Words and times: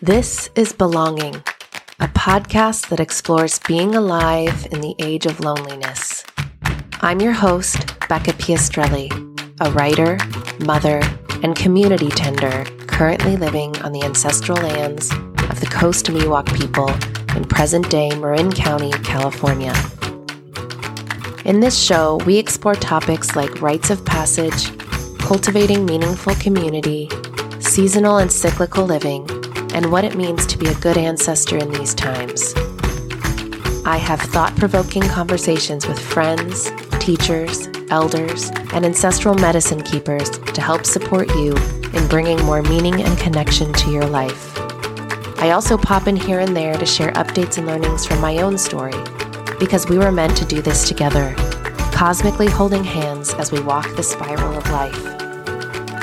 This 0.00 0.48
is 0.54 0.72
Belonging, 0.72 1.34
a 1.98 2.06
podcast 2.06 2.88
that 2.90 3.00
explores 3.00 3.58
being 3.66 3.96
alive 3.96 4.68
in 4.70 4.80
the 4.80 4.94
age 5.00 5.26
of 5.26 5.40
loneliness. 5.40 6.22
I'm 7.00 7.20
your 7.20 7.32
host, 7.32 7.98
Becca 8.08 8.34
Piastrelli, 8.34 9.10
a 9.60 9.72
writer, 9.72 10.16
mother, 10.64 11.02
and 11.42 11.56
community 11.56 12.10
tender 12.10 12.64
currently 12.86 13.36
living 13.36 13.76
on 13.82 13.90
the 13.90 14.04
ancestral 14.04 14.58
lands 14.58 15.10
of 15.50 15.58
the 15.58 15.68
Coast 15.68 16.06
Miwok 16.06 16.46
people 16.56 16.90
in 17.36 17.44
present 17.44 17.90
day 17.90 18.10
Marin 18.10 18.52
County, 18.52 18.92
California. 19.02 19.74
In 21.44 21.58
this 21.58 21.76
show, 21.76 22.18
we 22.24 22.38
explore 22.38 22.76
topics 22.76 23.34
like 23.34 23.60
rites 23.60 23.90
of 23.90 24.04
passage, 24.04 24.78
cultivating 25.18 25.84
meaningful 25.84 26.36
community, 26.36 27.08
seasonal 27.58 28.18
and 28.18 28.30
cyclical 28.30 28.84
living, 28.84 29.28
and 29.74 29.90
what 29.90 30.04
it 30.04 30.16
means 30.16 30.46
to 30.46 30.58
be 30.58 30.66
a 30.66 30.74
good 30.76 30.98
ancestor 30.98 31.56
in 31.56 31.70
these 31.70 31.94
times. 31.94 32.54
I 33.84 33.96
have 33.96 34.20
thought 34.20 34.54
provoking 34.56 35.02
conversations 35.02 35.86
with 35.86 35.98
friends, 35.98 36.70
teachers, 37.00 37.68
elders, 37.90 38.50
and 38.72 38.84
ancestral 38.84 39.34
medicine 39.34 39.82
keepers 39.82 40.30
to 40.30 40.60
help 40.60 40.84
support 40.84 41.28
you 41.36 41.54
in 41.94 42.06
bringing 42.08 42.42
more 42.44 42.62
meaning 42.62 43.02
and 43.02 43.18
connection 43.18 43.72
to 43.72 43.90
your 43.90 44.06
life. 44.06 44.58
I 45.40 45.52
also 45.52 45.78
pop 45.78 46.06
in 46.06 46.16
here 46.16 46.40
and 46.40 46.56
there 46.56 46.74
to 46.74 46.84
share 46.84 47.12
updates 47.12 47.58
and 47.58 47.66
learnings 47.66 48.04
from 48.04 48.20
my 48.20 48.38
own 48.38 48.58
story 48.58 48.92
because 49.58 49.88
we 49.88 49.98
were 49.98 50.12
meant 50.12 50.36
to 50.36 50.44
do 50.44 50.60
this 50.60 50.86
together, 50.86 51.34
cosmically 51.92 52.48
holding 52.48 52.84
hands 52.84 53.32
as 53.34 53.52
we 53.52 53.60
walk 53.60 53.94
the 53.96 54.02
spiral 54.02 54.56
of 54.56 54.70
life. 54.70 55.17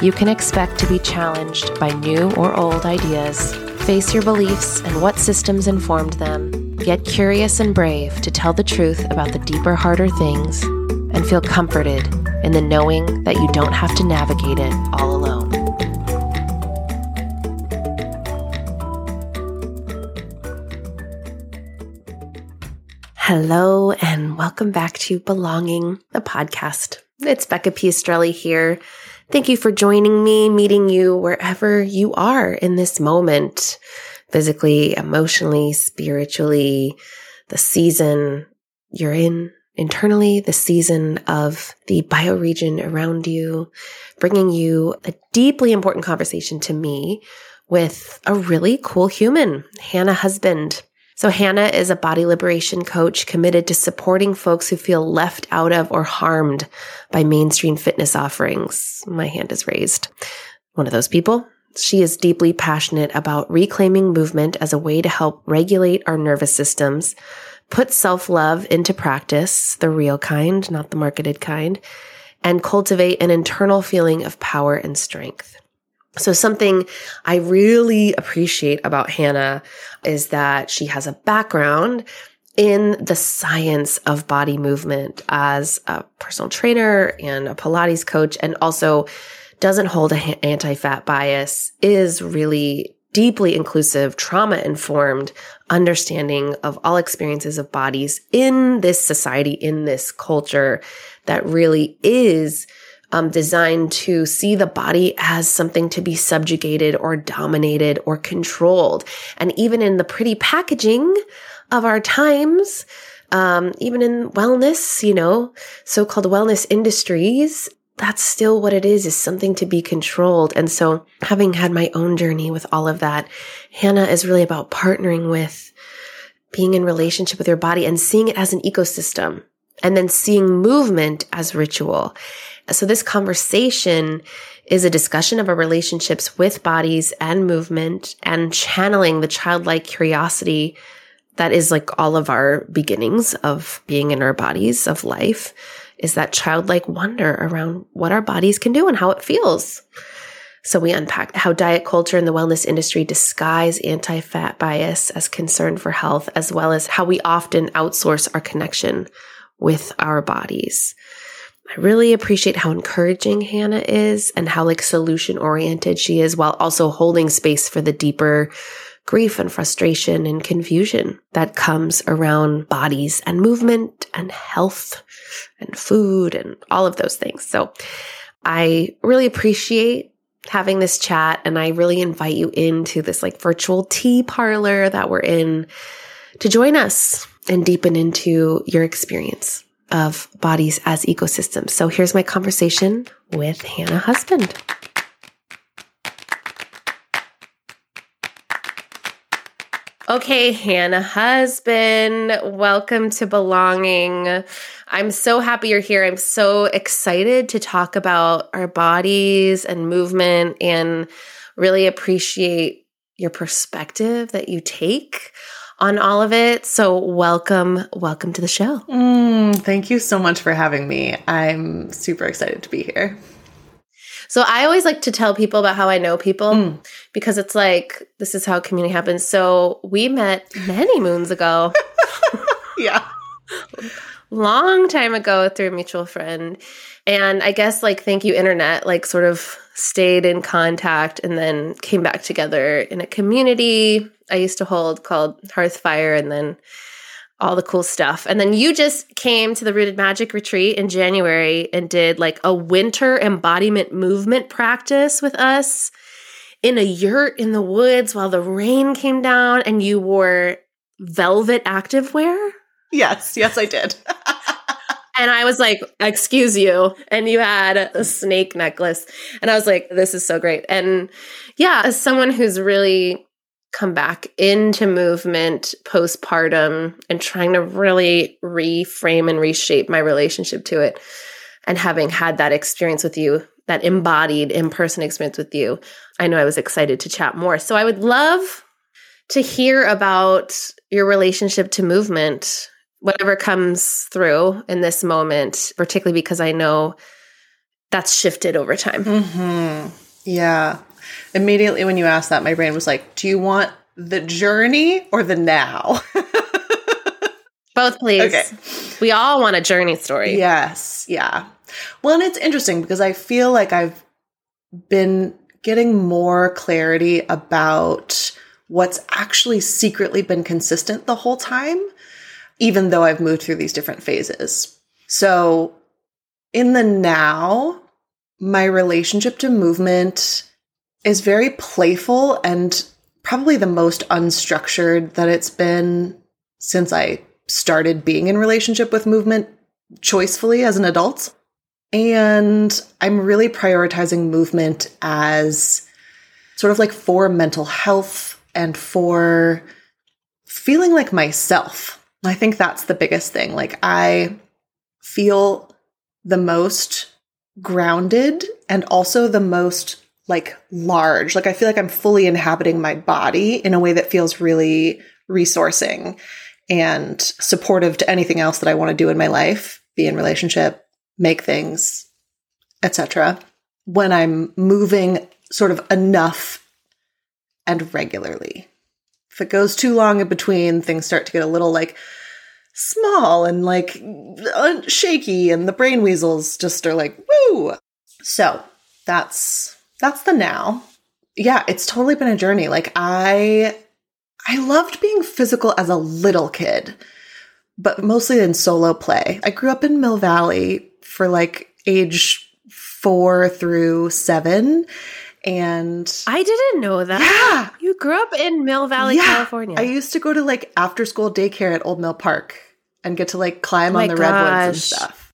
You 0.02 0.12
can 0.12 0.28
expect 0.28 0.78
to 0.80 0.88
be 0.88 1.00
challenged 1.00 1.80
by 1.80 1.90
new 1.90 2.30
or 2.32 2.54
old 2.54 2.86
ideas, 2.86 3.56
face 3.86 4.14
your 4.14 4.24
beliefs 4.24 4.82
and 4.82 5.02
what 5.02 5.18
systems 5.18 5.68
informed 5.68 6.14
them, 6.14 6.76
get 6.76 7.06
curious 7.06 7.62
and 7.62 7.74
brave 7.74 8.20
to 8.22 8.30
tell 8.30 8.52
the 8.52 8.64
truth 8.64 9.06
about 9.06 9.32
the 9.32 9.40
deeper, 9.40 9.74
harder 9.74 10.10
things, 10.10 10.64
and 10.64 11.26
feel 11.26 11.40
comforted 11.40 12.06
in 12.44 12.52
the 12.52 12.62
knowing 12.62 13.24
that 13.24 13.36
you 13.38 13.48
don't 13.54 13.72
have 13.72 13.96
to 13.96 14.04
navigate 14.04 14.60
it 14.60 14.74
all 14.92 15.16
alone. 15.16 15.50
Hello, 23.16 23.94
and 23.94 24.38
welcome 24.38 24.72
back 24.72 24.98
to 25.00 25.22
Belonging, 25.22 26.02
the 26.12 26.22
podcast. 26.22 26.98
It's 27.22 27.46
Becca 27.46 27.72
Piastrelli 27.72 28.32
here. 28.32 28.78
Thank 29.32 29.50
you 29.50 29.58
for 29.58 29.72
joining 29.72 30.24
me, 30.24 30.50
meeting 30.50 30.88
you 30.88 31.18
wherever 31.18 31.82
you 31.82 32.14
are 32.14 32.54
in 32.54 32.76
this 32.76 33.00
moment, 33.00 33.80
physically, 34.30 34.96
emotionally, 34.96 35.74
spiritually, 35.74 36.96
the 37.50 37.58
season 37.58 38.46
you're 38.92 39.14
in 39.14 39.52
internally, 39.76 40.42
the 40.42 40.54
season 40.54 41.18
of 41.28 41.76
the 41.88 42.04
bioregion 42.04 42.86
around 42.86 43.26
you, 43.26 43.72
bringing 44.20 44.52
you 44.52 44.96
a 45.06 45.14
deeply 45.34 45.72
important 45.72 46.06
conversation 46.06 46.60
to 46.60 46.74
me 46.74 47.22
with 47.68 48.22
a 48.28 48.36
really 48.36 48.80
cool 48.82 49.08
human, 49.08 49.66
Hannah 49.80 50.14
Husband. 50.14 50.84
So, 51.18 51.30
Hannah 51.30 51.68
is 51.68 51.90
a 51.90 51.96
body 51.96 52.26
liberation 52.26 52.84
coach 52.84 53.26
committed 53.26 53.68
to 53.68 53.74
supporting 53.74 54.34
folks 54.34 54.68
who 54.68 54.76
feel 54.76 55.10
left 55.10 55.48
out 55.50 55.72
of 55.72 55.90
or 55.90 56.04
harmed 56.04 56.68
by 57.10 57.24
mainstream 57.24 57.78
fitness 57.78 58.18
offerings. 58.18 59.02
My 59.08 59.28
hand 59.28 59.54
is 59.54 59.66
raised. 59.66 60.10
One 60.74 60.88
of 60.88 60.94
those 60.94 61.08
people. 61.08 61.48
She 61.78 62.02
is 62.02 62.18
deeply 62.18 62.52
passionate 62.52 63.12
about 63.16 63.50
reclaiming 63.50 64.12
movement 64.12 64.58
as 64.60 64.74
a 64.74 64.78
way 64.78 65.02
to 65.02 65.10
help 65.10 65.42
regulate 65.46 66.04
our 66.06 66.18
nervous 66.18 66.54
systems, 66.54 67.16
put 67.70 67.92
self 67.92 68.28
love 68.28 68.68
into 68.70 68.94
practice, 68.94 69.76
the 69.76 69.90
real 69.90 70.18
kind, 70.18 70.70
not 70.70 70.90
the 70.90 70.98
marketed 70.98 71.40
kind, 71.40 71.80
and 72.44 72.62
cultivate 72.62 73.24
an 73.24 73.32
internal 73.32 73.82
feeling 73.82 74.26
of 74.26 74.40
power 74.42 74.76
and 74.76 74.98
strength. 74.98 75.56
So 76.18 76.32
something 76.32 76.86
I 77.26 77.38
really 77.38 78.14
appreciate 78.14 78.80
about 78.86 79.10
Hannah 79.10 79.62
is 80.06 80.28
that 80.28 80.70
she 80.70 80.86
has 80.88 81.08
a 81.08 81.14
background 81.14 82.06
in 82.58 82.92
the 83.04 83.16
science 83.16 83.98
of 84.00 84.28
body 84.28 84.58
movement 84.58 85.22
as 85.28 85.80
a 85.88 86.04
personal 86.20 86.50
trainer 86.50 87.14
and 87.20 87.48
a 87.48 87.56
Pilates 87.56 88.06
coach, 88.06 88.38
and 88.42 88.56
also 88.62 89.08
doesn't 89.60 89.88
hold 89.88 90.14
an 90.14 90.36
anti 90.42 90.76
fat 90.76 91.06
bias, 91.06 91.72
is 91.82 92.22
really 92.22 92.96
deeply 93.14 93.56
inclusive, 93.56 94.18
trauma 94.18 94.58
informed 94.58 95.32
understanding 95.70 96.54
of 96.64 96.78
all 96.84 96.98
experiences 96.98 97.58
of 97.58 97.72
bodies 97.72 98.20
in 98.34 98.82
this 98.82 99.04
society, 99.04 99.52
in 99.52 99.86
this 99.86 100.12
culture 100.12 100.82
that 101.26 101.46
really 101.46 101.98
is 102.04 102.68
um, 103.12 103.30
designed 103.30 103.92
to 103.92 104.26
see 104.26 104.56
the 104.56 104.68
body 104.68 105.14
as 105.18 105.48
something 105.48 105.90
to 105.90 106.02
be 106.02 106.16
subjugated 106.16 106.96
or 106.96 107.16
dominated 107.16 108.00
or 108.06 108.18
controlled. 108.18 109.06
And 109.38 109.58
even 109.58 109.82
in 109.82 109.98
the 109.98 110.04
pretty 110.04 110.36
packaging 110.36 111.14
of 111.72 111.86
our 111.86 112.00
times, 112.00 112.86
um, 113.32 113.74
even 113.80 114.02
in 114.02 114.30
wellness, 114.32 115.04
you 115.04 115.14
know, 115.14 115.54
so 115.84 116.06
called 116.06 116.26
wellness 116.26 116.66
industries, 116.70 117.70
that's 117.98 118.22
still 118.22 118.62
what 118.62 118.74
it 118.74 118.86
is, 118.86 119.06
is 119.06 119.16
something 119.16 119.56
to 119.56 119.66
be 119.66 119.82
controlled. 119.82 120.54
And 120.56 120.70
so 120.70 121.06
having 121.22 121.54
had 121.54 121.72
my 121.72 121.90
own 121.94 122.18
journey 122.18 122.52
with 122.52 122.66
all 122.72 122.88
of 122.88 123.00
that, 123.00 123.28
Hannah 123.72 124.04
is 124.04 124.26
really 124.26 124.44
about 124.44 124.72
partnering 124.72 125.30
with 125.30 125.72
being 126.52 126.74
in 126.74 126.84
relationship 126.86 127.38
with 127.38 127.48
your 127.48 127.58
body 127.58 127.86
and 127.86 128.00
seeing 128.00 128.28
it 128.28 128.38
as 128.38 128.54
an 128.54 128.62
ecosystem 128.62 129.44
and 129.84 129.96
then 129.96 130.10
seeing 130.10 130.46
movement 130.48 131.26
as 131.34 131.56
ritual. 131.56 132.16
So 132.72 132.86
this 132.86 133.04
conversation 133.04 134.22
is 134.66 134.84
a 134.84 134.90
discussion 134.90 135.40
of 135.40 135.50
our 135.50 135.56
relationships 135.56 136.38
with 136.38 136.64
bodies 136.64 137.14
and 137.22 137.46
movement 137.46 138.16
and 138.24 138.52
channeling 138.52 139.22
the 139.22 139.28
childlike 139.28 139.84
curiosity 139.84 140.76
that 141.36 141.52
is 141.52 141.70
like 141.70 142.00
all 142.00 142.16
of 142.16 142.30
our 142.30 142.66
beginnings 142.72 143.34
of 143.36 143.84
being 143.88 144.12
in 144.12 144.22
our 144.22 144.34
bodies 144.34 144.88
of 144.88 145.04
life 145.04 145.54
is 145.98 146.16
that 146.16 146.34
childlike 146.34 146.88
wonder 146.88 147.36
around 147.36 147.86
what 147.94 148.12
our 148.12 148.22
bodies 148.22 148.58
can 148.58 148.74
do 148.74 148.88
and 148.88 148.98
how 148.98 149.12
it 149.12 149.24
feels. 149.24 149.82
So 150.64 150.80
we 150.80 150.92
unpack 150.92 151.36
how 151.36 151.54
diet 151.54 151.86
culture 151.86 152.18
and 152.18 152.28
the 152.28 152.34
wellness 152.34 152.66
industry 152.66 153.04
disguise 153.04 153.78
anti-fat 153.80 154.58
bias 154.58 155.12
as 155.12 155.28
concern 155.28 155.78
for 155.78 155.92
health, 155.92 156.28
as 156.36 156.52
well 156.52 156.72
as 156.72 156.88
how 156.88 157.04
we 157.04 157.22
often 157.22 157.68
outsource 157.70 158.28
our 158.34 158.42
connection 158.42 159.08
with 159.60 159.92
our 160.00 160.24
bodies. 160.24 160.96
I 161.70 161.82
really 161.82 162.14
appreciate 162.14 162.56
how 162.56 162.72
encouraging 162.72 163.42
Hannah 163.42 163.84
is 163.88 164.32
and 164.36 164.48
how 164.48 164.64
like 164.66 164.82
solution 164.82 165.38
oriented 165.38 165.98
she 165.98 166.22
is 166.22 166.38
while 166.38 166.56
also 166.60 166.90
holding 166.90 167.30
space 167.30 167.68
for 167.68 167.82
the 167.82 167.94
deeper 167.94 168.52
grief 169.06 169.40
and 169.40 169.52
frustration 169.52 170.26
and 170.26 170.44
confusion 170.44 171.20
that 171.34 171.56
comes 171.56 172.02
around 172.08 172.68
bodies 172.70 173.22
and 173.26 173.42
movement 173.42 174.08
and 174.14 174.32
health 174.32 175.04
and 175.60 175.78
food 175.78 176.34
and 176.34 176.56
all 176.72 176.88
of 176.88 176.96
those 176.96 177.16
things. 177.16 177.46
So 177.46 177.72
I 178.44 178.96
really 179.04 179.26
appreciate 179.26 180.12
having 180.48 180.80
this 180.80 180.98
chat 180.98 181.42
and 181.46 181.58
I 181.58 181.70
really 181.70 182.02
invite 182.02 182.36
you 182.36 182.52
into 182.54 183.02
this 183.02 183.22
like 183.24 183.42
virtual 183.42 183.86
tea 183.86 184.24
parlor 184.24 184.90
that 184.90 185.10
we're 185.10 185.20
in 185.20 185.68
to 186.40 186.50
join 186.50 186.76
us 186.76 187.28
and 187.48 187.66
deepen 187.66 187.96
into 187.96 188.64
your 188.68 188.84
experience 188.84 189.65
of 189.92 190.28
bodies 190.42 190.80
as 190.86 191.04
ecosystems. 191.06 191.72
So 191.72 191.88
here's 191.88 192.14
my 192.14 192.24
conversation 192.24 193.08
with 193.32 193.62
Hannah 193.62 194.00
Husband. 194.00 194.54
Okay, 200.08 200.52
Hannah 200.52 201.02
Husband, 201.02 202.40
welcome 202.44 203.10
to 203.10 203.26
Belonging. 203.26 204.44
I'm 204.88 205.10
so 205.10 205.40
happy 205.40 205.70
you're 205.70 205.80
here. 205.80 206.06
I'm 206.06 206.18
so 206.18 206.66
excited 206.66 207.50
to 207.50 207.60
talk 207.60 207.96
about 207.96 208.50
our 208.54 208.68
bodies 208.68 209.66
and 209.66 209.90
movement 209.90 210.58
and 210.62 211.08
really 211.58 211.88
appreciate 211.88 212.86
your 213.18 213.32
perspective 213.32 214.32
that 214.32 214.48
you 214.48 214.62
take 214.62 215.32
on 215.86 216.00
all 216.00 216.20
of 216.20 216.34
it. 216.34 216.66
So, 216.66 216.98
welcome, 216.98 217.80
welcome 217.94 218.34
to 218.34 218.42
the 218.42 218.48
show. 218.48 218.80
Mm, 218.90 219.56
thank 219.56 219.92
you 219.92 220.00
so 220.00 220.18
much 220.18 220.42
for 220.42 220.52
having 220.52 220.88
me. 220.88 221.16
I'm 221.28 221.92
super 221.94 222.26
excited 222.26 222.64
to 222.64 222.70
be 222.70 222.82
here. 222.82 223.16
So, 224.28 224.44
I 224.48 224.66
always 224.66 224.84
like 224.84 225.04
to 225.04 225.12
tell 225.12 225.36
people 225.36 225.60
about 225.60 225.76
how 225.76 225.88
I 225.88 226.00
know 226.00 226.18
people 226.18 226.54
mm. 226.54 226.86
because 227.14 227.38
it's 227.38 227.54
like 227.54 228.02
this 228.18 228.34
is 228.34 228.46
how 228.46 228.60
community 228.60 228.94
happens. 228.94 229.24
So, 229.24 229.80
we 229.84 230.10
met 230.10 230.52
many 230.66 231.00
moons 231.00 231.30
ago. 231.30 231.72
yeah. 232.80 233.08
long 234.32 234.88
time 234.88 235.14
ago 235.14 235.50
through 235.50 235.68
a 235.68 235.72
mutual 235.72 236.08
friend. 236.08 236.58
And 237.06 237.44
I 237.44 237.52
guess 237.52 237.84
like 237.84 238.02
thank 238.02 238.24
you 238.24 238.34
internet 238.34 238.88
like 238.88 239.06
sort 239.06 239.24
of 239.24 239.56
stayed 239.76 240.26
in 240.26 240.42
contact 240.42 241.20
and 241.24 241.38
then 241.38 241.76
came 241.76 242.02
back 242.02 242.24
together 242.24 242.80
in 242.80 243.02
a 243.02 243.06
community 243.06 244.10
I 244.30 244.36
used 244.36 244.58
to 244.60 244.66
hold 244.66 245.04
called 245.04 245.42
Hearthfire 245.44 246.18
and 246.18 246.32
then 246.32 246.58
all 247.40 247.56
the 247.56 247.64
cool 247.64 247.84
stuff. 247.84 248.26
And 248.26 248.40
then 248.40 248.54
you 248.54 248.74
just 248.74 249.14
came 249.16 249.54
to 249.56 249.66
the 249.66 249.74
Rooted 249.74 249.98
Magic 249.98 250.34
retreat 250.34 250.78
in 250.78 250.88
January 250.88 251.72
and 251.74 251.90
did 251.90 252.18
like 252.18 252.40
a 252.44 252.54
winter 252.54 253.20
embodiment 253.20 253.94
movement 253.94 254.50
practice 254.50 255.22
with 255.22 255.36
us 255.36 255.92
in 256.64 256.78
a 256.78 256.84
yurt 256.84 257.38
in 257.40 257.52
the 257.52 257.62
woods 257.62 258.16
while 258.16 258.30
the 258.30 258.42
rain 258.42 258.96
came 258.96 259.22
down 259.22 259.62
and 259.64 259.84
you 259.84 260.00
wore 260.00 260.58
velvet 261.00 261.64
activewear. 261.66 262.52
Yes, 262.92 263.36
yes, 263.36 263.58
I 263.58 263.66
did. 263.66 263.96
and 265.20 265.30
I 265.30 265.44
was 265.44 265.60
like, 265.60 265.82
excuse 266.00 266.58
you. 266.58 266.96
And 267.10 267.28
you 267.28 267.40
had 267.40 267.78
a 267.94 268.06
snake 268.06 268.56
necklace. 268.56 269.06
And 269.42 269.52
I 269.52 269.56
was 269.56 269.68
like, 269.68 269.90
this 269.90 270.14
is 270.14 270.26
so 270.26 270.40
great. 270.40 270.66
And 270.70 271.10
yeah, 271.58 271.82
as 271.84 272.00
someone 272.00 272.32
who's 272.32 272.60
really 272.60 273.26
come 273.76 273.94
back 273.94 274.28
into 274.38 274.88
movement 274.88 275.76
postpartum 275.84 276.98
and 277.10 277.20
trying 277.20 277.54
to 277.54 277.62
really 277.62 278.38
reframe 278.42 279.30
and 279.30 279.38
reshape 279.38 279.90
my 279.90 280.00
relationship 280.00 280.64
to 280.66 280.80
it, 280.80 280.98
and 281.68 281.78
having 281.78 282.10
had 282.10 282.38
that 282.38 282.54
experience 282.54 283.04
with 283.04 283.18
you, 283.18 283.46
that 283.68 283.84
embodied 283.84 284.52
in 284.52 284.70
person 284.70 285.04
experience 285.04 285.38
with 285.38 285.54
you, 285.54 285.78
I 286.20 286.28
know 286.28 286.38
I 286.38 286.46
was 286.46 286.58
excited 286.58 287.00
to 287.02 287.10
chat 287.10 287.36
more. 287.36 287.58
So 287.60 287.76
I 287.76 287.84
would 287.84 288.00
love 288.00 288.64
to 289.30 289.42
hear 289.42 289.84
about 289.84 290.56
your 290.90 291.06
relationship 291.06 291.72
to 291.72 291.84
movement, 291.84 292.70
whatever 293.00 293.36
comes 293.36 294.08
through 294.14 294.64
in 294.70 294.82
this 294.82 295.04
moment, 295.04 295.74
particularly 295.76 296.14
because 296.14 296.40
I 296.40 296.52
know 296.52 296.96
that's 297.92 298.18
shifted 298.18 298.56
over 298.56 298.78
time. 298.78 299.04
Mm-hmm. 299.04 299.90
Yeah. 300.26 300.78
Immediately 301.34 301.86
when 301.86 301.98
you 301.98 302.06
asked 302.06 302.30
that, 302.30 302.44
my 302.44 302.54
brain 302.54 302.74
was 302.74 302.88
like, 302.88 303.16
do 303.16 303.28
you 303.28 303.40
want 303.40 303.72
the 303.96 304.22
journey 304.22 305.08
or 305.12 305.24
the 305.24 305.36
now? 305.36 306.02
Both, 307.76 308.00
please. 308.00 308.34
Okay. 308.34 308.98
We 309.02 309.12
all 309.12 309.42
want 309.42 309.58
a 309.58 309.62
journey 309.62 309.96
story. 309.98 310.38
Yes. 310.38 311.06
Yeah. 311.10 311.46
Well, 312.02 312.16
and 312.16 312.24
it's 312.24 312.38
interesting 312.38 312.82
because 312.82 313.02
I 313.02 313.14
feel 313.14 313.52
like 313.52 313.74
I've 313.74 314.04
been 314.90 315.38
getting 315.62 315.96
more 315.96 316.54
clarity 316.54 317.22
about 317.28 318.32
what's 318.68 319.00
actually 319.12 319.60
secretly 319.60 320.22
been 320.22 320.44
consistent 320.44 321.06
the 321.06 321.16
whole 321.16 321.38
time, 321.38 321.82
even 322.60 322.90
though 322.90 323.04
I've 323.04 323.20
moved 323.20 323.44
through 323.44 323.56
these 323.56 323.74
different 323.74 324.02
phases. 324.02 324.80
So, 325.08 325.76
in 326.54 326.74
the 326.74 326.84
now, 326.84 327.82
my 328.40 328.64
relationship 328.64 329.38
to 329.40 329.50
movement 329.50 330.50
is 331.06 331.22
very 331.22 331.52
playful 331.52 332.42
and 332.44 332.84
probably 333.24 333.56
the 333.56 333.66
most 333.66 334.08
unstructured 334.10 335.14
that 335.14 335.30
it's 335.30 335.50
been 335.50 336.20
since 336.60 336.92
I 336.92 337.22
started 337.48 338.04
being 338.04 338.28
in 338.28 338.38
relationship 338.38 338.92
with 338.92 339.06
movement 339.06 339.48
choicefully 340.00 340.66
as 340.66 340.78
an 340.78 340.86
adult. 340.86 341.34
And 341.94 342.78
I'm 343.00 343.22
really 343.22 343.48
prioritizing 343.48 344.30
movement 344.30 344.96
as 345.02 345.88
sort 346.58 346.72
of 346.72 346.80
like 346.80 346.92
for 346.92 347.30
mental 347.30 347.66
health 347.66 348.42
and 348.54 348.76
for 348.76 349.62
feeling 350.46 350.94
like 350.94 351.14
myself. 351.14 352.04
I 352.26 352.34
think 352.34 352.58
that's 352.58 352.86
the 352.86 352.96
biggest 352.96 353.32
thing. 353.32 353.54
Like, 353.54 353.78
I 353.84 354.36
feel 355.02 355.72
the 356.24 356.38
most 356.38 357.12
grounded 357.62 358.44
and 358.68 358.84
also 358.86 359.28
the 359.28 359.40
most 359.40 359.98
like 360.28 360.56
large. 360.72 361.36
Like, 361.36 361.48
I 361.48 361.54
feel 361.54 361.68
like 361.68 361.78
I'm 361.78 361.90
fully 361.90 362.26
inhabiting 362.26 362.82
my 362.82 362.96
body 362.96 363.56
in 363.56 363.74
a 363.74 363.80
way 363.80 363.94
that 363.94 364.10
feels 364.10 364.42
really 364.42 365.02
resourcing 365.30 366.20
and 366.70 367.22
supportive 367.22 367.98
to 367.98 368.10
anything 368.10 368.40
else 368.40 368.60
that 368.60 368.70
I 368.70 368.74
want 368.74 368.90
to 368.90 368.96
do 368.96 369.10
in 369.10 369.18
my 369.18 369.28
life, 369.28 369.84
be 369.96 370.08
in 370.08 370.16
relationship, 370.16 370.86
make 371.18 371.44
things, 371.44 372.08
etc. 372.82 373.40
When 373.86 374.12
I'm 374.12 374.52
moving 374.56 375.28
sort 375.52 375.72
of 375.72 375.86
enough 375.92 376.66
and 377.68 377.94
regularly. 377.94 378.68
If 379.32 379.42
it 379.42 379.50
goes 379.50 379.76
too 379.76 379.94
long 379.94 380.22
in 380.22 380.28
between, 380.28 380.82
things 380.82 381.06
start 381.06 381.26
to 381.26 381.32
get 381.32 381.44
a 381.44 381.48
little 381.48 381.72
like 381.72 381.98
small 382.74 383.46
and 383.46 383.64
like 383.66 384.02
uh, 384.56 384.82
shaky 384.88 385.52
and 385.52 385.68
the 385.68 385.74
brain 385.74 386.02
weasels 386.02 386.58
just 386.58 386.86
are 386.88 386.94
like 386.94 387.18
woo. 387.52 387.74
So, 388.22 388.64
that's 389.06 389.75
that's 390.00 390.24
the 390.24 390.34
now. 390.34 390.84
Yeah, 391.36 391.64
it's 391.68 391.86
totally 391.86 392.16
been 392.16 392.28
a 392.28 392.38
journey. 392.38 392.68
Like 392.68 392.92
I 392.96 393.78
I 394.48 394.58
loved 394.66 395.02
being 395.02 395.24
physical 395.24 395.74
as 395.78 395.90
a 395.90 395.96
little 395.96 396.50
kid, 396.50 396.96
but 397.78 398.04
mostly 398.04 398.40
in 398.40 398.54
solo 398.54 398.94
play. 398.94 399.40
I 399.44 399.50
grew 399.50 399.70
up 399.70 399.84
in 399.84 400.00
Mill 400.00 400.18
Valley 400.18 400.92
for 401.02 401.28
like 401.28 401.70
age 401.86 402.50
4 402.70 403.50
through 403.50 404.10
7 404.10 404.86
and 405.46 406.24
I 406.26 406.42
didn't 406.44 406.82
know 406.82 407.06
that. 407.06 407.22
Yeah. 407.22 407.70
You 407.80 407.96
grew 408.00 408.20
up 408.20 408.34
in 408.34 408.66
Mill 408.66 408.88
Valley, 408.88 409.16
Yeah. 409.16 409.26
California. 409.26 409.76
I 409.78 409.84
used 409.84 410.14
to 410.14 410.20
go 410.20 410.34
to 410.34 410.42
like 410.42 410.72
after 410.76 411.06
school 411.06 411.32
daycare 411.32 411.74
at 411.74 411.86
Old 411.86 412.00
Mill 412.00 412.16
Park 412.16 412.60
and 413.04 413.16
get 413.16 413.30
to 413.30 413.38
like 413.38 413.62
climb 413.62 413.96
Oh 413.96 414.00
on 414.00 414.08
the 414.08 414.16
redwoods 414.16 414.68
and 414.68 414.78
stuff. 414.78 415.25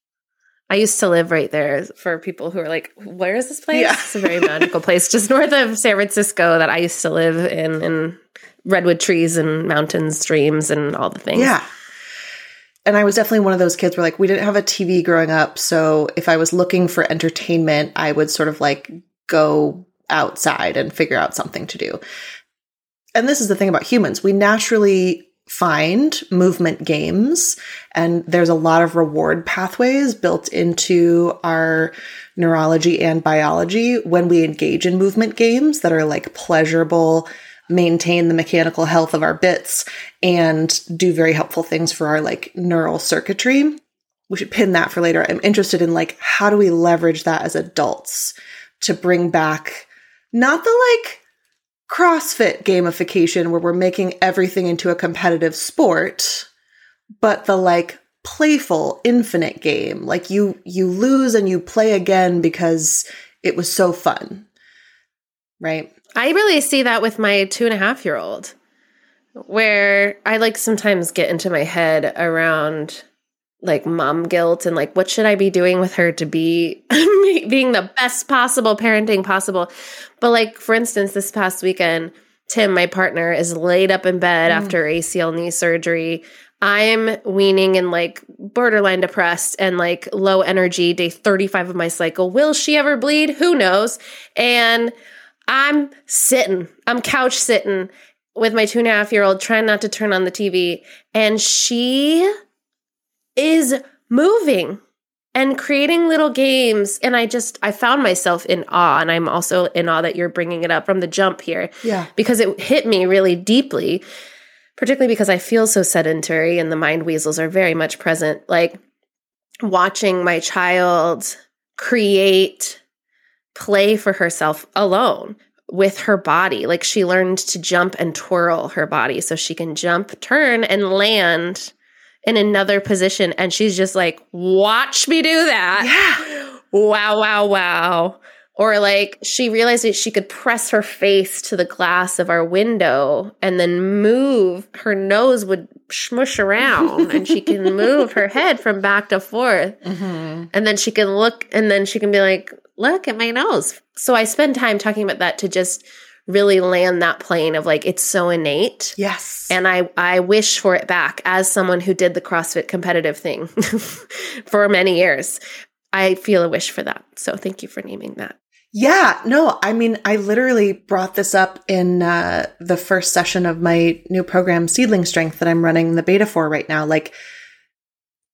I 0.71 0.75
used 0.75 1.01
to 1.01 1.09
live 1.09 1.31
right 1.31 1.51
there 1.51 1.83
for 1.97 2.17
people 2.17 2.49
who 2.49 2.59
are 2.59 2.69
like, 2.69 2.93
where 2.95 3.35
is 3.35 3.49
this 3.49 3.59
place? 3.59 3.81
Yeah. 3.81 3.91
It's 3.91 4.15
a 4.15 4.19
very 4.19 4.39
magical 4.39 4.79
place 4.79 5.11
just 5.11 5.29
north 5.29 5.51
of 5.51 5.77
San 5.77 5.95
Francisco 5.95 6.59
that 6.59 6.69
I 6.69 6.77
used 6.77 7.01
to 7.01 7.09
live 7.09 7.35
in, 7.51 7.83
in 7.83 8.17
redwood 8.63 9.01
trees 9.01 9.35
and 9.35 9.67
mountains, 9.67 10.17
streams, 10.17 10.71
and 10.71 10.95
all 10.95 11.09
the 11.09 11.19
things. 11.19 11.41
Yeah. 11.41 11.61
And 12.85 12.95
I 12.95 13.03
was 13.03 13.15
definitely 13.15 13.41
one 13.41 13.51
of 13.51 13.59
those 13.59 13.75
kids 13.75 13.97
where 13.97 14.05
like 14.05 14.17
we 14.17 14.27
didn't 14.27 14.45
have 14.45 14.55
a 14.55 14.63
TV 14.63 15.03
growing 15.03 15.29
up, 15.29 15.59
so 15.59 16.07
if 16.15 16.29
I 16.29 16.37
was 16.37 16.53
looking 16.53 16.87
for 16.87 17.03
entertainment, 17.11 17.91
I 17.97 18.13
would 18.13 18.31
sort 18.31 18.47
of 18.47 18.61
like 18.61 18.89
go 19.27 19.85
outside 20.09 20.77
and 20.77 20.93
figure 20.93 21.17
out 21.17 21.35
something 21.35 21.67
to 21.67 21.77
do. 21.77 21.99
And 23.13 23.27
this 23.27 23.41
is 23.41 23.49
the 23.49 23.57
thing 23.57 23.67
about 23.67 23.83
humans. 23.83 24.23
We 24.23 24.31
naturally 24.31 25.27
find 25.51 26.21
movement 26.31 26.81
games 26.81 27.57
and 27.91 28.23
there's 28.25 28.47
a 28.47 28.53
lot 28.53 28.81
of 28.81 28.95
reward 28.95 29.45
pathways 29.45 30.15
built 30.15 30.47
into 30.47 31.37
our 31.43 31.91
neurology 32.37 33.01
and 33.01 33.21
biology 33.21 33.99
when 34.03 34.29
we 34.29 34.45
engage 34.45 34.85
in 34.85 34.97
movement 34.97 35.35
games 35.35 35.81
that 35.81 35.91
are 35.91 36.05
like 36.05 36.33
pleasurable, 36.33 37.27
maintain 37.67 38.29
the 38.29 38.33
mechanical 38.33 38.85
health 38.85 39.13
of 39.13 39.23
our 39.23 39.33
bits 39.33 39.83
and 40.23 40.79
do 40.97 41.11
very 41.11 41.33
helpful 41.33 41.63
things 41.63 41.91
for 41.91 42.07
our 42.07 42.21
like 42.21 42.53
neural 42.55 42.97
circuitry. 42.97 43.77
We 44.29 44.37
should 44.37 44.51
pin 44.51 44.71
that 44.71 44.89
for 44.89 45.01
later. 45.01 45.25
I'm 45.27 45.41
interested 45.43 45.81
in 45.81 45.93
like 45.93 46.17
how 46.21 46.49
do 46.49 46.55
we 46.55 46.69
leverage 46.69 47.25
that 47.25 47.41
as 47.41 47.57
adults 47.57 48.35
to 48.83 48.93
bring 48.93 49.31
back 49.31 49.85
not 50.31 50.63
the 50.63 50.95
like 51.03 51.20
CrossFit 51.91 52.63
gamification 52.63 53.51
where 53.51 53.59
we're 53.59 53.73
making 53.73 54.13
everything 54.21 54.65
into 54.65 54.89
a 54.89 54.95
competitive 54.95 55.53
sport, 55.53 56.47
but 57.19 57.45
the 57.45 57.57
like 57.57 57.99
playful 58.23 59.01
infinite 59.03 59.61
game. 59.61 60.05
Like 60.05 60.29
you 60.29 60.57
you 60.63 60.87
lose 60.87 61.35
and 61.35 61.49
you 61.49 61.59
play 61.59 61.91
again 61.91 62.39
because 62.41 63.05
it 63.43 63.57
was 63.57 63.71
so 63.71 63.91
fun. 63.91 64.47
Right? 65.59 65.93
I 66.15 66.31
really 66.31 66.61
see 66.61 66.83
that 66.83 67.01
with 67.01 67.19
my 67.19 67.45
two 67.45 67.65
and 67.65 67.73
a 67.73 67.77
half 67.77 68.05
year 68.05 68.15
old, 68.15 68.53
where 69.33 70.17
I 70.25 70.37
like 70.37 70.57
sometimes 70.57 71.11
get 71.11 71.29
into 71.29 71.49
my 71.49 71.63
head 71.63 72.13
around 72.15 73.03
like 73.61 73.85
mom 73.85 74.23
guilt 74.23 74.65
and 74.65 74.75
like 74.75 74.95
what 74.95 75.09
should 75.09 75.25
I 75.25 75.35
be 75.35 75.49
doing 75.49 75.79
with 75.79 75.95
her 75.95 76.11
to 76.13 76.25
be 76.25 76.83
being 77.51 77.73
the 77.73 77.91
best 77.97 78.27
possible 78.27 78.75
parenting 78.75 79.23
possible. 79.23 79.71
But 80.19 80.31
like 80.31 80.57
for 80.57 80.73
instance, 80.73 81.13
this 81.13 81.29
past 81.29 81.61
weekend, 81.61 82.11
Tim, 82.49 82.73
my 82.73 82.87
partner, 82.87 83.31
is 83.31 83.55
laid 83.55 83.91
up 83.91 84.05
in 84.05 84.17
bed 84.19 84.51
mm. 84.51 84.55
after 84.55 84.85
ACL 84.85 85.35
knee 85.35 85.51
surgery. 85.51 86.23
I'm 86.61 87.17
weaning 87.25 87.77
and 87.77 87.91
like 87.91 88.23
borderline 88.37 89.01
depressed 89.01 89.55
and 89.59 89.77
like 89.77 90.07
low 90.13 90.41
energy, 90.41 90.93
day 90.93 91.09
35 91.09 91.69
of 91.69 91.75
my 91.75 91.87
cycle. 91.87 92.29
Will 92.29 92.53
she 92.53 92.77
ever 92.77 92.97
bleed? 92.97 93.31
Who 93.31 93.55
knows? 93.55 93.99
And 94.35 94.91
I'm 95.47 95.89
sitting, 96.05 96.67
I'm 96.85 97.01
couch 97.01 97.37
sitting 97.37 97.89
with 98.35 98.53
my 98.53 98.65
two 98.65 98.79
and 98.79 98.87
a 98.87 98.91
half 98.91 99.11
year 99.11 99.23
old, 99.23 99.41
trying 99.41 99.65
not 99.65 99.81
to 99.81 99.89
turn 99.89 100.13
on 100.13 100.23
the 100.23 100.31
TV. 100.31 100.83
And 101.13 101.41
she 101.41 102.31
is 103.35 103.75
moving 104.09 104.79
and 105.33 105.57
creating 105.57 106.07
little 106.07 106.29
games. 106.29 106.99
And 107.01 107.15
I 107.15 107.25
just, 107.25 107.57
I 107.61 107.71
found 107.71 108.03
myself 108.03 108.45
in 108.45 108.65
awe. 108.67 108.99
And 108.99 109.11
I'm 109.11 109.29
also 109.29 109.65
in 109.67 109.87
awe 109.89 110.01
that 110.01 110.15
you're 110.15 110.29
bringing 110.29 110.63
it 110.63 110.71
up 110.71 110.85
from 110.85 110.99
the 110.99 111.07
jump 111.07 111.41
here 111.41 111.69
Yeah. 111.83 112.07
because 112.15 112.39
it 112.39 112.59
hit 112.59 112.85
me 112.85 113.05
really 113.05 113.35
deeply, 113.35 114.03
particularly 114.77 115.11
because 115.13 115.29
I 115.29 115.37
feel 115.37 115.67
so 115.67 115.83
sedentary 115.83 116.59
and 116.59 116.71
the 116.71 116.75
mind 116.75 117.03
weasels 117.03 117.39
are 117.39 117.49
very 117.49 117.73
much 117.73 117.97
present. 117.99 118.41
Like 118.49 118.79
watching 119.61 120.23
my 120.23 120.39
child 120.39 121.37
create 121.77 122.81
play 123.55 123.97
for 123.97 124.13
herself 124.13 124.65
alone 124.75 125.35
with 125.71 125.99
her 126.01 126.17
body. 126.17 126.65
Like 126.67 126.83
she 126.83 127.05
learned 127.05 127.37
to 127.39 127.59
jump 127.59 127.95
and 127.99 128.13
twirl 128.13 128.69
her 128.69 128.85
body 128.85 129.21
so 129.21 129.35
she 129.35 129.55
can 129.55 129.75
jump, 129.75 130.19
turn, 130.19 130.63
and 130.65 130.89
land 130.91 131.71
in 132.23 132.37
another 132.37 132.79
position. 132.79 133.33
And 133.33 133.53
she's 133.53 133.75
just 133.75 133.95
like, 133.95 134.21
watch 134.31 135.07
me 135.07 135.21
do 135.21 135.45
that. 135.45 135.83
Yeah. 135.85 136.59
Wow, 136.71 137.19
wow, 137.19 137.45
wow. 137.45 138.19
Or 138.55 138.79
like 138.79 139.17
she 139.23 139.49
realized 139.49 139.83
that 139.85 139.95
she 139.95 140.11
could 140.11 140.29
press 140.29 140.69
her 140.69 140.83
face 140.83 141.41
to 141.43 141.57
the 141.57 141.65
glass 141.65 142.19
of 142.19 142.29
our 142.29 142.45
window 142.45 143.35
and 143.41 143.59
then 143.59 144.01
move, 144.01 144.67
her 144.75 144.93
nose 144.93 145.45
would 145.45 145.67
smush 145.89 146.37
around 146.37 147.11
and 147.11 147.27
she 147.27 147.41
can 147.41 147.73
move 147.75 148.13
her 148.13 148.27
head 148.27 148.59
from 148.59 148.79
back 148.79 149.09
to 149.09 149.19
forth. 149.19 149.81
Mm-hmm. 149.81 150.45
And 150.53 150.67
then 150.67 150.77
she 150.77 150.91
can 150.91 151.07
look 151.07 151.47
and 151.51 151.71
then 151.71 151.85
she 151.85 151.99
can 151.99 152.11
be 152.11 152.19
like, 152.19 152.53
look 152.77 153.07
at 153.07 153.17
my 153.17 153.31
nose. 153.31 153.81
So 153.95 154.15
I 154.15 154.25
spend 154.25 154.55
time 154.55 154.77
talking 154.77 155.03
about 155.03 155.19
that 155.19 155.37
to 155.39 155.49
just 155.49 155.83
really 156.27 156.59
land 156.59 157.01
that 157.01 157.19
plane 157.19 157.55
of 157.55 157.65
like 157.65 157.85
it's 157.85 158.03
so 158.03 158.29
innate. 158.29 158.93
Yes. 158.97 159.47
And 159.49 159.67
I 159.67 159.89
I 159.97 160.19
wish 160.19 160.59
for 160.59 160.75
it 160.75 160.87
back 160.87 161.21
as 161.25 161.51
someone 161.51 161.81
who 161.81 161.93
did 161.93 162.13
the 162.13 162.21
CrossFit 162.21 162.67
competitive 162.67 163.17
thing 163.17 163.47
for 164.45 164.67
many 164.69 164.97
years. 164.97 165.39
I 165.93 166.15
feel 166.15 166.43
a 166.43 166.49
wish 166.49 166.71
for 166.71 166.83
that. 166.83 167.03
So 167.15 167.35
thank 167.35 167.61
you 167.61 167.67
for 167.67 167.81
naming 167.81 168.13
that. 168.15 168.37
Yeah, 168.73 169.19
no, 169.25 169.59
I 169.61 169.73
mean, 169.73 169.97
I 170.05 170.15
literally 170.15 170.71
brought 170.71 171.15
this 171.15 171.35
up 171.35 171.59
in 171.67 172.01
uh, 172.01 172.45
the 172.61 172.77
first 172.77 173.11
session 173.11 173.45
of 173.45 173.59
my 173.59 174.01
new 174.09 174.23
program, 174.23 174.69
Seedling 174.69 175.03
Strength, 175.03 175.39
that 175.39 175.49
I'm 175.49 175.65
running 175.65 175.95
the 175.95 176.03
beta 176.03 176.25
for 176.25 176.47
right 176.47 176.67
now. 176.69 176.85
Like, 176.85 177.13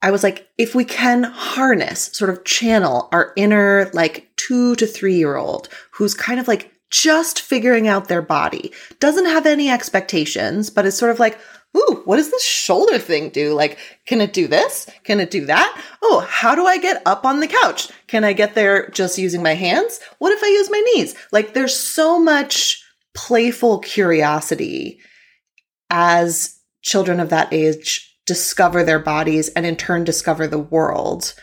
I 0.04 0.12
was 0.12 0.22
like, 0.22 0.48
if 0.56 0.76
we 0.76 0.86
can 0.86 1.24
harness, 1.24 2.12
sort 2.14 2.30
of 2.30 2.46
channel 2.46 3.10
our 3.12 3.34
inner, 3.36 3.90
like, 3.94 4.30
two 4.36 4.76
to 4.76 4.86
three 4.86 5.16
year 5.16 5.38
old 5.38 5.70
who's 5.94 6.14
kind 6.14 6.40
of 6.40 6.48
like 6.48 6.72
just 6.90 7.42
figuring 7.42 7.88
out 7.88 8.08
their 8.08 8.22
body, 8.22 8.72
doesn't 9.00 9.26
have 9.26 9.46
any 9.46 9.70
expectations, 9.70 10.70
but 10.70 10.86
is 10.86 10.98
sort 10.98 11.12
of 11.12 11.20
like, 11.20 11.38
ooh, 11.76 12.02
what 12.06 12.18
does 12.18 12.32
this 12.32 12.46
shoulder 12.46 12.98
thing 12.98 13.30
do? 13.30 13.54
Like, 13.54 13.78
can 14.06 14.22
it 14.22 14.34
do 14.34 14.48
this? 14.48 14.90
Can 15.04 15.20
it 15.20 15.32
do 15.32 15.46
that? 15.46 15.82
Oh, 16.02 16.26
how 16.28 16.56
do 16.56 16.66
I 16.66 16.78
get 16.78 17.02
up 17.06 17.26
on 17.26 17.40
the 17.40 17.48
couch? 17.48 17.90
Can 18.08 18.24
I 18.24 18.34
get 18.34 18.56
there 18.56 18.90
just 18.90 19.18
using 19.18 19.44
my 19.44 19.54
hands? 19.54 20.00
What 20.20 20.32
if 20.32 20.44
I 20.44 20.48
use 20.48 20.70
my 20.70 20.80
knees? 20.80 21.16
Like, 21.32 21.54
there's 21.54 21.78
so 21.78 22.20
much 22.20 22.84
playful 23.14 23.80
curiosity 23.80 25.00
as 25.90 26.60
children 26.82 27.20
of 27.20 27.30
that 27.30 27.52
age 27.52 28.16
discover 28.26 28.84
their 28.84 29.00
bodies 29.00 29.50
and 29.50 29.66
in 29.66 29.76
turn 29.76 30.04
discover 30.04 30.48
the 30.48 30.60
world. 30.60 31.34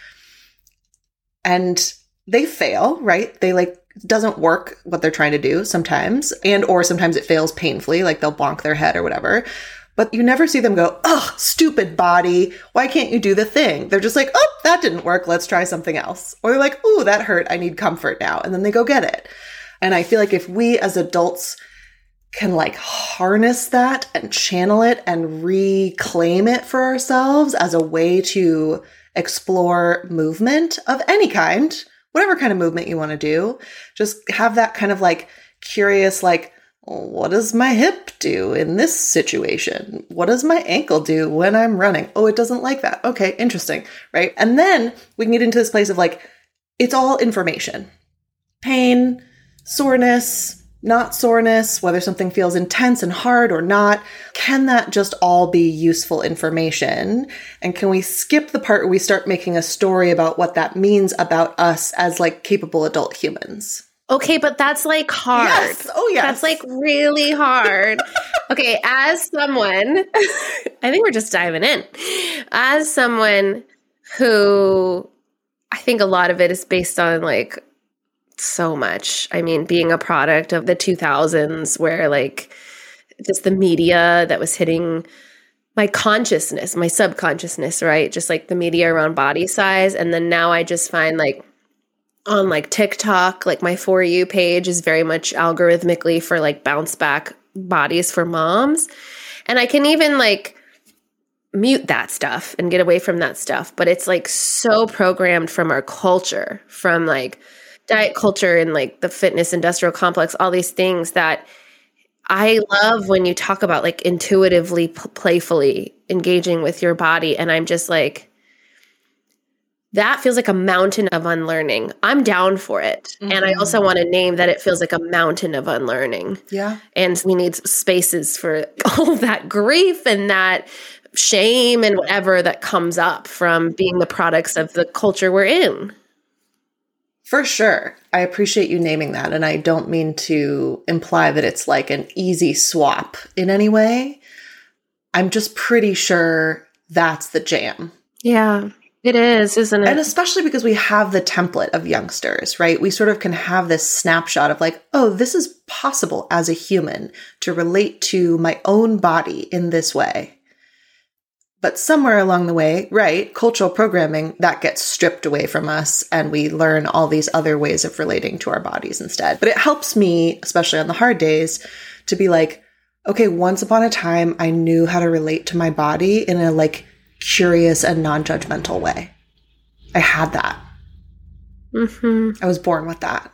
And 1.45 1.93
they 2.27 2.47
fail, 2.47 3.01
right? 3.01 3.39
They 3.41 3.53
like 3.53 3.77
doesn't 4.07 4.39
work 4.39 4.79
what 4.85 5.01
they're 5.01 5.11
trying 5.11 5.33
to 5.33 5.39
do 5.39 5.65
sometimes 5.65 6.33
and 6.45 6.65
or 6.65 6.83
sometimes 6.83 7.17
it 7.17 7.25
fails 7.25 7.53
painfully 7.53 8.03
like 8.03 8.21
they'll 8.21 8.33
bonk 8.33 8.63
their 8.63 8.75
head 8.75 8.97
or 8.97 9.03
whatever 9.03 9.45
but 9.97 10.13
you 10.13 10.23
never 10.23 10.47
see 10.47 10.61
them 10.61 10.75
go, 10.75 10.99
oh, 11.05 11.33
stupid 11.37 11.97
body. 11.97 12.53
Why 12.73 12.89
can't 12.89 13.11
you 13.11 13.21
do 13.21 13.35
the 13.35 13.45
thing? 13.45 13.89
They're 13.89 14.01
just 14.01 14.17
like, 14.17 14.31
oh, 14.35 14.59
that 14.65 14.83
didn't 14.83 15.05
work. 15.05 15.27
Let's 15.27 15.47
try 15.47 15.65
something 15.65 15.97
else. 15.97 16.35
Or 16.43 16.51
they're 16.51 16.59
like, 16.59 16.81
oh, 16.85 17.05
that 17.05 17.23
hurt. 17.23 17.47
I 17.49 17.57
need 17.57 17.77
comfort 17.77 18.19
now. 18.21 18.41
And 18.41 18.53
then 18.53 18.63
they 18.63 18.73
go 18.73 18.85
get 18.85 19.05
it. 19.05 19.29
And 19.81 19.95
I 19.95 20.03
feel 20.03 20.19
like 20.19 20.33
if 20.33 20.49
we 20.49 20.79
as 20.79 20.97
adults 20.97 21.57
can 22.33 22.57
like 22.57 22.75
harness 22.75 23.69
that 23.69 24.09
and 24.15 24.33
channel 24.33 24.83
it 24.83 25.03
and 25.07 25.45
reclaim 25.45 26.49
it 26.49 26.65
for 26.65 26.83
ourselves 26.83 27.55
as 27.55 27.75
a 27.75 27.85
way 27.85 28.21
to 28.21 28.83
explore 29.15 30.05
movement 30.11 30.81
of 30.89 31.01
any 31.07 31.29
kind, 31.29 31.85
whatever 32.15 32.37
kind 32.37 32.53
of 32.53 32.59
movement 32.59 32.87
you 32.87 32.97
want 32.97 33.11
to 33.11 33.17
do, 33.17 33.59
just 33.97 34.19
have 34.31 34.55
that 34.55 34.73
kind 34.73 34.93
of 34.93 35.01
like 35.01 35.29
curious, 35.61 36.23
like, 36.23 36.53
what 36.83 37.33
does 37.33 37.53
my 37.53 37.75
hip 37.75 38.13
do 38.21 38.55
in 38.55 38.77
this 38.77 38.99
situation? 38.99 40.05
What 40.11 40.27
does 40.27 40.45
my 40.45 40.63
ankle 40.67 41.01
do 41.01 41.29
when 41.29 41.57
I'm 41.57 41.77
running? 41.77 42.09
Oh, 42.15 42.27
it 42.27 42.37
doesn't 42.37 42.63
like 42.63 42.83
that. 42.83 43.05
Okay, 43.05 43.35
interesting, 43.37 43.85
right? 44.13 44.33
And 44.37 44.57
then 44.57 44.93
we 45.17 45.25
can 45.25 45.33
get 45.33 45.43
into 45.43 45.59
this 45.59 45.71
place 45.71 45.89
of 45.89 45.99
like, 45.99 46.21
it's 46.79 46.95
all 46.95 47.19
information 47.19 47.91
pain, 48.63 49.23
soreness, 49.65 50.63
not 50.85 51.15
soreness, 51.15 51.83
whether 51.83 52.01
something 52.01 52.31
feels 52.31 52.55
intense 52.55 53.03
and 53.03 53.11
hard 53.11 53.51
or 53.51 53.63
not. 53.63 54.03
Can 54.35 54.67
that 54.67 54.91
just 54.91 55.15
all 55.23 55.51
be 55.51 55.69
useful 55.69 56.21
information? 56.21 57.27
And 57.63 57.75
can 57.75 57.89
we 57.89 58.03
skip 58.03 58.51
the 58.51 58.61
part 58.61 58.83
where 58.83 58.91
we 58.91 58.99
start 58.99 59.27
making 59.27 59.57
a 59.57 59.63
story 59.63 60.11
about 60.11 60.39
what 60.39 60.55
that 60.55 60.77
means 60.77 61.15
about 61.19 61.59
us 61.59 61.93
as 61.95 62.21
like 62.21 62.45
capable 62.45 62.85
adult 62.85 63.17
humans? 63.17 63.83
Okay, 64.11 64.37
but 64.37 64.59
that's 64.59 64.85
like 64.85 65.11
hard. 65.11 65.49
Yes. 65.49 65.91
Oh, 65.95 66.11
yeah. 66.13 66.21
That's 66.21 66.43
like 66.43 66.61
really 66.65 67.31
hard. 67.33 68.03
okay, 68.51 68.79
as 68.85 69.31
someone, 69.31 70.05
I 70.83 70.91
think 70.91 71.03
we're 71.03 71.11
just 71.11 71.33
diving 71.33 71.65
in. 71.65 71.83
As 72.53 72.93
someone 72.93 73.65
who 74.19 75.09
I 75.73 75.79
think 75.79 76.03
a 76.03 76.07
lot 76.07 76.31
of 76.31 76.43
it 76.43 76.51
is 76.51 76.67
based 76.67 77.01
on 77.01 77.23
like 77.23 77.59
so 78.37 78.77
much. 78.77 79.29
I 79.33 79.43
mean, 79.43 79.65
being 79.65 79.93
a 79.93 79.99
product 79.99 80.53
of 80.53 80.67
the 80.67 80.77
2000s 80.77 81.79
where 81.79 82.09
like 82.09 82.55
just 83.25 83.45
the 83.45 83.51
media 83.51 84.27
that 84.29 84.41
was 84.41 84.57
hitting 84.57 85.07
my 85.77 85.87
consciousness, 85.87 86.77
my 86.77 86.89
subconsciousness, 86.89 87.83
right? 87.83 88.13
Just 88.13 88.31
like 88.31 88.49
the 88.49 88.55
media 88.55 88.93
around 88.93 89.15
body 89.15 89.47
size. 89.47 89.95
And 89.95 90.13
then 90.15 90.29
now 90.29 90.53
I 90.53 90.63
just 90.63 90.91
find 90.91 91.17
like, 91.17 91.45
on 92.27 92.49
like 92.49 92.71
TikTok, 92.71 93.45
like 93.45 93.61
my 93.61 93.77
For 93.77 94.03
You 94.03 94.25
page 94.25 94.67
is 94.67 94.81
very 94.81 95.03
much 95.03 95.35
algorithmically 95.35 96.23
for 96.23 96.41
like 96.41 96.65
bounce 96.65 96.95
back 96.95 97.35
bodies 97.55 98.11
for 98.11 98.25
moms. 98.25 98.89
And 99.47 99.59
I 99.59 99.67
can 99.67 99.85
even 99.85 100.17
like 100.17 100.57
mute 101.53 101.87
that 101.89 102.11
stuff 102.11 102.55
and 102.59 102.71
get 102.71 102.81
away 102.81 102.99
from 102.99 103.19
that 103.19 103.37
stuff. 103.37 103.77
But 103.77 103.89
it's 103.89 104.07
like 104.07 104.29
so 104.29 104.87
programmed 104.87 105.51
from 105.51 105.71
our 105.71 105.83
culture, 105.83 106.63
from 106.67 107.05
like 107.05 107.39
diet 107.87 108.15
culture 108.15 108.57
and 108.57 108.73
like 108.73 109.01
the 109.01 109.09
fitness 109.09 109.53
industrial 109.53 109.93
complex, 109.93 110.35
all 110.41 110.51
these 110.51 110.71
things 110.71 111.13
that 111.13 111.47
I 112.29 112.61
love 112.71 113.09
when 113.09 113.27
you 113.27 113.35
talk 113.35 113.63
about 113.63 113.83
like 113.83 114.03
intuitively, 114.03 114.89
p- 114.89 115.09
playfully 115.15 115.95
engaging 116.09 116.63
with 116.63 116.81
your 116.81 116.95
body. 116.95 117.37
And 117.37 117.53
I'm 117.53 117.67
just 117.67 117.89
like, 117.89 118.31
that 119.93 120.21
feels 120.21 120.35
like 120.35 120.49
a 120.49 120.55
mountain 120.55 121.09
of 121.09 121.25
unlearning. 121.25 121.93
I'm 122.03 122.25
down 122.25 122.57
for 122.57 122.81
it. 122.81 123.17
Mm-hmm. 123.21 123.33
And 123.33 123.45
I 123.45 123.53
also 123.53 123.81
want 123.81 123.99
to 123.99 124.05
name 124.05 124.37
that 124.37 124.49
it 124.49 124.61
feels 124.61 124.81
like 124.81 124.93
a 124.93 124.99
mountain 124.99 125.55
of 125.55 125.69
unlearning. 125.69 126.39
Yeah. 126.51 126.79
And 126.97 127.23
we 127.25 127.35
need 127.35 127.55
spaces 127.55 128.37
for 128.37 128.67
all 128.99 129.15
that 129.17 129.49
grief 129.49 130.05
and 130.07 130.29
that 130.31 130.67
shame 131.15 131.85
and 131.85 131.97
whatever 131.97 132.43
that 132.43 132.61
comes 132.61 132.99
up 132.99 133.29
from 133.29 133.71
being 133.71 133.99
the 133.99 134.07
products 134.07 134.57
of 134.57 134.73
the 134.73 134.85
culture 134.85 135.31
we're 135.31 135.45
in. 135.45 135.95
For 137.25 137.45
sure. 137.45 137.97
I 138.13 138.21
appreciate 138.21 138.71
you 138.71 138.79
naming 138.79 139.13
that. 139.13 139.33
And 139.33 139.45
I 139.45 139.57
don't 139.57 139.89
mean 139.89 140.15
to 140.15 140.83
imply 140.87 141.33
that 141.33 141.45
it's 141.45 141.67
like 141.67 141.91
an 141.91 142.07
easy 142.15 142.55
swap 142.55 143.17
in 143.35 143.51
any 143.51 143.69
way. 143.69 144.21
I'm 145.15 145.31
just 145.31 145.55
pretty 145.55 145.95
sure 145.95 146.67
that's 146.91 147.29
the 147.29 147.41
jam. 147.41 147.93
Yeah. 148.23 148.71
It 149.03 149.17
is, 149.17 149.59
isn't 149.59 149.83
it? 149.83 149.89
And 149.89 149.99
especially 149.99 150.43
because 150.45 150.65
we 150.65 150.75
have 150.75 151.13
the 151.13 151.21
template 151.21 151.69
of 151.71 151.87
youngsters, 151.87 152.59
right? 152.59 152.81
We 152.81 152.91
sort 152.91 153.11
of 153.11 153.21
can 153.21 153.35
have 153.35 153.69
this 153.69 153.89
snapshot 153.89 154.51
of 154.51 154.63
like, 154.63 154.83
oh, 154.95 155.11
this 155.11 155.35
is 155.35 155.49
possible 155.67 156.27
as 156.31 156.49
a 156.49 156.55
human 156.55 157.13
to 157.41 157.53
relate 157.53 158.01
to 158.03 158.39
my 158.39 158.61
own 158.65 158.97
body 158.97 159.41
in 159.53 159.69
this 159.69 159.95
way. 159.95 160.34
But 161.65 161.79
somewhere 161.79 162.19
along 162.19 162.47
the 162.47 162.53
way, 162.53 162.89
right, 162.91 163.33
cultural 163.33 163.71
programming, 163.71 164.37
that 164.39 164.61
gets 164.61 164.83
stripped 164.83 165.25
away 165.25 165.47
from 165.47 165.67
us 165.67 166.05
and 166.13 166.31
we 166.31 166.51
learn 166.51 166.85
all 166.85 167.09
these 167.09 167.31
other 167.33 167.57
ways 167.57 167.87
of 167.87 167.99
relating 167.99 168.39
to 168.41 168.51
our 168.51 168.61
bodies 168.61 169.01
instead. 169.01 169.41
But 169.41 169.49
it 169.49 169.57
helps 169.57 169.97
me, 169.97 170.39
especially 170.43 170.79
on 170.81 170.89
the 170.89 170.93
hard 170.93 171.17
days, 171.17 171.67
to 172.09 172.17
be 172.17 172.29
like, 172.29 172.63
okay, 173.07 173.29
once 173.29 173.63
upon 173.63 173.83
a 173.83 173.89
time, 173.89 174.37
I 174.39 174.51
knew 174.51 174.85
how 174.85 175.01
to 175.01 175.09
relate 175.09 175.47
to 175.47 175.57
my 175.57 175.71
body 175.71 176.19
in 176.29 176.37
a 176.37 176.51
like 176.51 176.85
curious 177.19 177.83
and 177.83 178.03
non 178.03 178.25
judgmental 178.25 178.79
way. 178.79 179.11
I 179.95 180.01
had 180.01 180.35
that. 180.35 180.63
Mm-hmm. 181.73 182.45
I 182.45 182.47
was 182.47 182.59
born 182.59 182.87
with 182.87 183.01
that. 183.01 183.33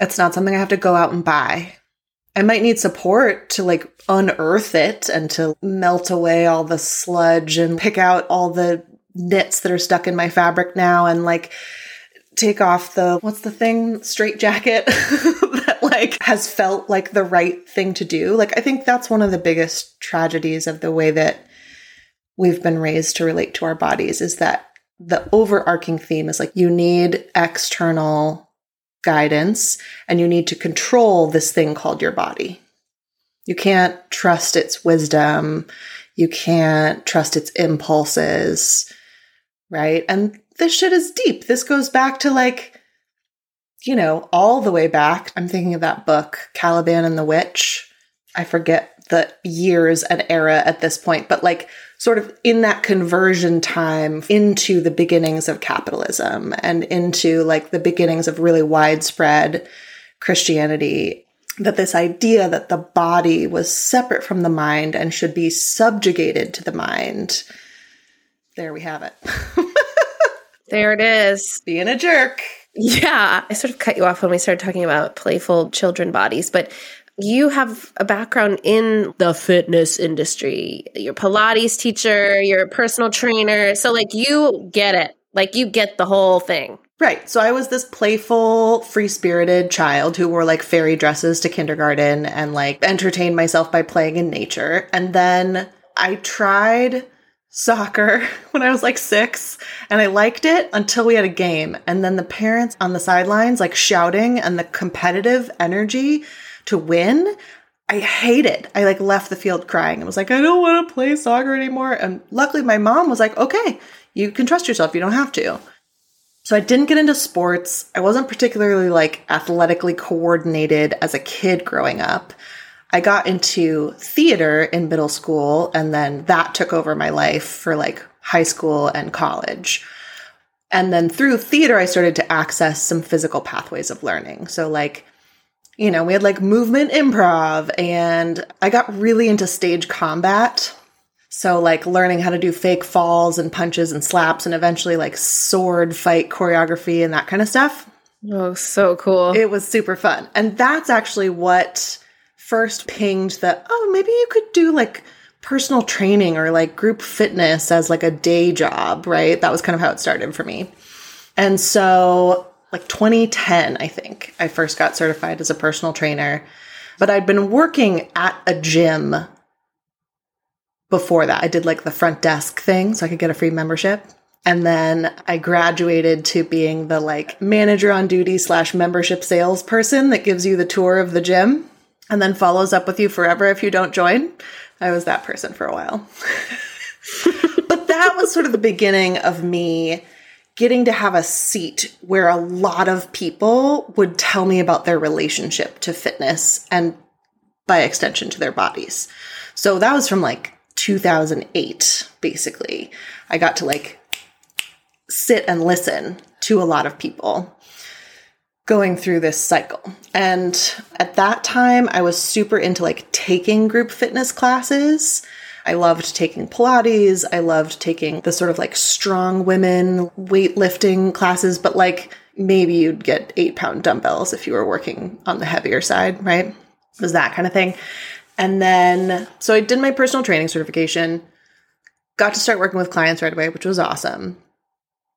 It's 0.00 0.18
not 0.18 0.34
something 0.34 0.54
I 0.54 0.58
have 0.58 0.68
to 0.68 0.76
go 0.76 0.94
out 0.96 1.14
and 1.14 1.24
buy. 1.24 1.76
I 2.36 2.42
might 2.42 2.62
need 2.62 2.78
support 2.78 3.48
to 3.50 3.64
like 3.64 3.90
unearth 4.08 4.74
it 4.74 5.08
and 5.08 5.30
to 5.32 5.56
melt 5.62 6.10
away 6.10 6.46
all 6.46 6.64
the 6.64 6.78
sludge 6.78 7.56
and 7.56 7.78
pick 7.78 7.96
out 7.96 8.26
all 8.28 8.50
the 8.50 8.84
knits 9.14 9.60
that 9.60 9.72
are 9.72 9.78
stuck 9.78 10.06
in 10.06 10.14
my 10.14 10.28
fabric 10.28 10.76
now 10.76 11.06
and 11.06 11.24
like 11.24 11.50
take 12.36 12.60
off 12.60 12.94
the 12.94 13.18
what's 13.22 13.40
the 13.40 13.50
thing 13.50 14.02
straight 14.02 14.38
jacket 14.38 14.84
that 14.86 15.78
like 15.80 16.18
has 16.22 16.52
felt 16.52 16.90
like 16.90 17.12
the 17.12 17.24
right 17.24 17.66
thing 17.66 17.94
to 17.94 18.04
do. 18.04 18.36
Like 18.36 18.56
I 18.56 18.60
think 18.60 18.84
that's 18.84 19.08
one 19.08 19.22
of 19.22 19.30
the 19.30 19.38
biggest 19.38 19.98
tragedies 20.00 20.66
of 20.66 20.80
the 20.80 20.92
way 20.92 21.10
that 21.12 21.46
we've 22.36 22.62
been 22.62 22.78
raised 22.78 23.16
to 23.16 23.24
relate 23.24 23.54
to 23.54 23.64
our 23.64 23.74
bodies 23.74 24.20
is 24.20 24.36
that 24.36 24.68
the 25.00 25.26
overarching 25.32 25.98
theme 25.98 26.28
is 26.28 26.38
like 26.38 26.52
you 26.54 26.68
need 26.68 27.24
external 27.34 28.45
guidance 29.06 29.78
and 30.08 30.18
you 30.18 30.26
need 30.26 30.48
to 30.48 30.56
control 30.56 31.28
this 31.28 31.52
thing 31.52 31.74
called 31.74 32.02
your 32.02 32.10
body. 32.10 32.60
You 33.46 33.54
can't 33.54 33.96
trust 34.10 34.56
its 34.56 34.84
wisdom. 34.84 35.68
You 36.16 36.28
can't 36.28 37.06
trust 37.06 37.36
its 37.36 37.50
impulses. 37.50 38.92
Right. 39.70 40.04
And 40.08 40.40
this 40.58 40.74
shit 40.74 40.92
is 40.92 41.12
deep. 41.12 41.46
This 41.46 41.62
goes 41.62 41.88
back 41.88 42.18
to 42.20 42.30
like, 42.30 42.80
you 43.84 43.94
know, 43.94 44.28
all 44.32 44.60
the 44.60 44.72
way 44.72 44.88
back. 44.88 45.32
I'm 45.36 45.46
thinking 45.46 45.74
of 45.74 45.80
that 45.82 46.04
book, 46.04 46.50
Caliban 46.54 47.04
and 47.04 47.16
the 47.16 47.24
Witch. 47.24 47.88
I 48.34 48.42
forget 48.42 48.92
the 49.08 49.32
years 49.44 50.02
and 50.02 50.26
era 50.28 50.62
at 50.66 50.80
this 50.80 50.98
point, 50.98 51.28
but 51.28 51.44
like 51.44 51.68
sort 51.98 52.18
of 52.18 52.36
in 52.44 52.60
that 52.62 52.82
conversion 52.82 53.60
time 53.60 54.22
into 54.28 54.80
the 54.80 54.90
beginnings 54.90 55.48
of 55.48 55.60
capitalism 55.60 56.54
and 56.62 56.84
into 56.84 57.42
like 57.44 57.70
the 57.70 57.78
beginnings 57.78 58.28
of 58.28 58.38
really 58.38 58.62
widespread 58.62 59.66
Christianity. 60.20 61.24
That 61.58 61.76
this 61.76 61.94
idea 61.94 62.50
that 62.50 62.68
the 62.68 62.76
body 62.76 63.46
was 63.46 63.74
separate 63.74 64.22
from 64.22 64.42
the 64.42 64.50
mind 64.50 64.94
and 64.94 65.14
should 65.14 65.32
be 65.32 65.48
subjugated 65.48 66.52
to 66.54 66.64
the 66.64 66.72
mind. 66.72 67.44
There 68.56 68.74
we 68.74 68.82
have 68.82 69.02
it. 69.02 69.14
there 70.68 70.92
it 70.92 71.00
is. 71.00 71.62
Being 71.64 71.88
a 71.88 71.96
jerk. 71.96 72.42
Yeah. 72.74 73.42
I 73.48 73.54
sort 73.54 73.72
of 73.72 73.78
cut 73.78 73.96
you 73.96 74.04
off 74.04 74.20
when 74.20 74.30
we 74.30 74.36
started 74.36 74.62
talking 74.62 74.84
about 74.84 75.16
playful 75.16 75.70
children 75.70 76.12
bodies, 76.12 76.50
but 76.50 76.70
you 77.18 77.48
have 77.48 77.92
a 77.96 78.04
background 78.04 78.60
in 78.62 79.14
the 79.18 79.32
fitness 79.32 79.98
industry. 79.98 80.84
You're 80.94 81.14
Pilates 81.14 81.78
teacher, 81.78 82.40
you're 82.40 82.64
a 82.64 82.68
personal 82.68 83.10
trainer. 83.10 83.74
So 83.74 83.92
like 83.92 84.12
you 84.12 84.68
get 84.72 84.94
it. 84.94 85.16
Like 85.32 85.54
you 85.54 85.66
get 85.66 85.98
the 85.98 86.06
whole 86.06 86.40
thing. 86.40 86.78
Right. 86.98 87.28
So 87.28 87.40
I 87.40 87.52
was 87.52 87.68
this 87.68 87.84
playful, 87.84 88.80
free 88.80 89.08
spirited 89.08 89.70
child 89.70 90.16
who 90.16 90.28
wore 90.28 90.46
like 90.46 90.62
fairy 90.62 90.96
dresses 90.96 91.40
to 91.40 91.50
kindergarten 91.50 92.24
and 92.24 92.54
like 92.54 92.82
entertained 92.82 93.36
myself 93.36 93.70
by 93.70 93.82
playing 93.82 94.16
in 94.16 94.30
nature. 94.30 94.88
And 94.94 95.12
then 95.12 95.68
I 95.94 96.14
tried 96.16 97.06
soccer 97.50 98.26
when 98.52 98.62
I 98.62 98.70
was 98.70 98.82
like 98.82 98.96
six 98.96 99.58
and 99.90 100.00
I 100.00 100.06
liked 100.06 100.46
it 100.46 100.70
until 100.72 101.04
we 101.04 101.14
had 101.14 101.26
a 101.26 101.28
game. 101.28 101.76
And 101.86 102.02
then 102.02 102.16
the 102.16 102.22
parents 102.22 102.78
on 102.80 102.94
the 102.94 103.00
sidelines 103.00 103.60
like 103.60 103.74
shouting 103.74 104.38
and 104.38 104.58
the 104.58 104.64
competitive 104.64 105.50
energy 105.60 106.24
to 106.66 106.78
win. 106.78 107.36
I 107.88 108.00
hated. 108.00 108.46
It. 108.46 108.70
I 108.74 108.84
like 108.84 109.00
left 109.00 109.30
the 109.30 109.36
field 109.36 109.68
crying 109.68 109.98
and 109.98 110.06
was 110.06 110.16
like, 110.16 110.30
I 110.30 110.40
don't 110.40 110.60
want 110.60 110.88
to 110.88 110.94
play 110.94 111.14
soccer 111.16 111.54
anymore. 111.54 111.92
And 111.92 112.20
luckily 112.30 112.62
my 112.62 112.78
mom 112.78 113.08
was 113.08 113.20
like, 113.20 113.36
okay, 113.36 113.78
you 114.14 114.30
can 114.30 114.46
trust 114.46 114.68
yourself. 114.68 114.94
You 114.94 115.00
don't 115.00 115.12
have 115.12 115.32
to. 115.32 115.60
So 116.42 116.56
I 116.56 116.60
didn't 116.60 116.86
get 116.86 116.98
into 116.98 117.14
sports. 117.14 117.90
I 117.94 118.00
wasn't 118.00 118.28
particularly 118.28 118.88
like 118.88 119.22
athletically 119.28 119.94
coordinated 119.94 120.94
as 121.00 121.14
a 121.14 121.18
kid 121.18 121.64
growing 121.64 122.00
up. 122.00 122.32
I 122.90 123.00
got 123.00 123.26
into 123.26 123.92
theater 123.98 124.62
in 124.62 124.88
middle 124.88 125.08
school 125.08 125.70
and 125.74 125.92
then 125.92 126.24
that 126.26 126.54
took 126.54 126.72
over 126.72 126.94
my 126.94 127.10
life 127.10 127.44
for 127.44 127.76
like 127.76 128.04
high 128.20 128.44
school 128.44 128.88
and 128.88 129.12
college. 129.12 129.84
And 130.70 130.92
then 130.92 131.08
through 131.08 131.38
theater, 131.38 131.78
I 131.78 131.84
started 131.84 132.16
to 132.16 132.32
access 132.32 132.82
some 132.82 133.02
physical 133.02 133.40
pathways 133.40 133.90
of 133.90 134.02
learning. 134.02 134.48
So, 134.48 134.68
like, 134.68 135.05
you 135.76 135.90
know, 135.90 136.04
we 136.04 136.12
had 136.12 136.22
like 136.22 136.40
movement 136.40 136.90
improv 136.92 137.70
and 137.78 138.44
I 138.62 138.70
got 138.70 138.92
really 138.96 139.28
into 139.28 139.46
stage 139.46 139.88
combat. 139.88 140.74
So 141.28 141.60
like 141.60 141.84
learning 141.84 142.20
how 142.20 142.30
to 142.30 142.38
do 142.38 142.50
fake 142.50 142.82
falls 142.82 143.38
and 143.38 143.52
punches 143.52 143.92
and 143.92 144.02
slaps 144.02 144.46
and 144.46 144.54
eventually 144.54 144.96
like 144.96 145.16
sword 145.16 145.94
fight 145.94 146.30
choreography 146.30 147.04
and 147.04 147.12
that 147.12 147.26
kind 147.26 147.42
of 147.42 147.48
stuff. 147.48 147.88
Oh, 148.32 148.54
so 148.54 148.96
cool. 148.96 149.36
It 149.36 149.50
was 149.50 149.68
super 149.68 149.96
fun. 149.96 150.28
And 150.34 150.56
that's 150.56 150.88
actually 150.88 151.28
what 151.28 152.02
first 152.36 152.86
pinged 152.86 153.32
that, 153.42 153.66
oh, 153.68 153.90
maybe 153.92 154.10
you 154.10 154.26
could 154.30 154.52
do 154.54 154.72
like 154.72 155.04
personal 155.42 155.82
training 155.82 156.38
or 156.38 156.50
like 156.50 156.74
group 156.74 157.02
fitness 157.02 157.70
as 157.70 157.90
like 157.90 158.02
a 158.02 158.10
day 158.10 158.50
job, 158.50 159.06
right? 159.06 159.40
That 159.40 159.52
was 159.52 159.62
kind 159.62 159.74
of 159.74 159.80
how 159.80 159.90
it 159.90 160.00
started 160.00 160.34
for 160.34 160.42
me. 160.42 160.70
And 161.36 161.60
so 161.60 162.46
like 162.72 162.88
2010, 162.88 163.76
I 163.78 163.88
think, 163.88 164.34
I 164.38 164.48
first 164.48 164.78
got 164.78 164.96
certified 164.96 165.40
as 165.40 165.50
a 165.50 165.54
personal 165.54 165.92
trainer. 165.92 166.44
But 166.98 167.10
I'd 167.10 167.26
been 167.26 167.50
working 167.50 168.08
at 168.16 168.40
a 168.46 168.58
gym 168.58 169.14
before 170.90 171.26
that. 171.26 171.44
I 171.44 171.48
did 171.48 171.64
like 171.64 171.82
the 171.82 171.90
front 171.90 172.22
desk 172.22 172.60
thing 172.60 172.94
so 172.94 173.06
I 173.06 173.08
could 173.08 173.18
get 173.18 173.30
a 173.30 173.34
free 173.34 173.50
membership. 173.50 174.04
And 174.44 174.64
then 174.64 175.12
I 175.26 175.38
graduated 175.38 176.24
to 176.26 176.44
being 176.44 176.88
the 176.88 177.00
like 177.00 177.40
manager 177.42 177.90
on 177.90 178.06
duty 178.06 178.38
slash 178.38 178.74
membership 178.74 179.24
salesperson 179.24 180.10
that 180.10 180.24
gives 180.24 180.46
you 180.46 180.56
the 180.56 180.64
tour 180.64 180.98
of 180.98 181.12
the 181.12 181.20
gym 181.20 181.68
and 182.08 182.22
then 182.22 182.34
follows 182.34 182.72
up 182.72 182.86
with 182.86 183.00
you 183.00 183.08
forever 183.08 183.46
if 183.46 183.62
you 183.62 183.70
don't 183.70 183.92
join. 183.92 184.30
I 184.80 184.92
was 184.92 185.04
that 185.04 185.24
person 185.24 185.52
for 185.52 185.66
a 185.66 185.72
while. 185.72 186.06
but 187.68 187.88
that 187.88 188.14
was 188.16 188.32
sort 188.32 188.46
of 188.46 188.52
the 188.52 188.58
beginning 188.58 189.18
of 189.18 189.42
me 189.42 190.04
getting 190.56 190.86
to 190.86 190.92
have 190.92 191.14
a 191.14 191.22
seat 191.22 191.96
where 192.00 192.28
a 192.28 192.36
lot 192.36 192.88
of 192.88 193.12
people 193.12 193.92
would 193.96 194.18
tell 194.18 194.46
me 194.46 194.58
about 194.58 194.84
their 194.84 194.98
relationship 194.98 195.78
to 195.80 195.92
fitness 195.92 196.66
and 196.70 196.96
by 197.66 197.80
extension 197.80 198.30
to 198.30 198.40
their 198.40 198.52
bodies. 198.52 199.08
So 199.54 199.78
that 199.78 199.92
was 199.92 200.08
from 200.08 200.22
like 200.22 200.54
2008, 200.76 202.10
basically. 202.20 202.90
I 203.28 203.38
got 203.38 203.56
to 203.56 203.64
like 203.64 204.00
sit 205.10 205.44
and 205.46 205.62
listen 205.62 206.16
to 206.40 206.62
a 206.62 206.64
lot 206.64 206.86
of 206.86 206.98
people 206.98 207.54
going 208.66 208.96
through 208.96 209.20
this 209.20 209.40
cycle. 209.40 209.82
And 210.12 210.56
at 210.98 211.14
that 211.14 211.44
time, 211.44 211.88
I 211.92 212.02
was 212.02 212.20
super 212.20 212.58
into 212.58 212.82
like 212.82 213.10
taking 213.12 213.68
group 213.68 213.90
fitness 213.90 214.32
classes 214.32 215.24
I 215.66 215.74
loved 215.74 216.14
taking 216.14 216.48
Pilates. 216.48 217.24
I 217.32 217.40
loved 217.40 217.80
taking 217.80 218.20
the 218.20 218.32
sort 218.32 218.50
of 218.50 218.58
like 218.58 218.76
strong 218.76 219.44
women 219.44 220.10
weightlifting 220.10 221.12
classes, 221.12 221.58
but 221.58 221.76
like 221.76 222.16
maybe 222.36 222.74
you'd 222.74 223.04
get 223.04 223.32
eight 223.36 223.56
pound 223.56 223.82
dumbbells 223.82 224.32
if 224.32 224.46
you 224.46 224.52
were 224.52 224.66
working 224.66 225.18
on 225.26 225.38
the 225.38 225.44
heavier 225.44 225.80
side, 225.80 226.24
right? 226.24 226.46
It 226.46 227.00
was 227.00 227.12
that 227.12 227.34
kind 227.34 227.46
of 227.46 227.52
thing. 227.52 227.74
And 228.38 228.60
then, 228.62 229.26
so 229.38 229.54
I 229.54 229.60
did 229.60 229.80
my 229.80 229.90
personal 229.90 230.22
training 230.22 230.48
certification, 230.48 231.22
got 232.16 232.34
to 232.34 232.40
start 232.40 232.58
working 232.58 232.78
with 232.78 232.90
clients 232.90 233.22
right 233.22 233.32
away, 233.32 233.48
which 233.48 233.64
was 233.64 233.78
awesome. 233.78 234.36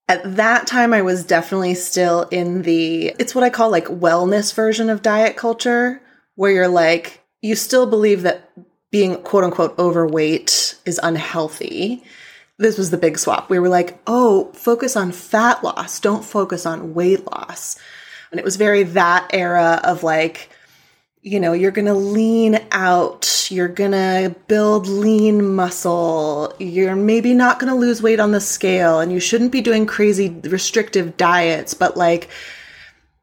At 0.07 0.37
that 0.37 0.65
time, 0.65 0.93
I 0.93 1.01
was 1.03 1.23
definitely 1.23 1.75
still 1.75 2.23
in 2.31 2.63
the, 2.63 3.09
it's 3.19 3.35
what 3.35 3.43
I 3.43 3.49
call 3.49 3.69
like 3.69 3.85
wellness 3.85 4.53
version 4.53 4.89
of 4.89 5.01
diet 5.03 5.35
culture, 5.35 6.01
where 6.35 6.51
you're 6.51 6.67
like, 6.67 7.21
you 7.41 7.55
still 7.55 7.85
believe 7.85 8.23
that 8.23 8.49
being 8.91 9.21
quote 9.23 9.43
unquote 9.43 9.77
overweight 9.77 10.77
is 10.85 10.99
unhealthy. 11.01 12.03
This 12.57 12.77
was 12.77 12.91
the 12.91 12.97
big 12.97 13.17
swap. 13.17 13.49
We 13.49 13.59
were 13.59 13.69
like, 13.69 13.99
oh, 14.07 14.51
focus 14.53 14.95
on 14.95 15.11
fat 15.11 15.63
loss, 15.63 15.99
don't 15.99 16.25
focus 16.25 16.65
on 16.65 16.93
weight 16.93 17.25
loss. 17.25 17.77
And 18.31 18.39
it 18.39 18.45
was 18.45 18.57
very 18.57 18.83
that 18.83 19.29
era 19.33 19.79
of 19.83 20.03
like, 20.03 20.49
you 21.21 21.39
know, 21.39 21.53
you're 21.53 21.71
gonna 21.71 21.93
lean 21.93 22.59
out, 22.71 23.47
you're 23.49 23.67
gonna 23.67 24.35
build 24.47 24.87
lean 24.87 25.55
muscle, 25.55 26.53
you're 26.59 26.95
maybe 26.95 27.33
not 27.33 27.59
gonna 27.59 27.75
lose 27.75 28.01
weight 28.01 28.19
on 28.19 28.31
the 28.31 28.41
scale, 28.41 28.99
and 28.99 29.11
you 29.11 29.19
shouldn't 29.19 29.51
be 29.51 29.61
doing 29.61 29.85
crazy 29.85 30.29
restrictive 30.43 31.17
diets, 31.17 31.73
but 31.73 31.97
like, 31.97 32.29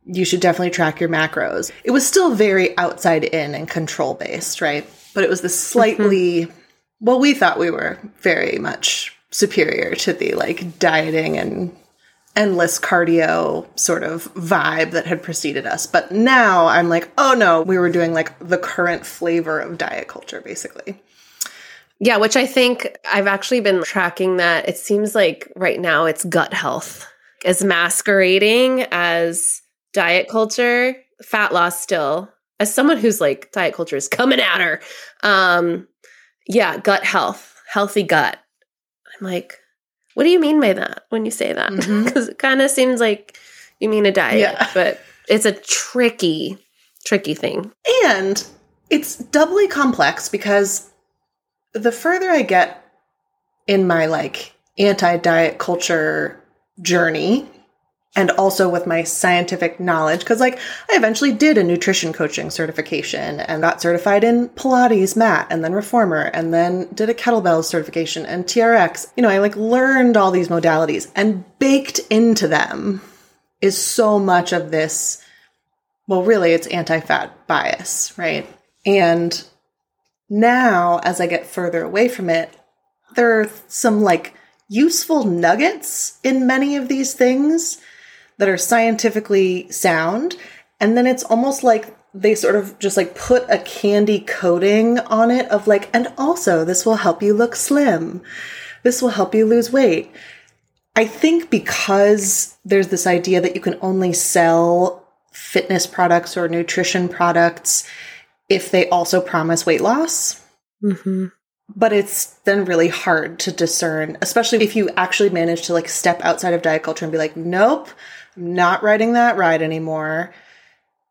you 0.05 0.25
should 0.25 0.41
definitely 0.41 0.71
track 0.71 1.01
your 1.01 1.09
macros. 1.09 1.73
It 1.85 1.91
was 1.91 2.07
still 2.07 2.35
very 2.35 2.77
outside 2.79 3.25
in 3.25 3.55
and 3.55 3.69
control 3.69 4.15
based, 4.15 4.61
right? 4.61 4.87
But 5.17 5.25
it 5.25 5.31
was 5.31 5.41
the 5.41 5.49
slightly 5.49 6.43
mm-hmm. 6.43 6.57
well 7.01 7.19
we 7.19 7.33
thought 7.33 7.59
we 7.59 7.71
were 7.71 7.99
very 8.21 8.59
much 8.59 9.17
superior 9.31 9.95
to 9.95 10.13
the 10.13 10.35
like 10.35 10.79
dieting 10.79 11.39
and 11.39 11.75
endless 12.37 12.79
cardio 12.79 13.67
sort 13.79 14.05
of 14.05 14.33
vibe 14.35 14.91
that 14.91 15.07
had 15.07 15.23
preceded 15.23 15.65
us. 15.65 15.87
But 15.87 16.13
now 16.13 16.67
i'm 16.67 16.91
like 16.91 17.11
oh 17.17 17.35
no 17.37 17.63
we 17.63 17.79
were 17.79 17.89
doing 17.89 18.13
like 18.13 18.39
the 18.39 18.59
current 18.59 19.07
flavor 19.07 19.59
of 19.59 19.79
diet 19.79 20.07
culture 20.07 20.43
basically. 20.43 21.01
Yeah 21.99 22.19
which 22.19 22.37
i 22.37 22.45
think 22.45 22.95
i've 23.11 23.27
actually 23.27 23.61
been 23.61 23.83
tracking 23.83 24.37
that. 24.37 24.69
It 24.69 24.77
seems 24.77 25.15
like 25.15 25.51
right 25.57 25.81
now 25.81 26.05
it's 26.05 26.27
gut 26.27 26.53
health 26.53 27.11
is 27.43 27.65
masquerading 27.65 28.83
as 28.93 29.63
diet 29.95 30.29
culture 30.29 30.95
fat 31.23 31.55
loss 31.55 31.81
still 31.81 32.31
as 32.59 32.75
someone 32.75 32.99
who's 32.99 33.21
like 33.21 33.53
diet 33.53 33.75
culture 33.75 33.97
is 33.97 34.09
coming 34.09 34.41
at 34.41 34.61
her, 34.61 34.81
um, 35.23 35.87
yeah, 36.47 36.79
gut 36.79 37.05
health, 37.05 37.61
healthy 37.71 38.03
gut. 38.03 38.39
I'm 39.07 39.27
like, 39.27 39.59
what 40.15 40.25
do 40.25 40.31
you 40.31 40.41
mean 40.41 40.61
by 40.61 40.73
that 40.73 41.03
when 41.11 41.25
you 41.25 41.31
say 41.31 41.53
that? 41.53 41.71
Because 41.71 41.87
mm-hmm. 41.87 42.19
it 42.31 42.39
kind 42.39 42.63
of 42.63 42.71
seems 42.71 43.01
like 43.01 43.39
you 43.81 43.89
mean 43.89 44.07
a 44.07 44.13
diet, 44.13 44.41
yeah. 44.41 44.71
but 44.73 45.01
it's 45.29 45.45
a 45.45 45.53
tricky, 45.53 46.59
tricky 47.05 47.35
thing. 47.35 47.73
And 48.05 48.47
it's 48.91 49.17
doubly 49.17 49.69
complex 49.69 50.29
because 50.29 50.91
the 51.75 51.93
further 51.93 52.31
I 52.31 52.43
get 52.43 52.83
in 53.67 53.87
my 53.87 54.07
like 54.07 54.55
anti 54.79 55.17
diet 55.19 55.59
culture 55.59 56.43
journey, 56.81 57.47
and 58.17 58.31
also 58.33 58.69
with 58.69 58.87
my 58.87 59.03
scientific 59.05 59.79
knowledge, 59.79 60.21
because 60.21 60.41
like 60.41 60.59
I 60.91 60.97
eventually 60.97 61.33
did 61.33 61.59
a 61.59 61.63
nutrition 61.63 62.15
coaching 62.15 62.51
certification 62.51 63.41
and 63.41 63.61
got 63.61 63.83
certified 63.83 64.25
in 64.25 64.49
Pilates 64.49 65.17
mat 65.17 65.47
and 65.51 65.63
then 65.63 65.75
reformer 65.75 66.23
and 66.23 66.53
then 66.53 66.89
did 66.95 67.11
a 67.11 67.15
kettlebell 67.15 67.63
certification 67.63 68.25
and 68.25 68.47
TRX. 68.47 69.13
You 69.17 69.23
know, 69.23 69.29
I 69.29 69.39
like 69.39 69.55
learned 69.55 70.17
all 70.17 70.31
these 70.31 70.49
modalities 70.49 71.11
and 71.15 71.45
baked 71.59 72.01
into 72.11 72.49
them 72.49 73.03
is 73.61 73.77
so 73.77 74.19
much 74.19 74.53
of 74.53 74.71
this. 74.71 75.23
Well, 76.09 76.23
really, 76.23 76.53
it's 76.53 76.67
anti 76.69 77.01
fat 77.01 77.47
bias, 77.47 78.17
right? 78.17 78.47
And 78.87 79.45
now, 80.31 81.01
as 81.03 81.21
I 81.21 81.27
get 81.27 81.47
further 81.47 81.83
away 81.83 82.09
from 82.09 82.31
it, 82.31 82.51
there 83.15 83.41
are 83.41 83.51
some 83.69 84.03
like 84.03 84.35
useful 84.69 85.25
nuggets 85.25 86.19
in 86.25 86.47
many 86.47 86.77
of 86.77 86.89
these 86.89 87.13
things 87.13 87.81
that 88.39 88.49
are 88.49 88.59
scientifically 88.59 89.71
sound. 89.71 90.37
And 90.81 90.97
then 90.97 91.07
it's 91.07 91.25
almost 91.25 91.63
like 91.63 91.97
they 92.13 92.35
sort 92.35 92.57
of 92.57 92.79
just 92.79 92.97
like 92.97 93.15
put 93.15 93.45
a 93.49 93.59
candy 93.59 94.21
coating 94.21 94.99
on 94.99 95.31
it 95.31 95.49
of 95.51 95.67
like, 95.67 95.91
and 95.95 96.13
also 96.17 96.65
this 96.65 96.87
will 96.87 96.97
help 96.97 97.23
you 97.23 97.35
look 97.35 97.55
slim. 97.55 98.23
This 98.83 99.03
will 99.03 99.11
help 99.11 99.35
you 99.35 99.47
lose 99.47 99.73
weight. 99.73 100.11
I 100.95 101.05
think 101.05 101.51
because 101.51 102.57
there's 102.65 102.89
this 102.89 103.07
idea 103.07 103.41
that 103.41 103.55
you 103.55 103.61
can 103.61 103.79
only 103.83 104.13
sell 104.15 105.07
fitness 105.33 105.87
products 105.87 106.37
or 106.37 106.49
nutrition 106.49 107.09
products 107.09 107.87
if 108.49 108.71
they 108.71 108.89
also 108.89 109.21
promise 109.21 109.67
weight 109.67 109.83
loss. 109.83 110.43
Mm-hmm. 110.83 111.27
But 111.75 111.93
it's 111.93 112.27
then 112.45 112.65
really 112.65 112.89
hard 112.89 113.39
to 113.41 113.53
discern, 113.53 114.17
especially 114.23 114.65
if 114.65 114.77
you 114.77 114.89
actually 114.97 115.31
manage 115.31 115.63
to 115.63 115.73
like 115.75 115.89
step 115.89 116.21
outside 116.23 116.55
of 116.55 116.63
diet 116.63 116.83
culture 116.83 117.05
and 117.05 117.13
be 117.13 117.19
like, 117.19 117.37
nope, 117.37 117.89
not 118.37 118.83
riding 118.83 119.15
that 119.15 119.37
ride 119.37 119.63
anymore. 119.63 120.33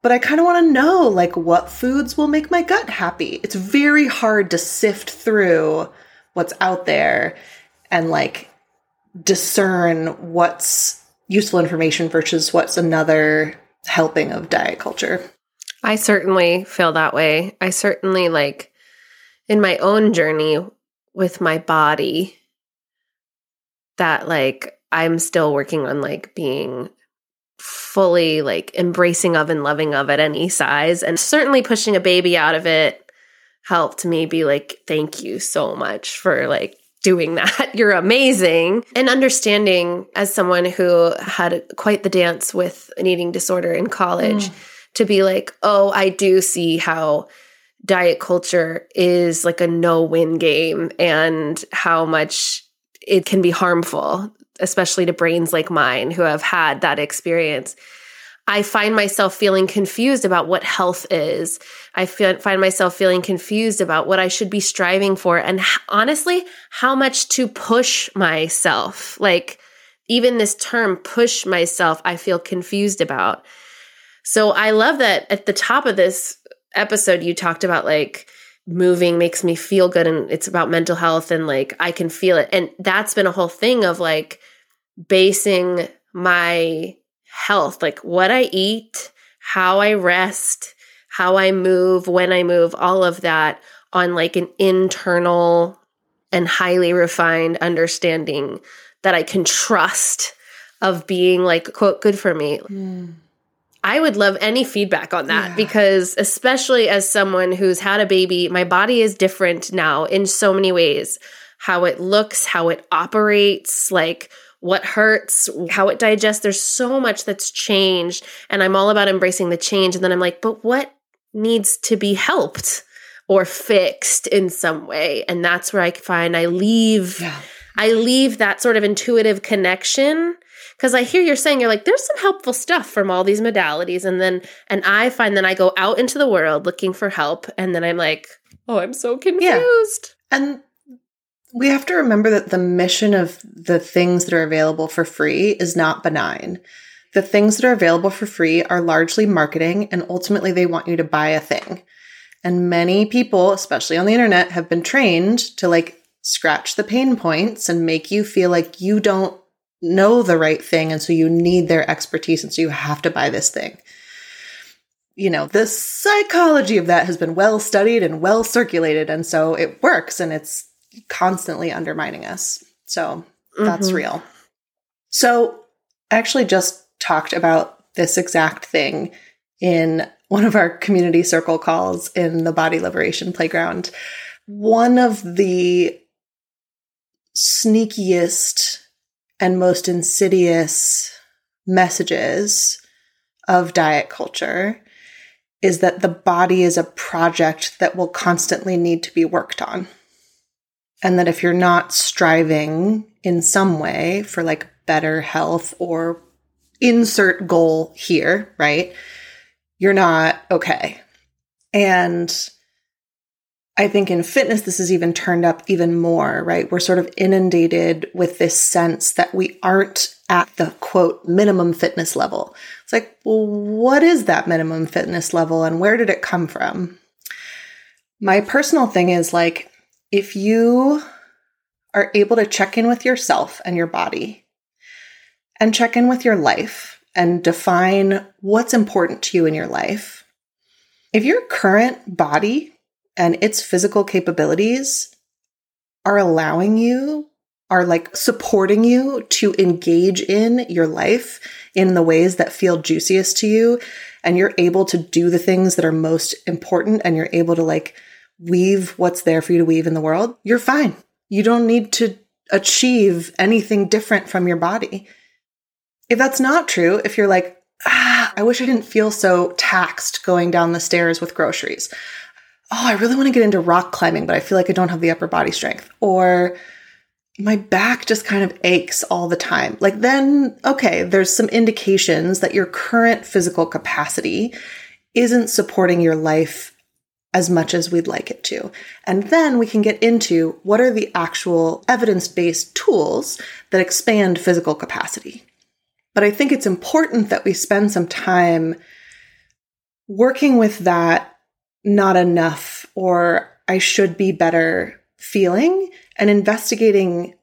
But 0.01 0.11
I 0.11 0.19
kind 0.19 0.39
of 0.39 0.45
want 0.45 0.65
to 0.65 0.71
know 0.71 1.07
like 1.07 1.35
what 1.35 1.69
foods 1.69 2.15
will 2.15 2.27
make 2.27 2.51
my 2.51 2.61
gut 2.61 2.89
happy. 2.89 3.39
It's 3.43 3.55
very 3.55 4.07
hard 4.07 4.51
to 4.51 4.57
sift 4.57 5.09
through 5.09 5.89
what's 6.33 6.53
out 6.61 6.85
there 6.85 7.35
and 7.89 8.09
like 8.09 8.49
discern 9.23 10.33
what's 10.33 11.01
useful 11.27 11.59
information 11.59 12.09
versus 12.09 12.53
what's 12.53 12.77
another 12.77 13.55
helping 13.85 14.31
of 14.31 14.49
diet 14.49 14.77
culture. 14.77 15.27
I 15.83 15.95
certainly 15.95 16.65
feel 16.65 16.93
that 16.93 17.13
way. 17.13 17.57
I 17.61 17.69
certainly 17.69 18.29
like 18.29 18.71
in 19.47 19.61
my 19.61 19.77
own 19.77 20.13
journey 20.13 20.59
with 21.13 21.41
my 21.41 21.57
body 21.57 22.37
that 23.97 24.27
like 24.27 24.79
I'm 24.91 25.19
still 25.19 25.53
working 25.53 25.85
on 25.85 26.01
like 26.01 26.35
being 26.35 26.89
fully 27.65 28.41
like 28.41 28.73
embracing 28.75 29.35
of 29.35 29.49
and 29.49 29.63
loving 29.63 29.93
of 29.93 30.09
at 30.09 30.19
any 30.19 30.49
size 30.49 31.01
and 31.01 31.19
certainly 31.19 31.61
pushing 31.61 31.95
a 31.95 31.99
baby 31.99 32.37
out 32.37 32.55
of 32.55 32.67
it 32.67 33.09
helped 33.65 34.05
me 34.05 34.25
be 34.25 34.45
like 34.45 34.77
thank 34.87 35.23
you 35.23 35.39
so 35.39 35.75
much 35.75 36.17
for 36.17 36.47
like 36.47 36.77
doing 37.03 37.35
that. 37.35 37.71
You're 37.73 37.91
amazing. 37.91 38.83
And 38.95 39.09
understanding 39.09 40.05
as 40.15 40.33
someone 40.33 40.65
who 40.65 41.13
had 41.19 41.63
quite 41.75 42.03
the 42.03 42.09
dance 42.09 42.53
with 42.53 42.91
an 42.97 43.05
eating 43.05 43.31
disorder 43.31 43.71
in 43.71 43.87
college. 43.87 44.49
Mm 44.49 44.53
to 44.95 45.05
be 45.05 45.23
like, 45.23 45.53
oh, 45.61 45.91
I 45.91 46.09
do 46.09 46.41
see 46.41 46.77
how 46.77 47.27
diet 47.83 48.19
culture 48.19 48.87
is 48.95 49.45
like 49.45 49.61
a 49.61 49.67
no 49.67 50.01
win 50.01 50.37
game 50.37 50.91
and 50.97 51.63
how 51.71 52.05
much 52.05 52.63
it 53.05 53.25
can 53.25 53.41
be 53.41 53.51
harmful, 53.51 54.33
especially 54.59 55.05
to 55.05 55.13
brains 55.13 55.53
like 55.53 55.69
mine 55.69 56.11
who 56.11 56.21
have 56.21 56.41
had 56.41 56.81
that 56.81 56.99
experience. 56.99 57.75
I 58.47 58.61
find 58.61 58.95
myself 58.95 59.33
feeling 59.33 59.65
confused 59.65 60.23
about 60.23 60.47
what 60.47 60.63
health 60.63 61.07
is. 61.09 61.59
I 61.95 62.05
feel, 62.05 62.37
find 62.37 62.61
myself 62.61 62.95
feeling 62.95 63.23
confused 63.23 63.81
about 63.81 64.07
what 64.07 64.19
I 64.19 64.27
should 64.27 64.51
be 64.51 64.59
striving 64.59 65.15
for 65.15 65.37
and 65.37 65.61
honestly, 65.89 66.43
how 66.69 66.95
much 66.95 67.27
to 67.29 67.47
push 67.47 68.09
myself. 68.15 69.19
Like, 69.19 69.59
even 70.07 70.37
this 70.37 70.55
term, 70.55 70.97
push 70.97 71.45
myself, 71.45 72.01
I 72.05 72.17
feel 72.17 72.37
confused 72.37 73.01
about. 73.01 73.43
So 74.23 74.51
I 74.51 74.71
love 74.71 74.99
that 74.99 75.31
at 75.31 75.47
the 75.47 75.53
top 75.53 75.87
of 75.87 75.95
this 75.95 76.37
episode, 76.75 77.23
you 77.23 77.33
talked 77.33 77.63
about 77.63 77.85
like 77.85 78.27
moving 78.67 79.17
makes 79.17 79.43
me 79.43 79.55
feel 79.55 79.89
good 79.89 80.07
and 80.07 80.29
it's 80.31 80.47
about 80.47 80.69
mental 80.69 80.95
health 80.95 81.31
and 81.31 81.47
like 81.47 81.73
I 81.79 81.91
can 81.91 82.09
feel 82.09 82.37
it. 82.37 82.49
And 82.51 82.69
that's 82.79 83.13
been 83.13 83.27
a 83.27 83.31
whole 83.31 83.47
thing 83.47 83.85
of 83.85 83.99
like 83.99 84.39
basing 85.07 85.87
my 86.13 86.95
health, 87.29 87.81
like 87.81 87.99
what 87.99 88.31
I 88.31 88.43
eat, 88.51 89.11
how 89.39 89.79
I 89.79 89.93
rest, 89.93 90.73
how 91.09 91.37
I 91.37 91.51
move, 91.51 92.07
when 92.07 92.31
I 92.31 92.43
move, 92.43 92.73
all 92.75 93.03
of 93.03 93.21
that 93.21 93.61
on 93.93 94.15
like 94.15 94.35
an 94.35 94.49
internal 94.59 95.79
and 96.31 96.47
highly 96.47 96.93
refined 96.93 97.57
understanding 97.57 98.59
that 99.03 99.15
I 99.15 99.23
can 99.23 99.43
trust 99.43 100.33
of 100.81 101.07
being 101.07 101.43
like, 101.43 101.71
quote, 101.73 102.01
good 102.01 102.17
for 102.17 102.33
me. 102.33 102.59
Mm. 102.59 103.13
I 103.83 103.99
would 103.99 104.17
love 104.17 104.37
any 104.41 104.63
feedback 104.63 105.13
on 105.13 105.27
that 105.27 105.51
yeah. 105.51 105.55
because, 105.55 106.15
especially 106.17 106.89
as 106.89 107.07
someone 107.07 107.51
who's 107.51 107.79
had 107.79 107.99
a 108.01 108.05
baby, 108.05 108.49
my 108.49 108.63
body 108.63 109.01
is 109.01 109.13
different 109.15 109.71
now 109.71 110.05
in 110.05 110.25
so 110.25 110.53
many 110.53 110.71
ways. 110.71 111.19
How 111.59 111.85
it 111.85 111.99
looks, 111.99 112.45
how 112.45 112.69
it 112.69 112.85
operates, 112.91 113.91
like 113.91 114.31
what 114.65 114.83
hurts, 114.83 115.47
how 115.69 115.89
it 115.89 115.99
digests. 115.99 116.41
There's 116.41 116.59
so 116.59 116.99
much 116.99 117.23
that's 117.23 117.51
changed. 117.51 118.25
And 118.49 118.63
I'm 118.63 118.75
all 118.75 118.89
about 118.89 119.07
embracing 119.07 119.51
the 119.51 119.57
change. 119.57 119.93
And 119.93 120.03
then 120.03 120.11
I'm 120.11 120.19
like, 120.19 120.41
but 120.41 120.65
what 120.65 120.91
needs 121.35 121.77
to 121.83 121.95
be 121.95 122.15
helped 122.15 122.83
or 123.27 123.45
fixed 123.45 124.25
in 124.25 124.49
some 124.49 124.87
way? 124.87 125.23
And 125.29 125.45
that's 125.45 125.71
where 125.71 125.83
I 125.83 125.91
find 125.91 126.35
I 126.35 126.47
leave. 126.47 127.21
Yeah. 127.21 127.39
I 127.77 127.91
leave 127.91 128.39
that 128.39 128.59
sort 128.59 128.75
of 128.75 128.83
intuitive 128.83 129.43
connection 129.43 130.35
because 130.77 130.95
I 130.95 131.03
hear 131.03 131.21
you're 131.21 131.35
saying 131.35 131.59
you're 131.59 131.69
like 131.69 131.85
there's 131.85 132.03
some 132.03 132.17
helpful 132.17 132.53
stuff 132.53 132.87
from 132.87 133.11
all 133.11 133.23
these 133.23 133.41
modalities 133.41 134.03
and 134.05 134.19
then 134.19 134.41
and 134.69 134.83
I 134.85 135.09
find 135.09 135.35
that 135.35 135.45
I 135.45 135.53
go 135.53 135.73
out 135.77 135.99
into 135.99 136.17
the 136.17 136.27
world 136.27 136.65
looking 136.65 136.93
for 136.93 137.09
help 137.09 137.47
and 137.57 137.75
then 137.75 137.83
I'm 137.83 137.97
like 137.97 138.27
oh 138.69 138.79
I'm 138.79 138.93
so 138.93 139.17
confused. 139.17 140.15
Yeah. 140.31 140.37
And 140.37 140.61
we 141.55 141.69
have 141.69 141.85
to 141.85 141.95
remember 141.95 142.29
that 142.31 142.49
the 142.49 142.57
mission 142.57 143.13
of 143.13 143.39
the 143.43 143.79
things 143.79 144.25
that 144.25 144.33
are 144.33 144.43
available 144.43 144.89
for 144.89 145.05
free 145.05 145.51
is 145.51 145.73
not 145.73 146.03
benign. 146.03 146.59
The 147.13 147.21
things 147.21 147.55
that 147.55 147.65
are 147.65 147.71
available 147.71 148.09
for 148.09 148.25
free 148.25 148.61
are 148.63 148.81
largely 148.81 149.25
marketing 149.25 149.87
and 149.93 150.05
ultimately 150.09 150.51
they 150.51 150.65
want 150.65 150.89
you 150.89 150.97
to 150.97 151.03
buy 151.05 151.29
a 151.29 151.39
thing. 151.39 151.83
And 152.43 152.69
many 152.69 153.05
people, 153.05 153.53
especially 153.53 153.95
on 153.95 154.05
the 154.05 154.13
internet, 154.13 154.51
have 154.51 154.67
been 154.67 154.83
trained 154.83 155.39
to 155.57 155.69
like 155.69 156.03
scratch 156.21 156.75
the 156.75 156.83
pain 156.83 157.15
points 157.15 157.69
and 157.69 157.85
make 157.85 158.11
you 158.11 158.25
feel 158.25 158.49
like 158.49 158.81
you 158.81 158.99
don't 158.99 159.39
know 159.81 160.23
the 160.23 160.37
right 160.37 160.63
thing. 160.63 160.91
And 160.91 161.01
so 161.01 161.13
you 161.13 161.29
need 161.29 161.69
their 161.69 161.89
expertise. 161.89 162.43
And 162.43 162.53
so 162.53 162.63
you 162.63 162.69
have 162.69 163.01
to 163.03 163.09
buy 163.09 163.29
this 163.29 163.49
thing. 163.49 163.77
You 165.15 165.29
know, 165.29 165.47
the 165.47 165.67
psychology 165.67 166.75
of 166.75 166.87
that 166.87 167.05
has 167.05 167.15
been 167.15 167.33
well 167.33 167.61
studied 167.61 168.03
and 168.03 168.19
well 168.19 168.43
circulated. 168.43 169.09
And 169.09 169.25
so 169.25 169.55
it 169.55 169.81
works 169.81 170.19
and 170.19 170.33
it's 170.33 170.65
constantly 171.09 171.71
undermining 171.71 172.25
us. 172.25 172.63
So 172.85 173.25
that's 173.57 173.87
mm-hmm. 173.87 173.95
real. 173.95 174.23
So 175.09 175.59
I 176.11 176.17
actually 176.17 176.45
just 176.45 176.85
talked 176.99 177.33
about 177.33 177.93
this 177.95 178.17
exact 178.17 178.65
thing 178.65 179.11
in 179.61 180.09
one 180.27 180.45
of 180.45 180.55
our 180.55 180.69
community 180.69 181.23
circle 181.23 181.57
calls 181.57 182.09
in 182.09 182.43
the 182.43 182.51
Body 182.51 182.79
Liberation 182.79 183.31
Playground. 183.31 183.91
One 184.45 184.97
of 184.97 185.23
the 185.23 185.99
sneakiest 187.35 188.81
and 189.39 189.59
most 189.59 189.87
insidious 189.87 191.11
messages 191.67 192.79
of 193.47 193.73
diet 193.73 194.09
culture 194.09 194.81
is 195.61 195.79
that 195.79 196.01
the 196.01 196.09
body 196.09 196.63
is 196.63 196.77
a 196.77 196.83
project 196.83 197.79
that 197.79 197.95
will 197.95 198.07
constantly 198.07 198.77
need 198.77 199.03
to 199.03 199.13
be 199.13 199.25
worked 199.25 199.61
on. 199.61 199.87
And 201.03 201.19
that 201.19 201.27
if 201.27 201.43
you're 201.43 201.53
not 201.53 201.93
striving 201.93 203.11
in 203.23 203.41
some 203.41 203.79
way 203.79 204.23
for 204.23 204.43
like 204.43 204.67
better 204.85 205.21
health 205.21 205.73
or 205.79 206.21
insert 206.81 207.47
goal 207.47 207.93
here, 207.95 208.53
right? 208.57 208.93
You're 209.77 209.93
not 209.93 210.41
okay. 210.49 211.01
And 211.73 212.33
I 213.77 213.89
think 213.89 214.09
in 214.09 214.23
fitness, 214.23 214.61
this 214.61 214.79
is 214.79 214.91
even 214.91 215.13
turned 215.13 215.43
up 215.43 215.63
even 215.67 215.99
more, 215.99 216.43
right? 216.43 216.71
We're 216.71 216.79
sort 216.79 216.99
of 216.99 217.13
inundated 217.17 218.09
with 218.13 218.37
this 218.37 218.57
sense 218.57 219.11
that 219.13 219.35
we 219.35 219.59
aren't 219.61 220.15
at 220.29 220.49
the 220.55 220.73
quote 220.79 221.25
minimum 221.25 221.73
fitness 221.73 222.15
level. 222.15 222.55
It's 222.83 222.93
like, 222.93 223.17
well, 223.25 223.45
what 223.45 224.01
is 224.01 224.25
that 224.25 224.47
minimum 224.47 224.85
fitness 224.85 225.33
level 225.33 225.65
and 225.65 225.79
where 225.79 225.97
did 225.97 226.09
it 226.09 226.21
come 226.21 226.47
from? 226.47 226.97
My 228.21 228.39
personal 228.39 228.87
thing 228.87 229.09
is 229.09 229.33
like, 229.33 229.69
if 230.15 230.33
you 230.33 231.03
are 231.93 232.09
able 232.15 232.37
to 232.37 232.45
check 232.45 232.77
in 232.77 232.87
with 232.87 233.03
yourself 233.03 233.59
and 233.65 233.75
your 233.75 233.85
body 233.85 234.45
and 235.59 235.75
check 235.75 235.97
in 235.97 236.07
with 236.07 236.23
your 236.23 236.37
life 236.37 237.01
and 237.13 237.43
define 237.43 238.25
what's 238.39 238.73
important 238.73 239.21
to 239.21 239.37
you 239.37 239.45
in 239.45 239.53
your 239.53 239.67
life, 239.67 240.23
if 241.11 241.25
your 241.25 241.41
current 241.47 242.15
body 242.15 242.73
and 243.17 243.37
its 243.41 243.61
physical 243.61 244.05
capabilities 244.05 245.13
are 246.05 246.17
allowing 246.17 246.77
you, 246.77 247.29
are 247.69 247.85
like 247.85 248.15
supporting 248.15 248.85
you 248.85 249.23
to 249.23 249.53
engage 249.59 250.21
in 250.21 250.65
your 250.69 250.87
life 250.87 251.41
in 251.75 251.93
the 251.93 252.03
ways 252.03 252.37
that 252.37 252.53
feel 252.53 252.81
juiciest 252.81 253.35
to 253.35 253.47
you, 253.47 253.81
and 254.23 254.37
you're 254.37 254.53
able 254.57 254.85
to 254.85 254.97
do 254.97 255.29
the 255.29 255.39
things 255.39 255.75
that 255.75 255.83
are 255.83 255.91
most 255.91 256.35
important, 256.47 257.01
and 257.03 257.17
you're 257.17 257.29
able 257.33 257.55
to 257.55 257.63
like 257.63 257.95
weave 258.39 258.91
what's 258.97 259.21
there 259.21 259.41
for 259.41 259.53
you 259.53 259.59
to 259.59 259.65
weave 259.65 259.87
in 259.87 259.93
the 259.93 260.01
world, 260.01 260.35
you're 260.43 260.59
fine. 260.59 260.95
You 261.29 261.43
don't 261.43 261.67
need 261.67 261.93
to 261.93 262.17
achieve 262.51 263.33
anything 263.39 263.87
different 263.87 264.29
from 264.29 264.47
your 264.47 264.57
body. 264.57 265.07
If 266.09 266.17
that's 266.17 266.39
not 266.39 266.67
true, 266.67 267.01
if 267.03 267.17
you're 267.17 267.27
like, 267.27 267.57
ah, 267.85 268.33
I 268.37 268.43
wish 268.43 268.61
I 268.61 268.65
didn't 268.65 268.85
feel 268.85 269.09
so 269.09 269.53
taxed 269.53 270.23
going 270.23 270.51
down 270.51 270.71
the 270.71 270.79
stairs 270.79 271.19
with 271.19 271.35
groceries 271.35 271.93
oh, 272.71 272.87
I 272.87 272.93
really 272.93 273.15
want 273.15 273.27
to 273.27 273.33
get 273.33 273.43
into 273.43 273.59
rock 273.59 273.91
climbing, 273.91 274.25
but 274.25 274.35
I 274.35 274.39
feel 274.39 274.57
like 274.57 274.69
I 274.69 274.73
don't 274.73 274.89
have 274.89 275.01
the 275.01 275.11
upper 275.11 275.27
body 275.27 275.51
strength. 275.51 275.89
Or 275.99 276.57
my 277.37 277.57
back 277.57 278.05
just 278.05 278.25
kind 278.25 278.43
of 278.43 278.57
aches 278.63 279.03
all 279.03 279.27
the 279.27 279.35
time. 279.35 279.77
Like, 279.79 279.99
then, 279.99 280.57
okay, 280.65 281.03
there's 281.03 281.35
some 281.35 281.49
indications 281.49 282.39
that 282.39 282.53
your 282.53 282.65
current 282.65 283.25
physical 283.25 283.65
capacity 283.65 284.53
isn't 285.13 285.49
supporting 285.49 286.01
your 286.01 286.15
life 286.15 286.74
as 287.35 287.49
much 287.49 287.73
as 287.73 287.91
we'd 287.91 288.07
like 288.07 288.31
it 288.31 288.45
to. 288.45 288.71
And 289.03 289.23
then 289.23 289.57
we 289.57 289.67
can 289.67 289.81
get 289.81 290.01
into 290.01 290.57
what 290.63 290.79
are 290.79 290.89
the 290.89 291.11
actual 291.13 291.83
evidence 291.85 292.29
based 292.29 292.73
tools 292.75 293.41
that 293.71 293.81
expand 293.81 294.39
physical 294.39 294.73
capacity. 294.73 295.43
But 296.13 296.23
I 296.23 296.31
think 296.31 296.53
it's 296.53 296.65
important 296.65 297.29
that 297.29 297.43
we 297.43 297.51
spend 297.51 297.91
some 297.91 298.07
time 298.07 298.75
working 300.07 300.57
with 300.57 300.79
that 300.79 301.35
not 301.83 302.15
enough 302.15 302.85
or 302.95 303.51
I 303.67 303.79
should 303.79 304.15
be 304.15 304.31
better 304.31 305.01
feeling 305.17 305.89
and 306.15 306.29
investigating 306.29 307.35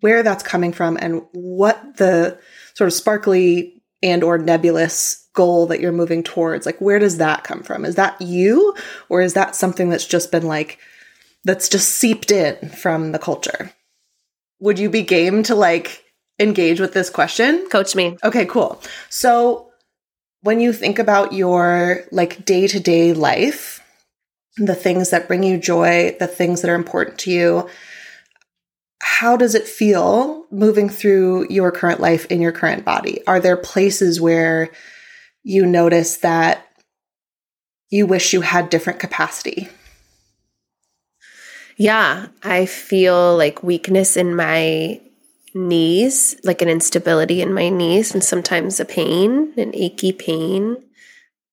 where 0.00 0.22
that's 0.22 0.42
coming 0.42 0.72
from 0.72 0.96
and 0.98 1.26
what 1.32 1.98
the 1.98 2.38
sort 2.72 2.88
of 2.88 2.94
sparkly 2.94 3.82
and 4.02 4.24
or 4.24 4.38
nebulous 4.38 5.27
goal 5.38 5.66
that 5.66 5.78
you're 5.78 5.92
moving 5.92 6.24
towards 6.24 6.66
like 6.66 6.80
where 6.80 6.98
does 6.98 7.18
that 7.18 7.44
come 7.44 7.62
from? 7.62 7.84
Is 7.84 7.94
that 7.94 8.20
you 8.20 8.74
or 9.08 9.22
is 9.22 9.34
that 9.34 9.54
something 9.54 9.88
that's 9.88 10.04
just 10.04 10.32
been 10.32 10.48
like 10.48 10.80
that's 11.44 11.68
just 11.68 11.90
seeped 11.90 12.32
in 12.32 12.70
from 12.70 13.12
the 13.12 13.20
culture? 13.20 13.72
Would 14.58 14.80
you 14.80 14.90
be 14.90 15.02
game 15.02 15.44
to 15.44 15.54
like 15.54 16.02
engage 16.40 16.80
with 16.80 16.92
this 16.92 17.08
question? 17.08 17.68
Coach 17.68 17.94
me. 17.94 18.18
Okay 18.24 18.46
cool. 18.46 18.82
So 19.10 19.70
when 20.42 20.58
you 20.58 20.72
think 20.72 20.98
about 20.98 21.32
your 21.32 22.02
like 22.10 22.44
day 22.44 22.66
to 22.66 22.80
day 22.80 23.12
life, 23.12 23.80
the 24.56 24.74
things 24.74 25.10
that 25.10 25.28
bring 25.28 25.44
you 25.44 25.56
joy, 25.56 26.16
the 26.18 26.26
things 26.26 26.62
that 26.62 26.70
are 26.70 26.74
important 26.74 27.18
to 27.20 27.30
you, 27.30 27.68
how 29.00 29.36
does 29.36 29.54
it 29.54 29.68
feel 29.68 30.46
moving 30.50 30.88
through 30.88 31.46
your 31.48 31.70
current 31.70 32.00
life 32.00 32.26
in 32.26 32.40
your 32.40 32.50
current 32.50 32.84
body? 32.84 33.24
Are 33.28 33.38
there 33.38 33.56
places 33.56 34.20
where 34.20 34.70
you 35.48 35.64
notice 35.64 36.18
that 36.18 36.66
you 37.88 38.06
wish 38.06 38.34
you 38.34 38.42
had 38.42 38.68
different 38.68 39.00
capacity? 39.00 39.70
Yeah, 41.78 42.26
I 42.42 42.66
feel 42.66 43.34
like 43.34 43.62
weakness 43.62 44.18
in 44.18 44.36
my 44.36 45.00
knees, 45.54 46.36
like 46.44 46.60
an 46.60 46.68
instability 46.68 47.40
in 47.40 47.54
my 47.54 47.70
knees, 47.70 48.12
and 48.12 48.22
sometimes 48.22 48.78
a 48.78 48.84
pain, 48.84 49.54
an 49.56 49.70
achy 49.74 50.12
pain. 50.12 50.84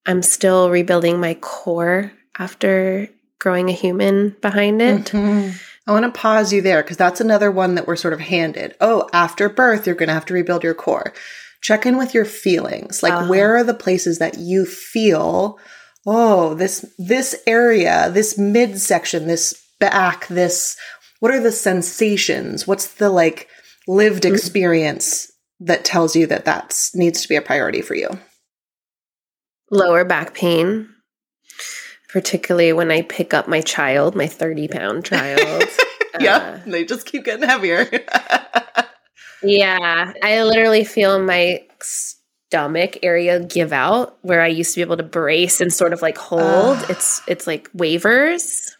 I'm 0.05 0.21
still 0.21 0.69
rebuilding 0.69 1.21
my 1.21 1.35
core 1.35 2.11
after 2.37 3.07
growing 3.39 3.69
a 3.69 3.73
human 3.73 4.35
behind 4.41 4.81
it. 4.81 5.05
Mm-hmm. 5.05 5.51
I 5.87 5.91
want 5.93 6.03
to 6.03 6.19
pause 6.19 6.51
you 6.51 6.61
there 6.61 6.83
because 6.83 6.97
that's 6.97 7.21
another 7.21 7.49
one 7.49 7.75
that 7.75 7.87
we're 7.87 7.95
sort 7.95 8.13
of 8.13 8.19
handed. 8.19 8.75
Oh, 8.81 9.07
after 9.13 9.47
birth, 9.47 9.85
you're 9.85 9.95
going 9.95 10.09
to 10.09 10.13
have 10.13 10.25
to 10.25 10.33
rebuild 10.33 10.65
your 10.65 10.73
core. 10.73 11.13
Check 11.65 11.87
in 11.87 11.97
with 11.97 12.13
your 12.13 12.25
feelings. 12.25 13.01
Like, 13.01 13.13
uh-huh. 13.13 13.27
where 13.27 13.55
are 13.57 13.63
the 13.63 13.73
places 13.73 14.19
that 14.19 14.37
you 14.37 14.67
feel, 14.67 15.57
oh, 16.05 16.53
this, 16.53 16.85
this 16.99 17.41
area, 17.47 18.11
this 18.11 18.37
midsection, 18.37 19.25
this 19.25 19.59
back, 19.79 20.27
this, 20.27 20.77
what 21.21 21.33
are 21.33 21.39
the 21.39 21.51
sensations? 21.51 22.67
What's 22.67 22.93
the 22.93 23.09
like 23.09 23.47
lived 23.87 24.25
mm-hmm. 24.25 24.35
experience 24.35 25.31
that 25.59 25.83
tells 25.83 26.15
you 26.15 26.27
that 26.27 26.45
that 26.45 26.79
needs 26.93 27.23
to 27.23 27.27
be 27.27 27.35
a 27.35 27.41
priority 27.41 27.81
for 27.81 27.95
you? 27.95 28.09
Lower 29.71 30.05
back 30.05 30.35
pain, 30.35 30.87
particularly 32.09 32.73
when 32.73 32.91
I 32.91 33.01
pick 33.01 33.33
up 33.33 33.47
my 33.47 33.61
child, 33.61 34.15
my 34.15 34.27
30 34.27 34.67
pound 34.67 35.05
child. 35.05 35.63
yeah, 36.19 36.37
uh, 36.37 36.59
they 36.69 36.85
just 36.85 37.07
keep 37.07 37.25
getting 37.25 37.49
heavier. 37.49 37.89
yeah, 39.45 40.13
I 40.23 40.43
literally 40.43 40.83
feel 40.83 41.19
my 41.19 41.63
stomach 41.81 42.97
area 43.03 43.39
give 43.39 43.73
out 43.73 44.17
where 44.21 44.41
I 44.41 44.47
used 44.47 44.73
to 44.73 44.77
be 44.77 44.81
able 44.81 44.97
to 44.97 45.03
brace 45.03 45.61
and 45.61 45.73
sort 45.73 45.93
of 45.93 46.01
like 46.01 46.17
hold. 46.17 46.77
It's 46.89 47.21
it's 47.27 47.47
like 47.47 47.69
wavers. 47.73 48.75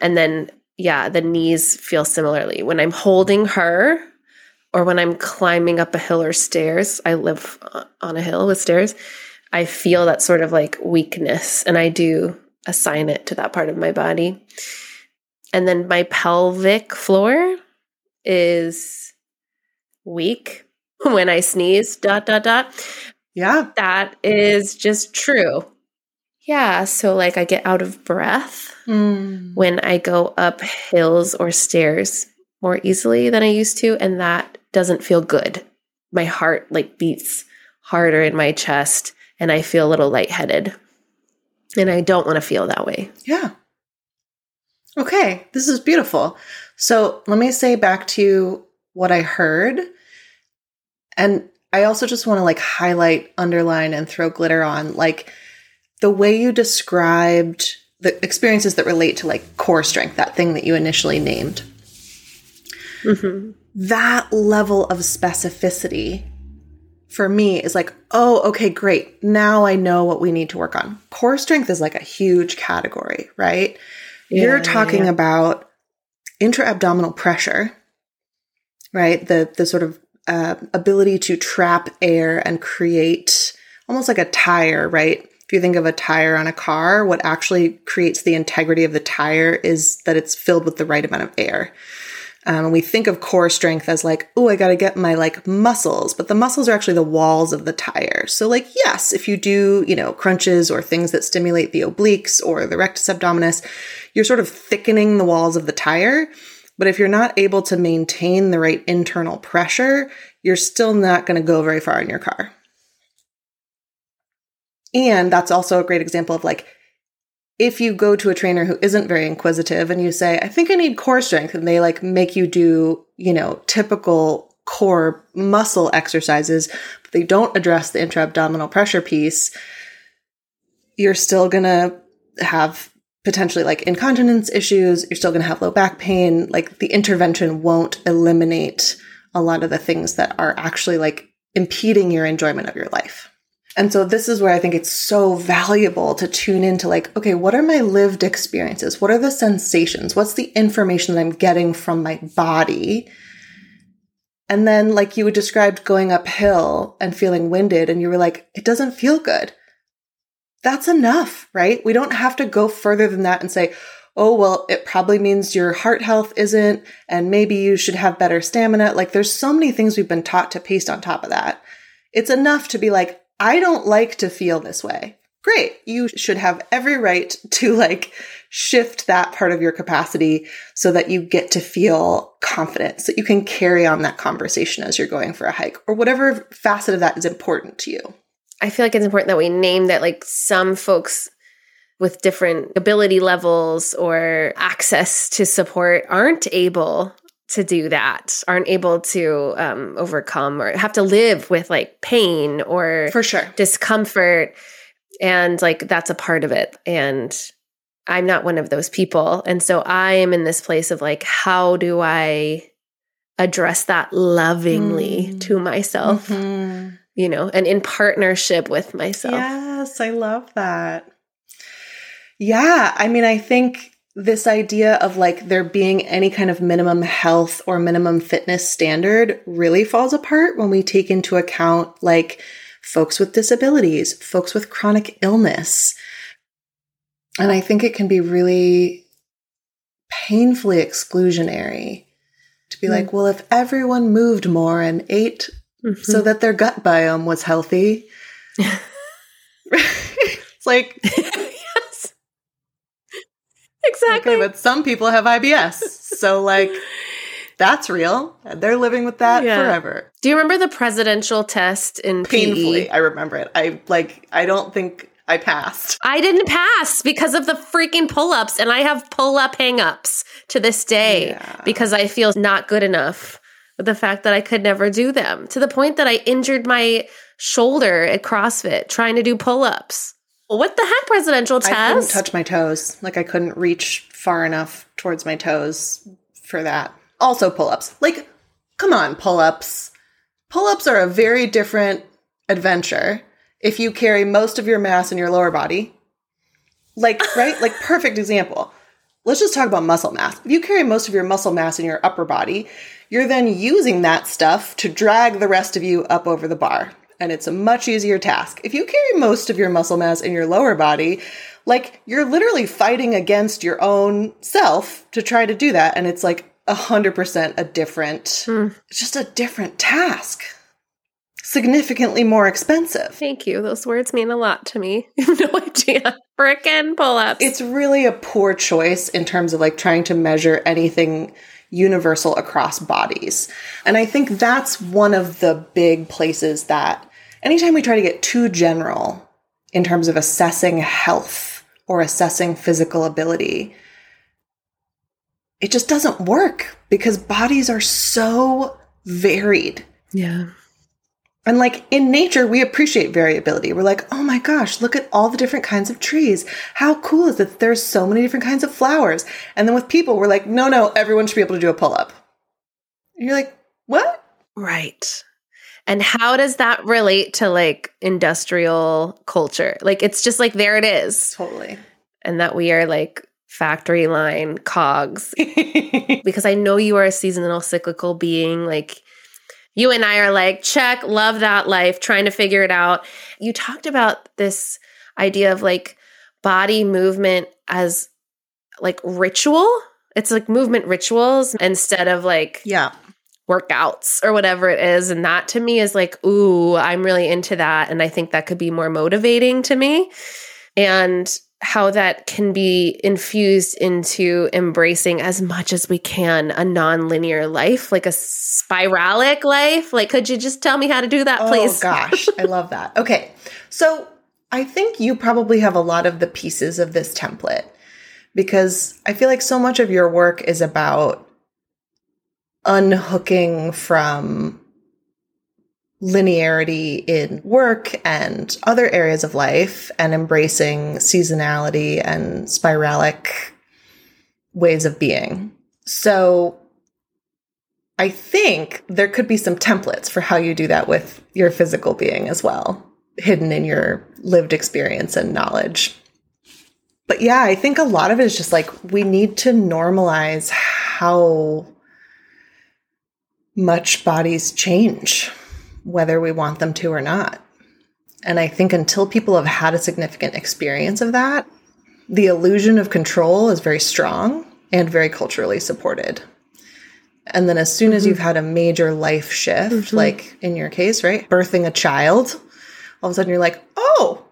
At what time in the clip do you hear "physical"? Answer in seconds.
342.54-343.04, 441.50-441.94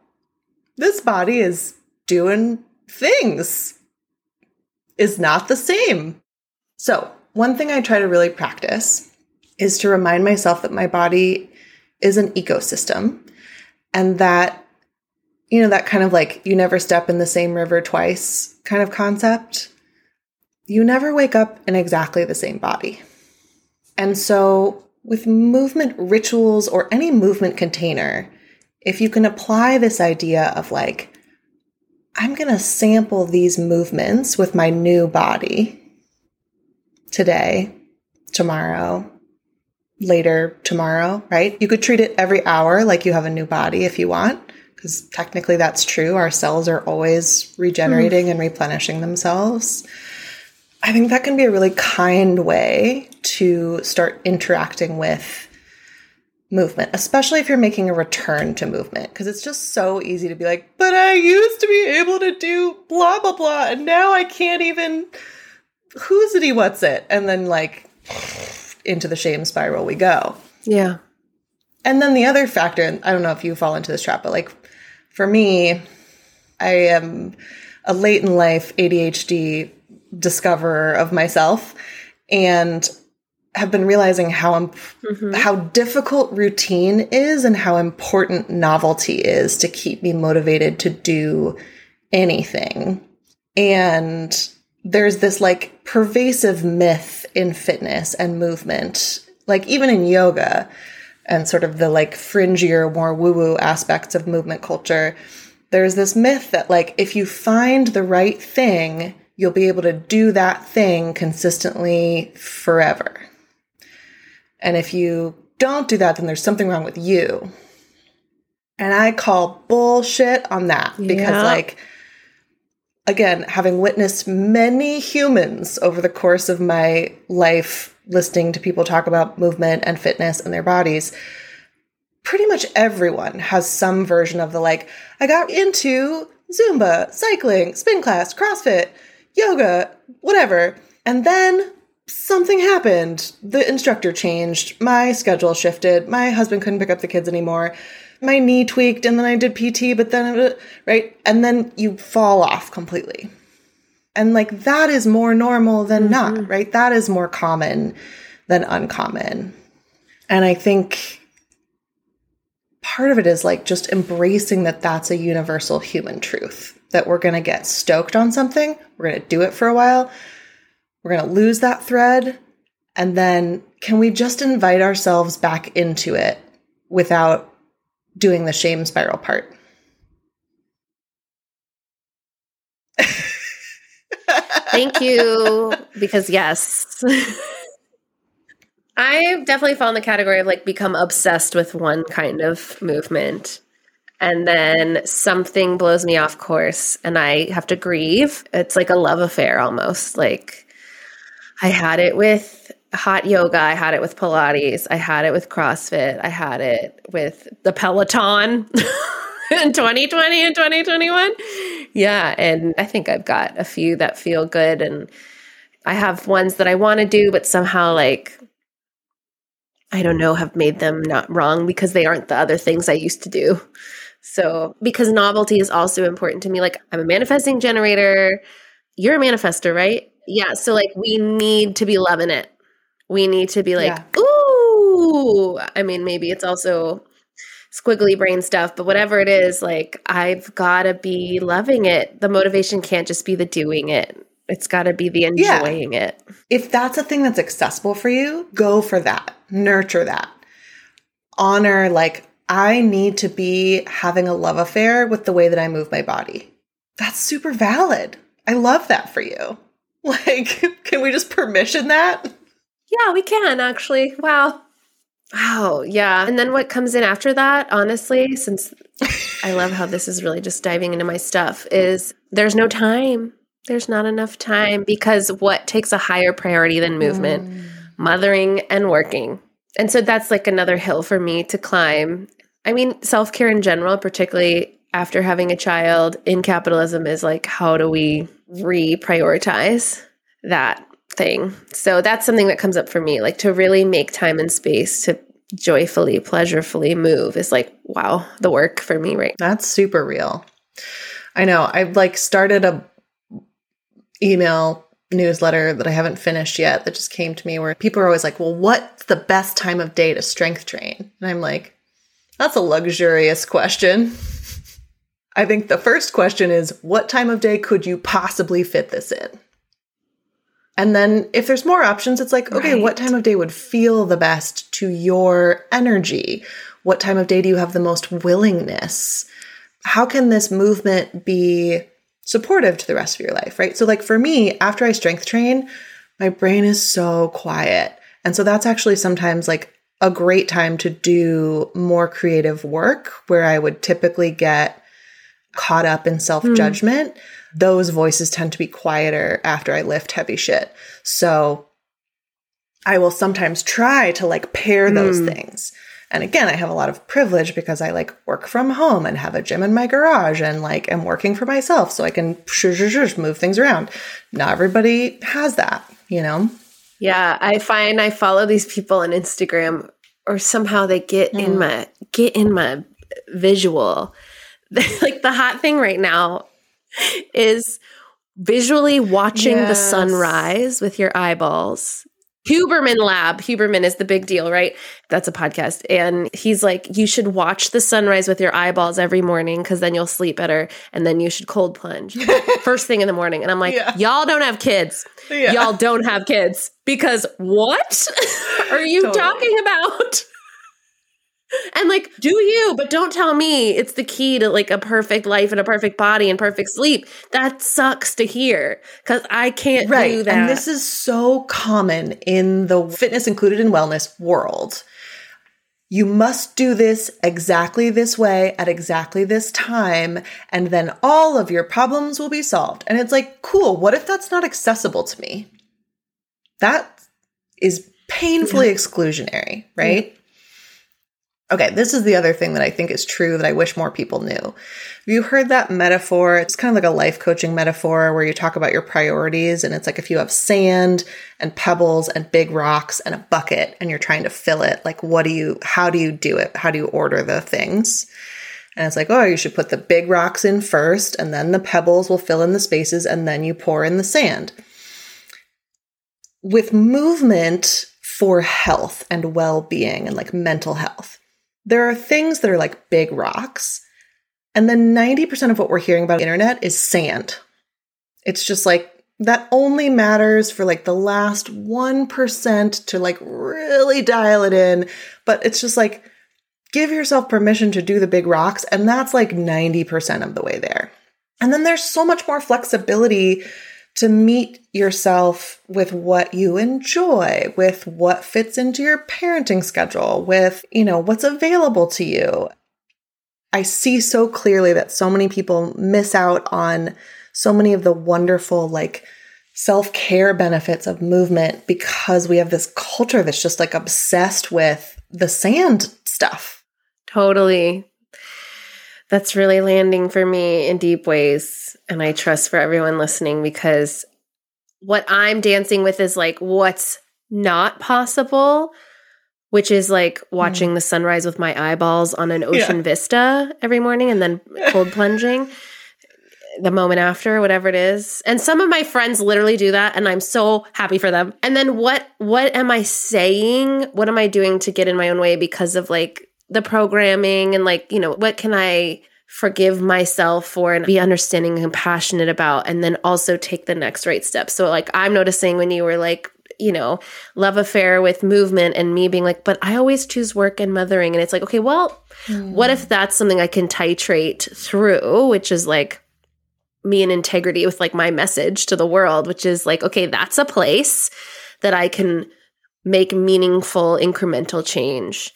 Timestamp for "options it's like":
321.84-322.52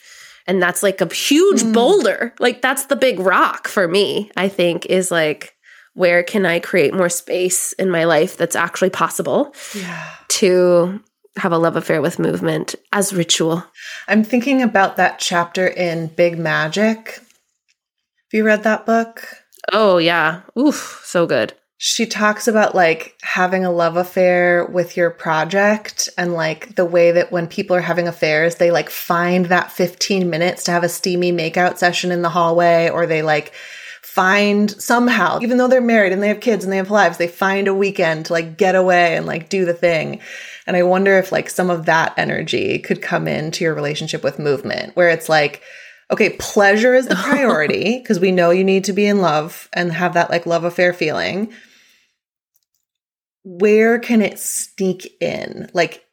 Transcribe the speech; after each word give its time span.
And 0.49 0.61
that's 0.61 0.83
like 0.83 1.01
a 1.01 1.15
huge 1.15 1.63
mm. 1.63 1.73
boulder. 1.73 2.35
Like 2.41 2.63
that's 2.63 2.87
the 2.87 2.97
big 2.97 3.21
rock 3.21 3.69
for 3.69 3.87
me, 3.87 4.33
I 4.37 4.49
think, 4.49 4.87
is 4.87 5.11
like, 5.11 5.55
where 5.95 6.23
can 6.23 6.47
I 6.47 6.59
create 6.59 6.95
more 6.95 7.09
space 7.09 7.73
in 7.75 7.91
my 7.91 8.05
life 8.05 8.37
that's 8.37 8.57
actually 8.57 8.91
possible 8.91 9.55
yeah. 9.75 10.09
to 10.29 11.01
have 11.37 11.53
a 11.53 11.59
love 11.59 11.77
affair 11.77 12.01
with 12.01 12.19
movement 12.19 12.75
as 12.93 13.13
ritual? 13.13 13.63
I'm 14.09 14.25
thinking 14.25 14.63
about 14.63 14.97
that 14.97 15.19
chapter 15.19 15.67
in 15.67 16.07
Big 16.09 16.39
Magic. 16.39 17.07
Have 17.09 18.33
you 18.33 18.45
read 18.45 18.63
that 18.63 18.87
book? 18.87 19.27
Oh, 19.73 19.99
yeah. 19.99 20.43
Oof, 20.59 21.03
so 21.05 21.27
good. 21.27 21.53
She 21.81 22.07
talks 22.07 22.49
about 22.49 22.75
like 22.75 23.17
having 23.23 23.65
a 23.65 23.71
love 23.71 23.97
affair 23.97 24.67
with 24.67 24.97
your 24.97 25.11
project 25.11 26.09
and 26.19 26.35
like 26.35 26.75
the 26.75 26.85
way 26.85 27.13
that 27.13 27.31
when 27.31 27.47
people 27.47 27.77
are 27.77 27.81
having 27.81 28.09
affairs, 28.09 28.57
they 28.57 28.73
like 28.73 28.91
find 28.91 29.47
that 29.47 29.71
15 29.71 30.29
minutes 30.29 30.65
to 30.65 30.73
have 30.73 30.83
a 30.83 30.89
steamy 30.89 31.31
makeout 31.31 31.79
session 31.79 32.11
in 32.11 32.23
the 32.23 32.31
hallway 32.31 32.91
or 32.91 33.07
they 33.07 33.23
like 33.23 33.55
find 34.03 34.73
somehow, 34.83 35.39
even 35.41 35.57
though 35.57 35.69
they're 35.69 35.81
married 35.81 36.13
and 36.13 36.21
they 36.21 36.27
have 36.27 36.41
kids 36.41 36.65
and 36.65 36.73
they 36.73 36.79
have 36.79 36.91
lives, 36.91 37.17
they 37.17 37.29
find 37.29 37.69
a 37.69 37.75
weekend 37.75 38.27
to 38.27 38.33
like 38.33 38.57
get 38.57 38.75
away 38.75 39.17
and 39.17 39.27
like 39.27 39.49
do 39.49 39.65
the 39.65 39.73
thing. 39.73 40.19
And 40.67 40.77
I 40.77 40.83
wonder 40.83 41.17
if 41.17 41.31
like 41.31 41.49
some 41.49 41.71
of 41.71 41.87
that 41.87 42.13
energy 42.17 42.81
could 42.81 43.01
come 43.01 43.29
into 43.29 43.63
your 43.63 43.75
relationship 43.75 44.25
with 44.25 44.41
movement 44.41 44.97
where 44.97 45.11
it's 45.11 45.29
like, 45.29 45.63
okay, 46.11 46.31
pleasure 46.41 46.97
is 46.97 47.07
the 47.07 47.15
priority 47.23 47.99
because 47.99 48.19
we 48.19 48.33
know 48.33 48.51
you 48.51 48.65
need 48.65 48.83
to 48.83 48.93
be 48.93 49.07
in 49.07 49.21
love 49.21 49.69
and 49.73 49.93
have 49.93 50.15
that 50.15 50.31
like 50.31 50.45
love 50.45 50.65
affair 50.65 50.93
feeling. 50.93 51.53
Where 53.51 53.99
can 53.99 54.21
it 54.21 54.39
sneak 54.39 55.17
in? 55.23 55.71
Like, 55.73 56.05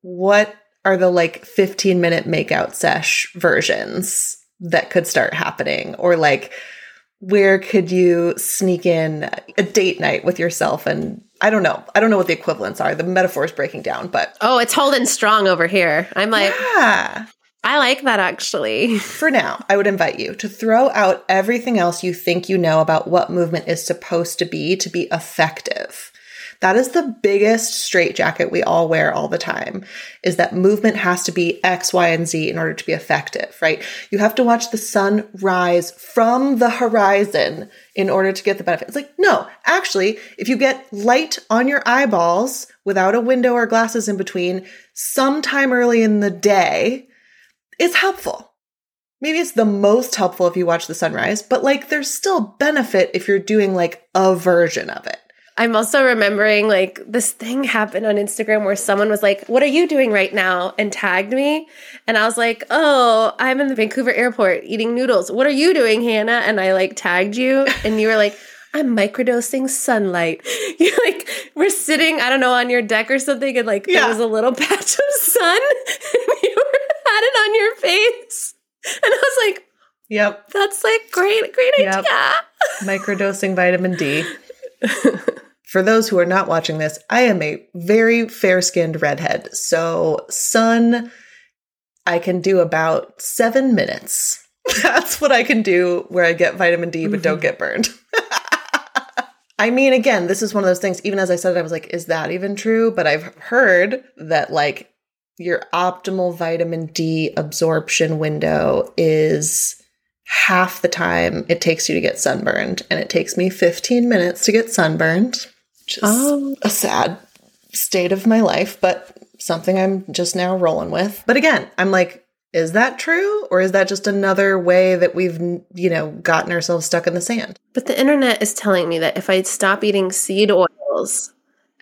what 0.00 0.54
are 0.84 0.96
the 0.96 1.10
like 1.10 1.44
15 1.44 2.00
minute 2.00 2.24
makeout 2.24 2.74
sesh 2.74 3.30
versions 3.34 4.38
that 4.60 4.88
could 4.88 5.06
start 5.06 5.34
happening? 5.34 5.94
Or 5.96 6.16
like, 6.16 6.50
where 7.20 7.58
could 7.58 7.90
you 7.90 8.32
sneak 8.38 8.86
in 8.86 9.28
a 9.58 9.62
date 9.62 10.00
night 10.00 10.24
with 10.24 10.38
yourself 10.38 10.86
and 10.86 11.22
I 11.42 11.50
don't 11.50 11.62
know. 11.62 11.84
I 11.94 12.00
don't 12.00 12.08
know 12.08 12.16
what 12.16 12.26
the 12.26 12.32
equivalents 12.32 12.80
are. 12.80 12.94
The 12.94 13.04
metaphor 13.04 13.44
is 13.44 13.52
breaking 13.52 13.82
down, 13.82 14.08
but 14.08 14.34
oh, 14.40 14.58
it's 14.58 14.72
holding 14.72 15.04
strong 15.04 15.46
over 15.46 15.66
here. 15.66 16.08
I'm 16.16 16.30
like, 16.30 16.54
yeah. 16.58 17.26
I 17.62 17.78
like 17.78 18.02
that 18.02 18.20
actually. 18.20 18.98
For 18.98 19.30
now, 19.30 19.64
I 19.68 19.76
would 19.76 19.86
invite 19.86 20.18
you 20.18 20.34
to 20.36 20.48
throw 20.48 20.90
out 20.90 21.24
everything 21.28 21.78
else 21.78 22.02
you 22.04 22.14
think 22.14 22.48
you 22.48 22.56
know 22.56 22.80
about 22.80 23.08
what 23.08 23.30
movement 23.30 23.68
is 23.68 23.84
supposed 23.84 24.38
to 24.38 24.44
be 24.44 24.76
to 24.76 24.88
be 24.88 25.08
effective. 25.10 26.12
That 26.64 26.76
is 26.76 26.92
the 26.92 27.14
biggest 27.20 27.74
straitjacket 27.74 28.50
we 28.50 28.62
all 28.62 28.88
wear 28.88 29.12
all 29.12 29.28
the 29.28 29.36
time 29.36 29.84
is 30.22 30.36
that 30.36 30.54
movement 30.54 30.96
has 30.96 31.22
to 31.24 31.30
be 31.30 31.62
X, 31.62 31.92
Y, 31.92 32.08
and 32.08 32.26
Z 32.26 32.48
in 32.48 32.56
order 32.56 32.72
to 32.72 32.86
be 32.86 32.94
effective, 32.94 33.54
right? 33.60 33.82
You 34.10 34.16
have 34.16 34.34
to 34.36 34.42
watch 34.42 34.70
the 34.70 34.78
sun 34.78 35.28
rise 35.42 35.90
from 35.90 36.56
the 36.56 36.70
horizon 36.70 37.68
in 37.94 38.08
order 38.08 38.32
to 38.32 38.42
get 38.42 38.56
the 38.56 38.64
benefit. 38.64 38.88
It's 38.88 38.96
like, 38.96 39.12
no, 39.18 39.46
actually, 39.66 40.18
if 40.38 40.48
you 40.48 40.56
get 40.56 40.90
light 40.90 41.38
on 41.50 41.68
your 41.68 41.82
eyeballs 41.84 42.66
without 42.82 43.14
a 43.14 43.20
window 43.20 43.52
or 43.52 43.66
glasses 43.66 44.08
in 44.08 44.16
between 44.16 44.64
sometime 44.94 45.70
early 45.70 46.02
in 46.02 46.20
the 46.20 46.30
day, 46.30 47.08
it's 47.78 47.96
helpful. 47.96 48.54
Maybe 49.20 49.36
it's 49.36 49.52
the 49.52 49.66
most 49.66 50.14
helpful 50.14 50.46
if 50.46 50.56
you 50.56 50.64
watch 50.64 50.86
the 50.86 50.94
sunrise, 50.94 51.42
but 51.42 51.62
like 51.62 51.90
there's 51.90 52.10
still 52.10 52.56
benefit 52.58 53.10
if 53.12 53.28
you're 53.28 53.38
doing 53.38 53.74
like 53.74 54.08
a 54.14 54.34
version 54.34 54.88
of 54.88 55.06
it. 55.06 55.18
I'm 55.56 55.76
also 55.76 56.04
remembering 56.04 56.66
like 56.66 57.00
this 57.06 57.30
thing 57.30 57.62
happened 57.62 58.06
on 58.06 58.16
Instagram 58.16 58.64
where 58.64 58.74
someone 58.74 59.08
was 59.08 59.22
like, 59.22 59.46
What 59.46 59.62
are 59.62 59.66
you 59.66 59.86
doing 59.86 60.10
right 60.10 60.34
now? 60.34 60.74
and 60.78 60.92
tagged 60.92 61.32
me. 61.32 61.68
And 62.06 62.18
I 62.18 62.24
was 62.24 62.36
like, 62.36 62.64
Oh, 62.70 63.34
I'm 63.38 63.60
in 63.60 63.68
the 63.68 63.74
Vancouver 63.74 64.12
airport 64.12 64.64
eating 64.64 64.94
noodles. 64.94 65.30
What 65.30 65.46
are 65.46 65.50
you 65.50 65.72
doing, 65.72 66.02
Hannah? 66.02 66.42
And 66.44 66.60
I 66.60 66.72
like 66.72 66.96
tagged 66.96 67.36
you. 67.36 67.66
And 67.84 68.00
you 68.00 68.08
were 68.08 68.16
like, 68.16 68.36
I'm 68.74 68.96
microdosing 68.96 69.70
sunlight. 69.70 70.46
You 70.76 70.90
like 71.04 71.28
we're 71.54 71.70
sitting, 71.70 72.20
I 72.20 72.28
don't 72.28 72.40
know, 72.40 72.52
on 72.52 72.68
your 72.68 72.82
deck 72.82 73.08
or 73.08 73.20
something, 73.20 73.56
and 73.56 73.66
like 73.66 73.86
yeah. 73.86 74.00
there 74.00 74.08
was 74.08 74.18
a 74.18 74.26
little 74.26 74.52
patch 74.56 74.94
of 74.94 75.14
sun, 75.20 75.60
and 75.60 76.42
you 76.42 76.54
were 76.56 76.78
had 77.06 77.20
it 77.22 77.36
on 77.38 77.54
your 77.54 77.76
face. 77.76 78.54
And 78.86 79.14
I 79.14 79.22
was 79.22 79.46
like, 79.46 79.64
Yep. 80.08 80.50
That's 80.50 80.82
like 80.82 81.10
great, 81.12 81.52
great 81.54 81.72
yep. 81.78 81.98
idea. 81.98 82.34
Microdosing 82.82 83.54
vitamin 83.54 83.94
D. 83.94 84.24
For 85.74 85.82
those 85.82 86.08
who 86.08 86.20
are 86.20 86.24
not 86.24 86.46
watching 86.46 86.78
this, 86.78 87.00
I 87.10 87.22
am 87.22 87.42
a 87.42 87.60
very 87.74 88.28
fair 88.28 88.62
skinned 88.62 89.02
redhead. 89.02 89.52
So, 89.56 90.24
sun, 90.30 91.10
I 92.06 92.20
can 92.20 92.40
do 92.40 92.60
about 92.60 93.20
seven 93.20 93.74
minutes. 93.74 94.40
That's 94.84 95.20
what 95.20 95.32
I 95.32 95.42
can 95.42 95.62
do 95.62 96.06
where 96.10 96.24
I 96.24 96.32
get 96.32 96.54
vitamin 96.54 96.90
D 96.90 97.08
but 97.08 97.14
mm-hmm. 97.14 97.22
don't 97.22 97.42
get 97.42 97.58
burned. 97.58 97.88
I 99.58 99.70
mean, 99.70 99.92
again, 99.92 100.28
this 100.28 100.42
is 100.42 100.54
one 100.54 100.62
of 100.62 100.68
those 100.68 100.78
things, 100.78 101.04
even 101.04 101.18
as 101.18 101.28
I 101.28 101.34
said, 101.34 101.56
it, 101.56 101.58
I 101.58 101.62
was 101.62 101.72
like, 101.72 101.88
is 101.88 102.06
that 102.06 102.30
even 102.30 102.54
true? 102.54 102.92
But 102.92 103.08
I've 103.08 103.34
heard 103.34 104.04
that 104.16 104.52
like 104.52 104.92
your 105.38 105.64
optimal 105.72 106.36
vitamin 106.36 106.86
D 106.86 107.32
absorption 107.36 108.20
window 108.20 108.94
is 108.96 109.74
half 110.26 110.82
the 110.82 110.88
time 110.88 111.44
it 111.48 111.60
takes 111.60 111.88
you 111.88 111.96
to 111.96 112.00
get 112.00 112.20
sunburned. 112.20 112.82
And 112.92 113.00
it 113.00 113.10
takes 113.10 113.36
me 113.36 113.50
15 113.50 114.08
minutes 114.08 114.44
to 114.44 114.52
get 114.52 114.70
sunburned, 114.70 115.48
which 115.84 115.98
is 115.98 116.02
oh. 116.04 116.56
a 116.62 116.70
sad 116.70 117.18
state 117.72 118.12
of 118.12 118.26
my 118.26 118.40
life, 118.40 118.80
but 118.80 119.16
something 119.38 119.78
I'm 119.78 120.04
just 120.12 120.36
now 120.36 120.56
rolling 120.56 120.90
with. 120.90 121.22
But 121.26 121.36
again, 121.36 121.68
I'm 121.76 121.90
like, 121.90 122.26
is 122.52 122.72
that 122.72 122.98
true? 122.98 123.46
Or 123.50 123.60
is 123.60 123.72
that 123.72 123.88
just 123.88 124.06
another 124.06 124.58
way 124.58 124.96
that 124.96 125.14
we've, 125.14 125.38
you 125.74 125.90
know, 125.90 126.10
gotten 126.10 126.52
ourselves 126.52 126.86
stuck 126.86 127.06
in 127.06 127.14
the 127.14 127.20
sand? 127.20 127.58
But 127.72 127.86
the 127.86 127.98
internet 127.98 128.40
is 128.42 128.54
telling 128.54 128.88
me 128.88 129.00
that 129.00 129.18
if 129.18 129.28
I 129.28 129.42
stop 129.42 129.82
eating 129.82 130.12
seed 130.12 130.50
oils 130.50 131.32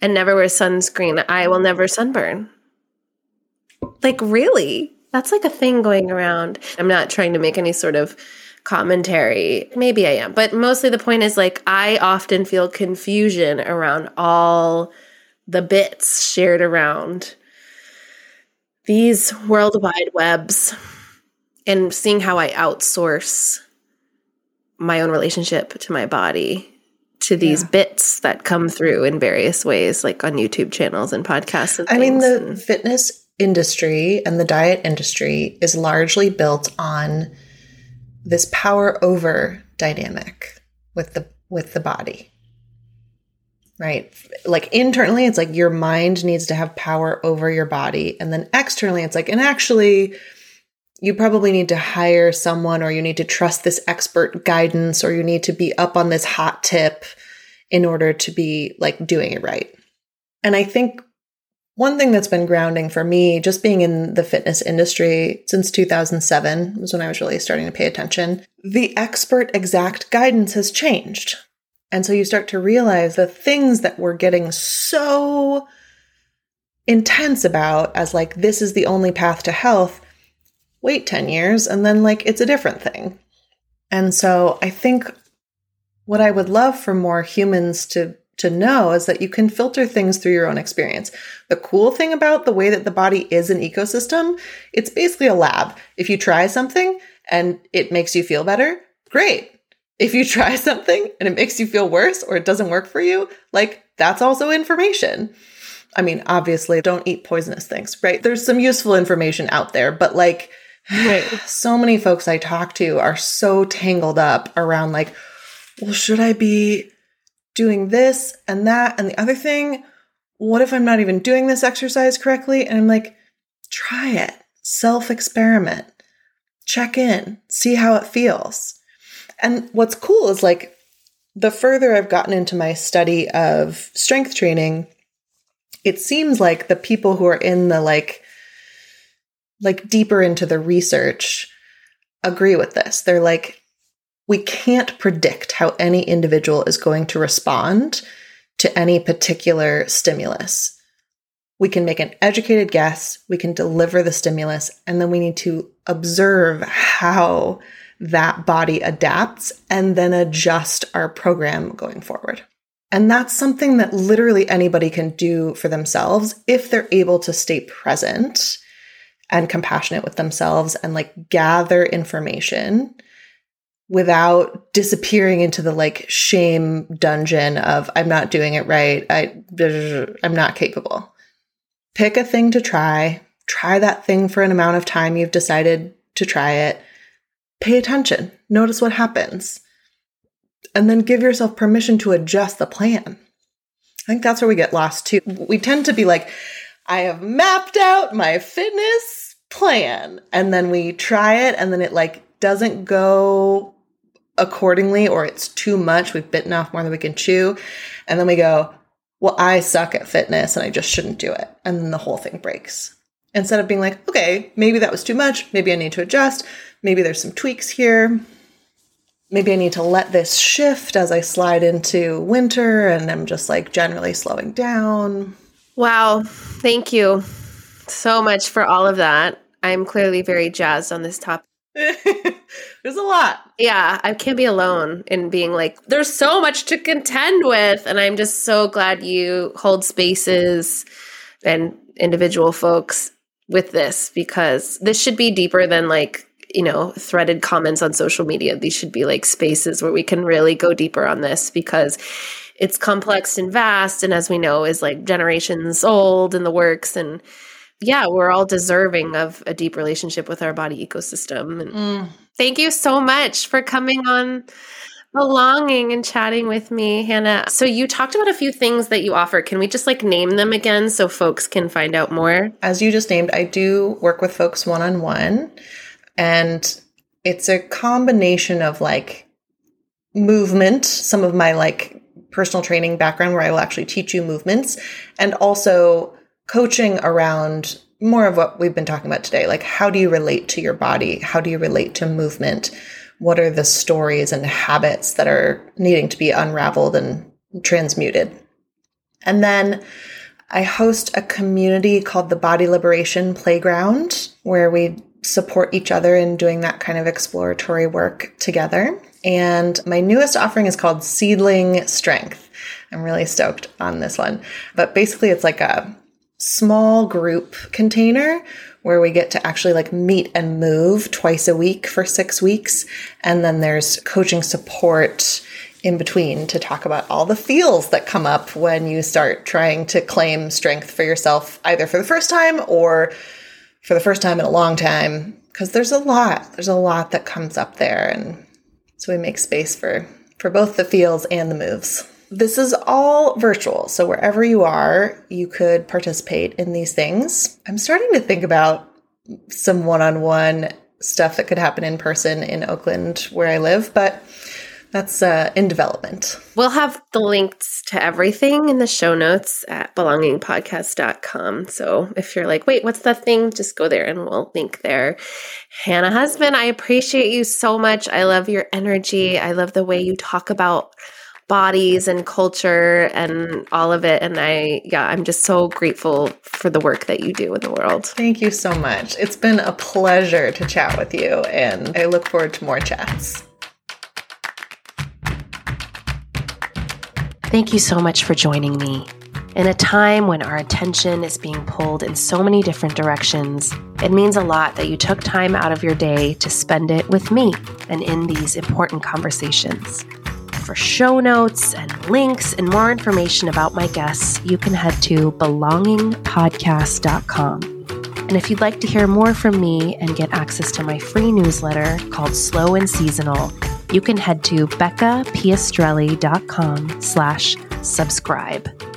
and 0.00 0.14
never 0.14 0.34
wear 0.34 0.46
sunscreen, 0.46 1.22
I 1.28 1.46
will 1.46 1.60
never 1.60 1.86
sunburn. 1.86 2.48
Like, 4.02 4.20
really? 4.22 4.92
That's 5.12 5.30
like 5.30 5.44
a 5.44 5.50
thing 5.50 5.82
going 5.82 6.10
around. 6.10 6.58
I'm 6.78 6.88
not 6.88 7.10
trying 7.10 7.34
to 7.34 7.38
make 7.38 7.58
any 7.58 7.72
sort 7.72 7.94
of 7.94 8.16
commentary. 8.64 9.70
Maybe 9.76 10.06
I 10.06 10.12
am, 10.12 10.32
but 10.32 10.52
mostly 10.52 10.90
the 10.90 10.98
point 10.98 11.22
is 11.22 11.36
like, 11.36 11.62
I 11.66 11.98
often 11.98 12.44
feel 12.44 12.68
confusion 12.68 13.60
around 13.60 14.10
all 14.16 14.92
the 15.46 15.62
bits 15.62 16.24
shared 16.24 16.60
around 16.60 17.34
these 18.84 19.32
worldwide 19.48 20.10
webs 20.12 20.74
and 21.66 21.92
seeing 21.92 22.20
how 22.20 22.38
I 22.38 22.50
outsource 22.50 23.58
my 24.78 25.00
own 25.00 25.10
relationship 25.10 25.78
to 25.78 25.92
my 25.92 26.06
body 26.06 26.68
to 27.20 27.36
these 27.36 27.62
yeah. 27.62 27.68
bits 27.68 28.20
that 28.20 28.44
come 28.44 28.68
through 28.68 29.04
in 29.04 29.20
various 29.20 29.64
ways, 29.64 30.02
like 30.02 30.24
on 30.24 30.32
YouTube 30.34 30.72
channels 30.72 31.12
and 31.12 31.24
podcasts. 31.24 31.78
And 31.78 31.88
I 31.88 31.98
mean, 31.98 32.18
the 32.18 32.48
and- 32.48 32.60
fitness 32.60 33.26
industry 33.38 34.24
and 34.26 34.38
the 34.38 34.44
diet 34.44 34.80
industry 34.84 35.58
is 35.60 35.74
largely 35.74 36.30
built 36.30 36.70
on 36.78 37.30
this 38.24 38.48
power 38.52 39.02
over 39.04 39.62
dynamic 39.76 40.60
with 40.94 41.14
the 41.14 41.28
with 41.48 41.74
the 41.74 41.80
body 41.80 42.32
right? 43.82 44.14
Like 44.46 44.72
internally 44.72 45.26
it's 45.26 45.38
like 45.38 45.54
your 45.54 45.70
mind 45.70 46.24
needs 46.24 46.46
to 46.46 46.54
have 46.54 46.76
power 46.76 47.24
over 47.26 47.50
your 47.50 47.66
body. 47.66 48.20
And 48.20 48.32
then 48.32 48.48
externally 48.54 49.02
it's 49.02 49.16
like 49.16 49.28
and 49.28 49.40
actually 49.40 50.14
you 51.00 51.14
probably 51.14 51.50
need 51.50 51.70
to 51.70 51.76
hire 51.76 52.30
someone 52.30 52.80
or 52.80 52.92
you 52.92 53.02
need 53.02 53.16
to 53.16 53.24
trust 53.24 53.64
this 53.64 53.80
expert 53.88 54.44
guidance 54.44 55.02
or 55.02 55.12
you 55.12 55.24
need 55.24 55.42
to 55.42 55.52
be 55.52 55.76
up 55.76 55.96
on 55.96 56.10
this 56.10 56.24
hot 56.24 56.62
tip 56.62 57.04
in 57.72 57.84
order 57.84 58.12
to 58.12 58.30
be 58.30 58.76
like 58.78 59.04
doing 59.04 59.32
it 59.32 59.42
right. 59.42 59.74
And 60.44 60.54
I 60.54 60.62
think 60.62 61.02
one 61.74 61.98
thing 61.98 62.12
that's 62.12 62.28
been 62.28 62.46
grounding 62.46 62.90
for 62.90 63.02
me, 63.02 63.40
just 63.40 63.62
being 63.62 63.80
in 63.80 64.14
the 64.14 64.24
fitness 64.24 64.60
industry 64.60 65.42
since 65.46 65.70
2007 65.70 66.80
was 66.80 66.92
when 66.92 67.02
I 67.02 67.08
was 67.08 67.20
really 67.20 67.38
starting 67.38 67.66
to 67.66 67.72
pay 67.72 67.86
attention, 67.86 68.44
the 68.62 68.96
expert 68.96 69.50
exact 69.54 70.10
guidance 70.10 70.52
has 70.52 70.70
changed. 70.70 71.36
And 71.90 72.04
so 72.04 72.12
you 72.12 72.24
start 72.24 72.48
to 72.48 72.58
realize 72.58 73.16
the 73.16 73.26
things 73.26 73.80
that 73.80 73.98
we're 73.98 74.14
getting 74.14 74.52
so 74.52 75.66
intense 76.86 77.44
about 77.44 77.96
as 77.96 78.12
like, 78.12 78.34
this 78.34 78.60
is 78.60 78.74
the 78.74 78.86
only 78.86 79.12
path 79.12 79.42
to 79.44 79.52
health, 79.52 80.00
wait 80.82 81.06
10 81.06 81.28
years 81.28 81.66
and 81.66 81.86
then 81.86 82.02
like 82.02 82.26
it's 82.26 82.40
a 82.40 82.46
different 82.46 82.82
thing. 82.82 83.18
And 83.90 84.14
so 84.14 84.58
I 84.60 84.70
think 84.70 85.10
what 86.04 86.20
I 86.20 86.30
would 86.30 86.48
love 86.48 86.78
for 86.78 86.92
more 86.92 87.22
humans 87.22 87.86
to 87.88 88.16
to 88.38 88.50
know 88.50 88.92
is 88.92 89.06
that 89.06 89.20
you 89.20 89.28
can 89.28 89.48
filter 89.48 89.86
things 89.86 90.18
through 90.18 90.32
your 90.32 90.46
own 90.46 90.58
experience. 90.58 91.10
The 91.48 91.56
cool 91.56 91.90
thing 91.90 92.12
about 92.12 92.44
the 92.44 92.52
way 92.52 92.70
that 92.70 92.84
the 92.84 92.90
body 92.90 93.28
is 93.30 93.50
an 93.50 93.60
ecosystem, 93.60 94.38
it's 94.72 94.90
basically 94.90 95.26
a 95.26 95.34
lab. 95.34 95.76
If 95.96 96.08
you 96.08 96.16
try 96.16 96.46
something 96.46 96.98
and 97.30 97.60
it 97.72 97.92
makes 97.92 98.16
you 98.16 98.22
feel 98.22 98.44
better, 98.44 98.80
great. 99.10 99.52
If 99.98 100.14
you 100.14 100.24
try 100.26 100.56
something 100.56 101.08
and 101.20 101.28
it 101.28 101.36
makes 101.36 101.60
you 101.60 101.66
feel 101.66 101.88
worse 101.88 102.22
or 102.22 102.36
it 102.36 102.44
doesn't 102.44 102.70
work 102.70 102.86
for 102.86 103.00
you, 103.00 103.28
like 103.52 103.84
that's 103.96 104.22
also 104.22 104.50
information. 104.50 105.34
I 105.94 106.02
mean, 106.02 106.22
obviously, 106.26 106.80
don't 106.80 107.06
eat 107.06 107.24
poisonous 107.24 107.66
things, 107.66 107.96
right? 108.02 108.22
There's 108.22 108.46
some 108.46 108.58
useful 108.58 108.94
information 108.94 109.48
out 109.50 109.74
there, 109.74 109.92
but 109.92 110.16
like, 110.16 110.50
right. 110.90 111.22
so 111.46 111.76
many 111.76 111.98
folks 111.98 112.26
I 112.26 112.38
talk 112.38 112.74
to 112.74 112.98
are 112.98 113.16
so 113.16 113.64
tangled 113.66 114.18
up 114.18 114.48
around 114.56 114.92
like, 114.92 115.14
well, 115.80 115.92
should 115.92 116.20
I 116.20 116.32
be 116.32 116.91
doing 117.54 117.88
this 117.88 118.36
and 118.48 118.66
that 118.66 118.98
and 118.98 119.08
the 119.08 119.20
other 119.20 119.34
thing. 119.34 119.84
What 120.38 120.62
if 120.62 120.72
I'm 120.72 120.84
not 120.84 121.00
even 121.00 121.20
doing 121.20 121.46
this 121.46 121.62
exercise 121.62 122.18
correctly? 122.18 122.66
And 122.66 122.78
I'm 122.78 122.86
like, 122.88 123.16
try 123.70 124.10
it, 124.10 124.32
self 124.62 125.10
experiment, 125.10 125.86
check 126.64 126.98
in, 126.98 127.38
see 127.48 127.74
how 127.74 127.94
it 127.96 128.06
feels. 128.06 128.78
And 129.40 129.68
what's 129.72 129.94
cool 129.94 130.28
is 130.28 130.42
like 130.42 130.74
the 131.34 131.50
further 131.50 131.94
I've 131.94 132.08
gotten 132.08 132.32
into 132.32 132.56
my 132.56 132.74
study 132.74 133.28
of 133.30 133.90
strength 133.94 134.34
training, 134.34 134.86
it 135.84 135.98
seems 135.98 136.40
like 136.40 136.68
the 136.68 136.76
people 136.76 137.16
who 137.16 137.26
are 137.26 137.36
in 137.36 137.68
the 137.68 137.80
like, 137.80 138.22
like 139.60 139.88
deeper 139.88 140.22
into 140.22 140.46
the 140.46 140.58
research 140.58 141.48
agree 142.22 142.56
with 142.56 142.74
this. 142.74 143.02
They're 143.02 143.20
like, 143.20 143.61
we 144.28 144.38
can't 144.38 144.98
predict 144.98 145.52
how 145.52 145.74
any 145.78 146.02
individual 146.02 146.64
is 146.64 146.76
going 146.76 147.06
to 147.06 147.18
respond 147.18 148.02
to 148.58 148.78
any 148.78 149.00
particular 149.00 149.86
stimulus. 149.88 150.78
We 151.58 151.68
can 151.68 151.84
make 151.84 152.00
an 152.00 152.14
educated 152.20 152.70
guess, 152.70 153.18
we 153.28 153.36
can 153.36 153.52
deliver 153.52 154.02
the 154.02 154.12
stimulus, 154.12 154.70
and 154.86 155.00
then 155.00 155.10
we 155.10 155.18
need 155.18 155.36
to 155.38 155.70
observe 155.86 156.62
how 156.62 157.60
that 158.00 158.46
body 158.46 158.80
adapts 158.80 159.52
and 159.70 159.94
then 159.94 160.12
adjust 160.12 160.84
our 160.92 161.08
program 161.08 161.70
going 161.70 162.00
forward. 162.00 162.42
And 162.90 163.10
that's 163.10 163.36
something 163.36 163.78
that 163.78 163.94
literally 163.94 164.48
anybody 164.48 164.90
can 164.90 165.10
do 165.10 165.54
for 165.54 165.68
themselves 165.68 166.34
if 166.46 166.70
they're 166.70 166.88
able 166.92 167.20
to 167.20 167.32
stay 167.32 167.60
present 167.60 168.58
and 169.30 169.48
compassionate 169.48 170.04
with 170.04 170.16
themselves 170.16 170.74
and 170.74 170.92
like 170.92 171.30
gather 171.30 171.84
information 171.84 172.94
without 173.92 174.72
disappearing 174.72 175.42
into 175.42 175.60
the 175.60 175.70
like 175.70 176.06
shame 176.08 176.84
dungeon 176.98 177.58
of 177.58 177.90
I'm 177.94 178.08
not 178.08 178.30
doing 178.30 178.54
it 178.54 178.66
right. 178.66 179.04
I 179.10 179.36
I'm 180.24 180.34
not 180.34 180.56
capable. 180.56 181.14
Pick 181.94 182.16
a 182.16 182.24
thing 182.24 182.50
to 182.52 182.62
try. 182.62 183.20
Try 183.46 183.78
that 183.78 184.06
thing 184.06 184.28
for 184.28 184.42
an 184.42 184.50
amount 184.50 184.78
of 184.78 184.86
time 184.86 185.18
you've 185.18 185.30
decided 185.30 185.94
to 186.14 186.24
try 186.24 186.52
it. 186.52 186.80
Pay 187.60 187.76
attention. 187.76 188.32
Notice 188.48 188.80
what 188.80 188.92
happens. 188.92 189.60
And 190.74 190.88
then 190.88 191.00
give 191.00 191.20
yourself 191.20 191.54
permission 191.54 191.98
to 191.98 192.12
adjust 192.12 192.58
the 192.58 192.66
plan. 192.66 193.18
I 194.08 194.12
think 194.12 194.22
that's 194.22 194.40
where 194.40 194.48
we 194.48 194.54
get 194.54 194.72
lost 194.72 195.06
too. 195.06 195.20
We 195.26 195.58
tend 195.58 195.84
to 195.84 195.92
be 195.92 196.06
like, 196.06 196.30
I 196.86 197.00
have 197.00 197.20
mapped 197.20 197.76
out 197.76 198.14
my 198.14 198.38
fitness 198.38 199.36
plan. 199.50 200.22
And 200.32 200.52
then 200.52 200.70
we 200.70 200.94
try 200.94 201.48
it 201.48 201.56
and 201.58 201.70
then 201.70 201.82
it 201.82 201.92
like 201.92 202.22
doesn't 202.40 202.84
go 202.84 203.71
accordingly 204.38 205.08
or 205.08 205.24
it's 205.24 205.48
too 205.48 205.76
much. 205.76 206.14
We've 206.14 206.30
bitten 206.30 206.52
off 206.52 206.72
more 206.72 206.82
than 206.82 206.92
we 206.92 206.98
can 206.98 207.14
chew. 207.14 207.56
And 208.08 208.18
then 208.18 208.26
we 208.26 208.36
go, 208.36 208.74
well, 209.20 209.36
I 209.38 209.60
suck 209.60 209.94
at 209.94 210.08
fitness 210.08 210.56
and 210.56 210.64
I 210.64 210.70
just 210.70 210.88
shouldn't 210.88 211.18
do 211.18 211.32
it. 211.32 211.48
And 211.64 211.78
then 211.78 211.90
the 211.90 211.98
whole 211.98 212.16
thing 212.16 212.38
breaks. 212.38 212.96
Instead 213.34 213.60
of 213.60 213.68
being 213.68 213.80
like, 213.80 214.06
okay, 214.08 214.52
maybe 214.56 214.78
that 214.80 214.90
was 214.90 215.04
too 215.04 215.14
much. 215.14 215.50
Maybe 215.52 215.72
I 215.72 215.76
need 215.76 215.92
to 215.92 216.02
adjust. 216.02 216.44
Maybe 216.82 217.02
there's 217.02 217.22
some 217.22 217.32
tweaks 217.32 217.68
here. 217.68 218.20
Maybe 219.30 219.52
I 219.52 219.56
need 219.56 219.72
to 219.74 219.82
let 219.82 220.12
this 220.12 220.36
shift 220.36 220.96
as 220.96 221.10
I 221.10 221.22
slide 221.22 221.62
into 221.62 222.20
winter 222.20 222.88
and 222.88 223.10
I'm 223.10 223.24
just 223.24 223.48
like 223.48 223.72
generally 223.72 224.12
slowing 224.12 224.52
down. 224.52 225.34
Wow. 225.76 226.22
Thank 226.26 226.92
you 226.92 227.22
so 227.22 228.20
much 228.20 228.48
for 228.50 228.64
all 228.64 228.86
of 228.86 228.96
that. 228.96 229.42
I'm 229.62 229.86
clearly 229.86 230.22
very 230.22 230.50
jazzed 230.50 230.92
on 230.92 231.02
this 231.02 231.18
topic. 231.18 231.46
there's 232.82 232.96
a 232.96 233.02
lot. 233.02 233.52
Yeah, 233.58 234.00
I 234.02 234.14
can't 234.14 234.36
be 234.36 234.44
alone 234.44 235.04
in 235.06 235.30
being 235.30 235.52
like, 235.52 235.80
there's 235.86 236.12
so 236.12 236.40
much 236.40 236.64
to 236.64 236.78
contend 236.78 237.44
with. 237.44 237.86
And 237.86 238.00
I'm 238.00 238.16
just 238.16 238.44
so 238.44 238.68
glad 238.68 239.04
you 239.04 239.52
hold 239.54 239.84
spaces 239.84 240.84
and 241.44 241.76
individual 241.96 242.52
folks 242.52 243.12
with 243.48 243.70
this 243.70 244.10
because 244.14 244.78
this 244.78 245.00
should 245.00 245.16
be 245.16 245.30
deeper 245.30 245.66
than 245.66 245.88
like, 245.88 246.26
you 246.54 246.62
know, 246.62 246.92
threaded 246.92 247.40
comments 247.40 247.82
on 247.82 247.92
social 247.92 248.26
media. 248.26 248.56
These 248.56 248.74
should 248.74 248.92
be 248.92 249.04
like 249.04 249.24
spaces 249.24 249.80
where 249.80 249.92
we 249.92 250.02
can 250.02 250.24
really 250.24 250.54
go 250.54 250.74
deeper 250.74 251.06
on 251.06 251.20
this 251.20 251.50
because 251.50 251.98
it's 252.56 252.76
complex 252.76 253.38
and 253.38 253.52
vast. 253.52 254.02
And 254.02 254.12
as 254.12 254.28
we 254.28 254.38
know, 254.38 254.64
is 254.64 254.82
like 254.82 255.04
generations 255.04 255.84
old 255.84 256.34
in 256.34 256.42
the 256.42 256.50
works. 256.50 256.96
And 256.96 257.22
yeah, 257.82 258.06
we're 258.08 258.30
all 258.30 258.46
deserving 258.46 259.16
of 259.16 259.42
a 259.46 259.54
deep 259.54 259.76
relationship 259.76 260.28
with 260.28 260.42
our 260.42 260.52
body 260.52 260.86
ecosystem. 260.86 261.60
And 261.60 261.72
mm. 261.72 262.08
thank 262.36 262.58
you 262.58 262.70
so 262.70 263.00
much 263.00 263.46
for 263.46 263.62
coming 263.62 264.06
on 264.06 264.44
belonging 265.14 265.92
and 265.92 266.04
chatting 266.04 266.48
with 266.48 266.70
me, 266.70 267.04
Hannah. 267.04 267.44
So 267.48 267.64
you 267.64 267.86
talked 267.86 268.14
about 268.14 268.28
a 268.28 268.34
few 268.34 268.50
things 268.50 268.88
that 268.88 269.02
you 269.02 269.14
offer. 269.14 269.42
Can 269.42 269.58
we 269.58 269.66
just 269.66 269.86
like 269.86 270.02
name 270.02 270.30
them 270.30 270.52
again 270.52 270.88
so 270.88 271.08
folks 271.08 271.46
can 271.46 271.68
find 271.68 271.94
out 271.94 272.10
more? 272.10 272.50
As 272.62 272.80
you 272.80 272.90
just 272.90 273.10
named, 273.10 273.30
I 273.32 273.44
do 273.44 273.98
work 274.00 274.22
with 274.22 274.34
folks 274.34 274.66
one 274.66 274.80
on 274.80 275.02
one, 275.02 275.50
and 276.16 276.80
it's 277.24 277.48
a 277.48 277.58
combination 277.58 278.62
of 278.62 278.80
like 278.80 279.28
movement, 280.14 280.84
some 280.84 281.24
of 281.24 281.34
my 281.34 281.52
like 281.52 282.02
personal 282.30 282.62
training 282.62 282.96
background 282.96 283.34
where 283.34 283.42
I 283.42 283.50
will 283.50 283.58
actually 283.58 283.84
teach 283.84 284.14
you 284.14 284.22
movements, 284.22 284.78
and 285.18 285.34
also 285.34 286.16
coaching 286.46 286.98
around 287.02 287.80
more 288.00 288.26
of 288.26 288.36
what 288.36 288.58
we've 288.58 288.74
been 288.74 288.84
talking 288.84 289.10
about 289.10 289.24
today. 289.24 289.46
Like, 289.46 289.62
how 289.62 289.88
do 289.88 289.98
you 289.98 290.10
relate 290.10 290.48
to 290.48 290.60
your 290.60 290.74
body? 290.74 291.20
How 291.20 291.40
do 291.40 291.50
you 291.50 291.58
relate 291.58 291.94
to 291.96 292.06
movement? 292.06 292.70
What 293.20 293.38
are 293.38 293.50
the 293.50 293.64
stories 293.64 294.32
and 294.32 294.44
habits 294.44 295.14
that 295.14 295.28
are 295.28 295.62
needing 295.78 296.08
to 296.08 296.18
be 296.18 296.30
unraveled 296.30 296.96
and 296.96 297.30
transmuted? 297.62 298.36
And 299.24 299.42
then 299.44 299.84
I 300.50 300.62
host 300.62 301.16
a 301.16 301.22
community 301.22 302.02
called 302.02 302.28
the 302.28 302.36
Body 302.36 302.66
Liberation 302.66 303.34
Playground, 303.34 304.30
where 304.42 304.70
we 304.70 304.96
support 305.22 305.72
each 305.72 305.92
other 305.92 306.16
in 306.16 306.36
doing 306.36 306.60
that 306.60 306.80
kind 306.80 306.98
of 306.98 307.06
exploratory 307.06 307.86
work 307.86 308.34
together. 308.40 309.00
And 309.24 309.80
my 309.86 310.00
newest 310.00 310.36
offering 310.36 310.66
is 310.66 310.74
called 310.74 311.04
Seedling 311.04 311.86
Strength. 311.86 312.50
I'm 312.90 313.02
really 313.02 313.26
stoked 313.26 313.68
on 313.80 314.00
this 314.00 314.18
one. 314.18 314.42
But 314.74 314.94
basically, 314.94 315.30
it's 315.30 315.44
like 315.44 315.60
a 315.60 315.96
small 316.44 317.06
group 317.06 317.54
container 317.70 318.44
where 318.82 319.00
we 319.00 319.12
get 319.12 319.30
to 319.30 319.46
actually 319.46 319.72
like 319.72 319.92
meet 319.92 320.28
and 320.34 320.58
move 320.58 321.08
twice 321.12 321.46
a 321.46 321.56
week 321.56 321.86
for 321.86 322.04
six 322.04 322.42
weeks. 322.42 322.84
And 323.20 323.44
then 323.44 323.60
there's 323.60 324.00
coaching 324.00 324.42
support 324.42 325.40
in 325.84 325.98
between 325.98 326.48
to 326.48 326.58
talk 326.58 326.84
about 326.84 327.08
all 327.08 327.26
the 327.26 327.36
feels 327.36 327.90
that 327.90 328.06
come 328.06 328.26
up 328.26 328.56
when 328.56 328.88
you 328.88 329.02
start 329.02 329.46
trying 329.46 329.86
to 329.86 330.00
claim 330.00 330.50
strength 330.50 330.90
for 330.90 331.04
yourself, 331.04 331.60
either 331.64 331.86
for 331.86 331.98
the 331.98 332.04
first 332.04 332.28
time 332.28 332.60
or 332.66 333.12
for 333.82 333.94
the 333.94 334.00
first 334.00 334.20
time 334.20 334.40
in 334.40 334.46
a 334.46 334.50
long 334.50 334.74
time. 334.74 335.40
Because 335.52 335.70
there's 335.70 335.92
a 335.92 335.98
lot, 335.98 336.54
there's 336.54 336.66
a 336.66 336.74
lot 336.74 337.12
that 337.12 337.24
comes 337.24 337.56
up 337.56 337.76
there. 337.76 338.10
And 338.12 338.44
so 338.96 339.12
we 339.12 339.18
make 339.18 339.38
space 339.38 339.76
for, 339.76 340.08
for 340.38 340.50
both 340.50 340.76
the 340.76 340.84
feels 340.84 341.24
and 341.26 341.52
the 341.52 341.54
moves. 341.54 342.11
This 342.32 342.56
is 342.56 342.74
all 342.86 343.38
virtual. 343.38 343.88
So 343.88 344.06
wherever 344.06 344.42
you 344.42 344.64
are, 344.64 345.22
you 345.28 345.46
could 345.46 345.86
participate 345.86 346.54
in 346.54 346.72
these 346.72 346.94
things. 346.94 347.60
I'm 347.68 347.76
starting 347.76 348.08
to 348.14 348.20
think 348.20 348.42
about 348.42 348.88
some 349.50 349.84
one 349.84 350.00
on 350.00 350.22
one 350.22 350.70
stuff 351.00 351.36
that 351.36 351.46
could 351.46 351.58
happen 351.58 351.84
in 351.84 351.98
person 351.98 352.42
in 352.42 352.68
Oakland 352.68 353.28
where 353.32 353.48
I 353.48 353.58
live, 353.58 353.92
but 353.92 354.22
That's 354.92 355.22
uh, 355.22 355.50
in 355.56 355.68
development. 355.68 356.36
We'll 356.54 356.68
have 356.68 357.02
the 357.14 357.18
links 357.18 357.82
to 357.86 358.02
everything 358.02 358.68
in 358.68 358.78
the 358.78 358.86
show 358.86 359.14
notes 359.14 359.64
at 359.66 359.96
belongingpodcast.com. 359.96 361.68
So 361.68 362.12
if 362.14 362.36
you're 362.36 362.46
like, 362.46 362.66
wait, 362.66 362.84
what's 362.84 363.00
that 363.00 363.24
thing? 363.24 363.50
Just 363.50 363.74
go 363.74 363.88
there 363.88 364.04
and 364.04 364.18
we'll 364.26 364.52
link 364.54 364.82
there. 364.82 365.16
Hannah 365.84 366.10
Husband, 366.10 366.54
I 366.54 366.64
appreciate 366.64 367.32
you 367.32 367.42
so 367.42 367.78
much. 367.78 368.06
I 368.06 368.24
love 368.24 368.50
your 368.50 368.66
energy. 368.70 369.38
I 369.38 369.52
love 369.52 369.72
the 369.72 369.84
way 369.84 370.02
you 370.02 370.14
talk 370.14 370.50
about 370.50 370.92
bodies 371.48 372.08
and 372.08 372.24
culture 372.24 373.10
and 373.12 373.66
all 373.72 373.92
of 373.92 374.04
it. 374.04 374.22
And 374.22 374.38
I, 374.38 374.80
yeah, 374.84 375.06
I'm 375.06 375.24
just 375.24 375.44
so 375.44 375.68
grateful 375.68 376.28
for 376.42 376.70
the 376.70 376.80
work 376.80 377.06
that 377.06 377.20
you 377.20 377.32
do 377.32 377.54
in 377.54 377.60
the 377.60 377.70
world. 377.70 378.06
Thank 378.06 378.40
you 378.40 378.50
so 378.50 378.74
much. 378.74 379.16
It's 379.18 379.36
been 379.36 379.60
a 379.60 379.72
pleasure 379.72 380.52
to 380.52 380.66
chat 380.66 380.96
with 380.98 381.12
you, 381.14 381.40
and 381.42 381.96
I 381.96 382.06
look 382.06 382.28
forward 382.28 382.54
to 382.54 382.64
more 382.64 382.80
chats. 382.80 383.44
Thank 387.44 387.72
you 387.74 387.78
so 387.78 388.00
much 388.00 388.24
for 388.24 388.34
joining 388.34 388.78
me. 388.78 389.06
In 389.56 389.66
a 389.66 389.74
time 389.74 390.26
when 390.28 390.40
our 390.40 390.56
attention 390.56 391.22
is 391.22 391.36
being 391.36 391.62
pulled 391.66 392.02
in 392.02 392.16
so 392.16 392.42
many 392.42 392.62
different 392.62 392.96
directions, 392.96 393.74
it 394.02 394.10
means 394.10 394.36
a 394.36 394.42
lot 394.42 394.76
that 394.76 394.88
you 394.88 394.96
took 394.96 395.20
time 395.20 395.54
out 395.54 395.70
of 395.70 395.82
your 395.82 395.94
day 395.94 396.32
to 396.34 396.48
spend 396.48 396.90
it 396.90 397.06
with 397.10 397.30
me 397.30 397.52
and 397.90 398.02
in 398.02 398.26
these 398.26 398.56
important 398.56 399.02
conversations. 399.02 400.06
For 400.64 400.76
show 400.76 401.20
notes 401.20 401.74
and 401.74 402.08
links 402.08 402.54
and 402.54 402.68
more 402.68 402.92
information 402.92 403.48
about 403.48 403.74
my 403.74 403.88
guests, 403.88 404.40
you 404.44 404.56
can 404.56 404.74
head 404.74 404.94
to 405.02 405.32
belongingpodcast.com. 405.32 407.72
And 408.32 408.36
if 408.36 408.48
you'd 408.48 408.60
like 408.60 408.78
to 408.80 408.86
hear 408.86 409.08
more 409.08 409.34
from 409.34 409.60
me 409.60 409.96
and 409.96 410.14
get 410.16 410.32
access 410.32 410.70
to 410.72 410.84
my 410.84 410.98
free 410.98 411.30
newsletter 411.32 411.98
called 412.10 412.34
Slow 412.34 412.76
and 412.76 412.88
Seasonal, 412.88 413.52
you 413.92 414.00
can 414.00 414.16
head 414.16 414.42
to 414.44 414.66
beccapiastrelli.com 414.68 417.02
slash 417.02 417.56
subscribe. 417.82 418.91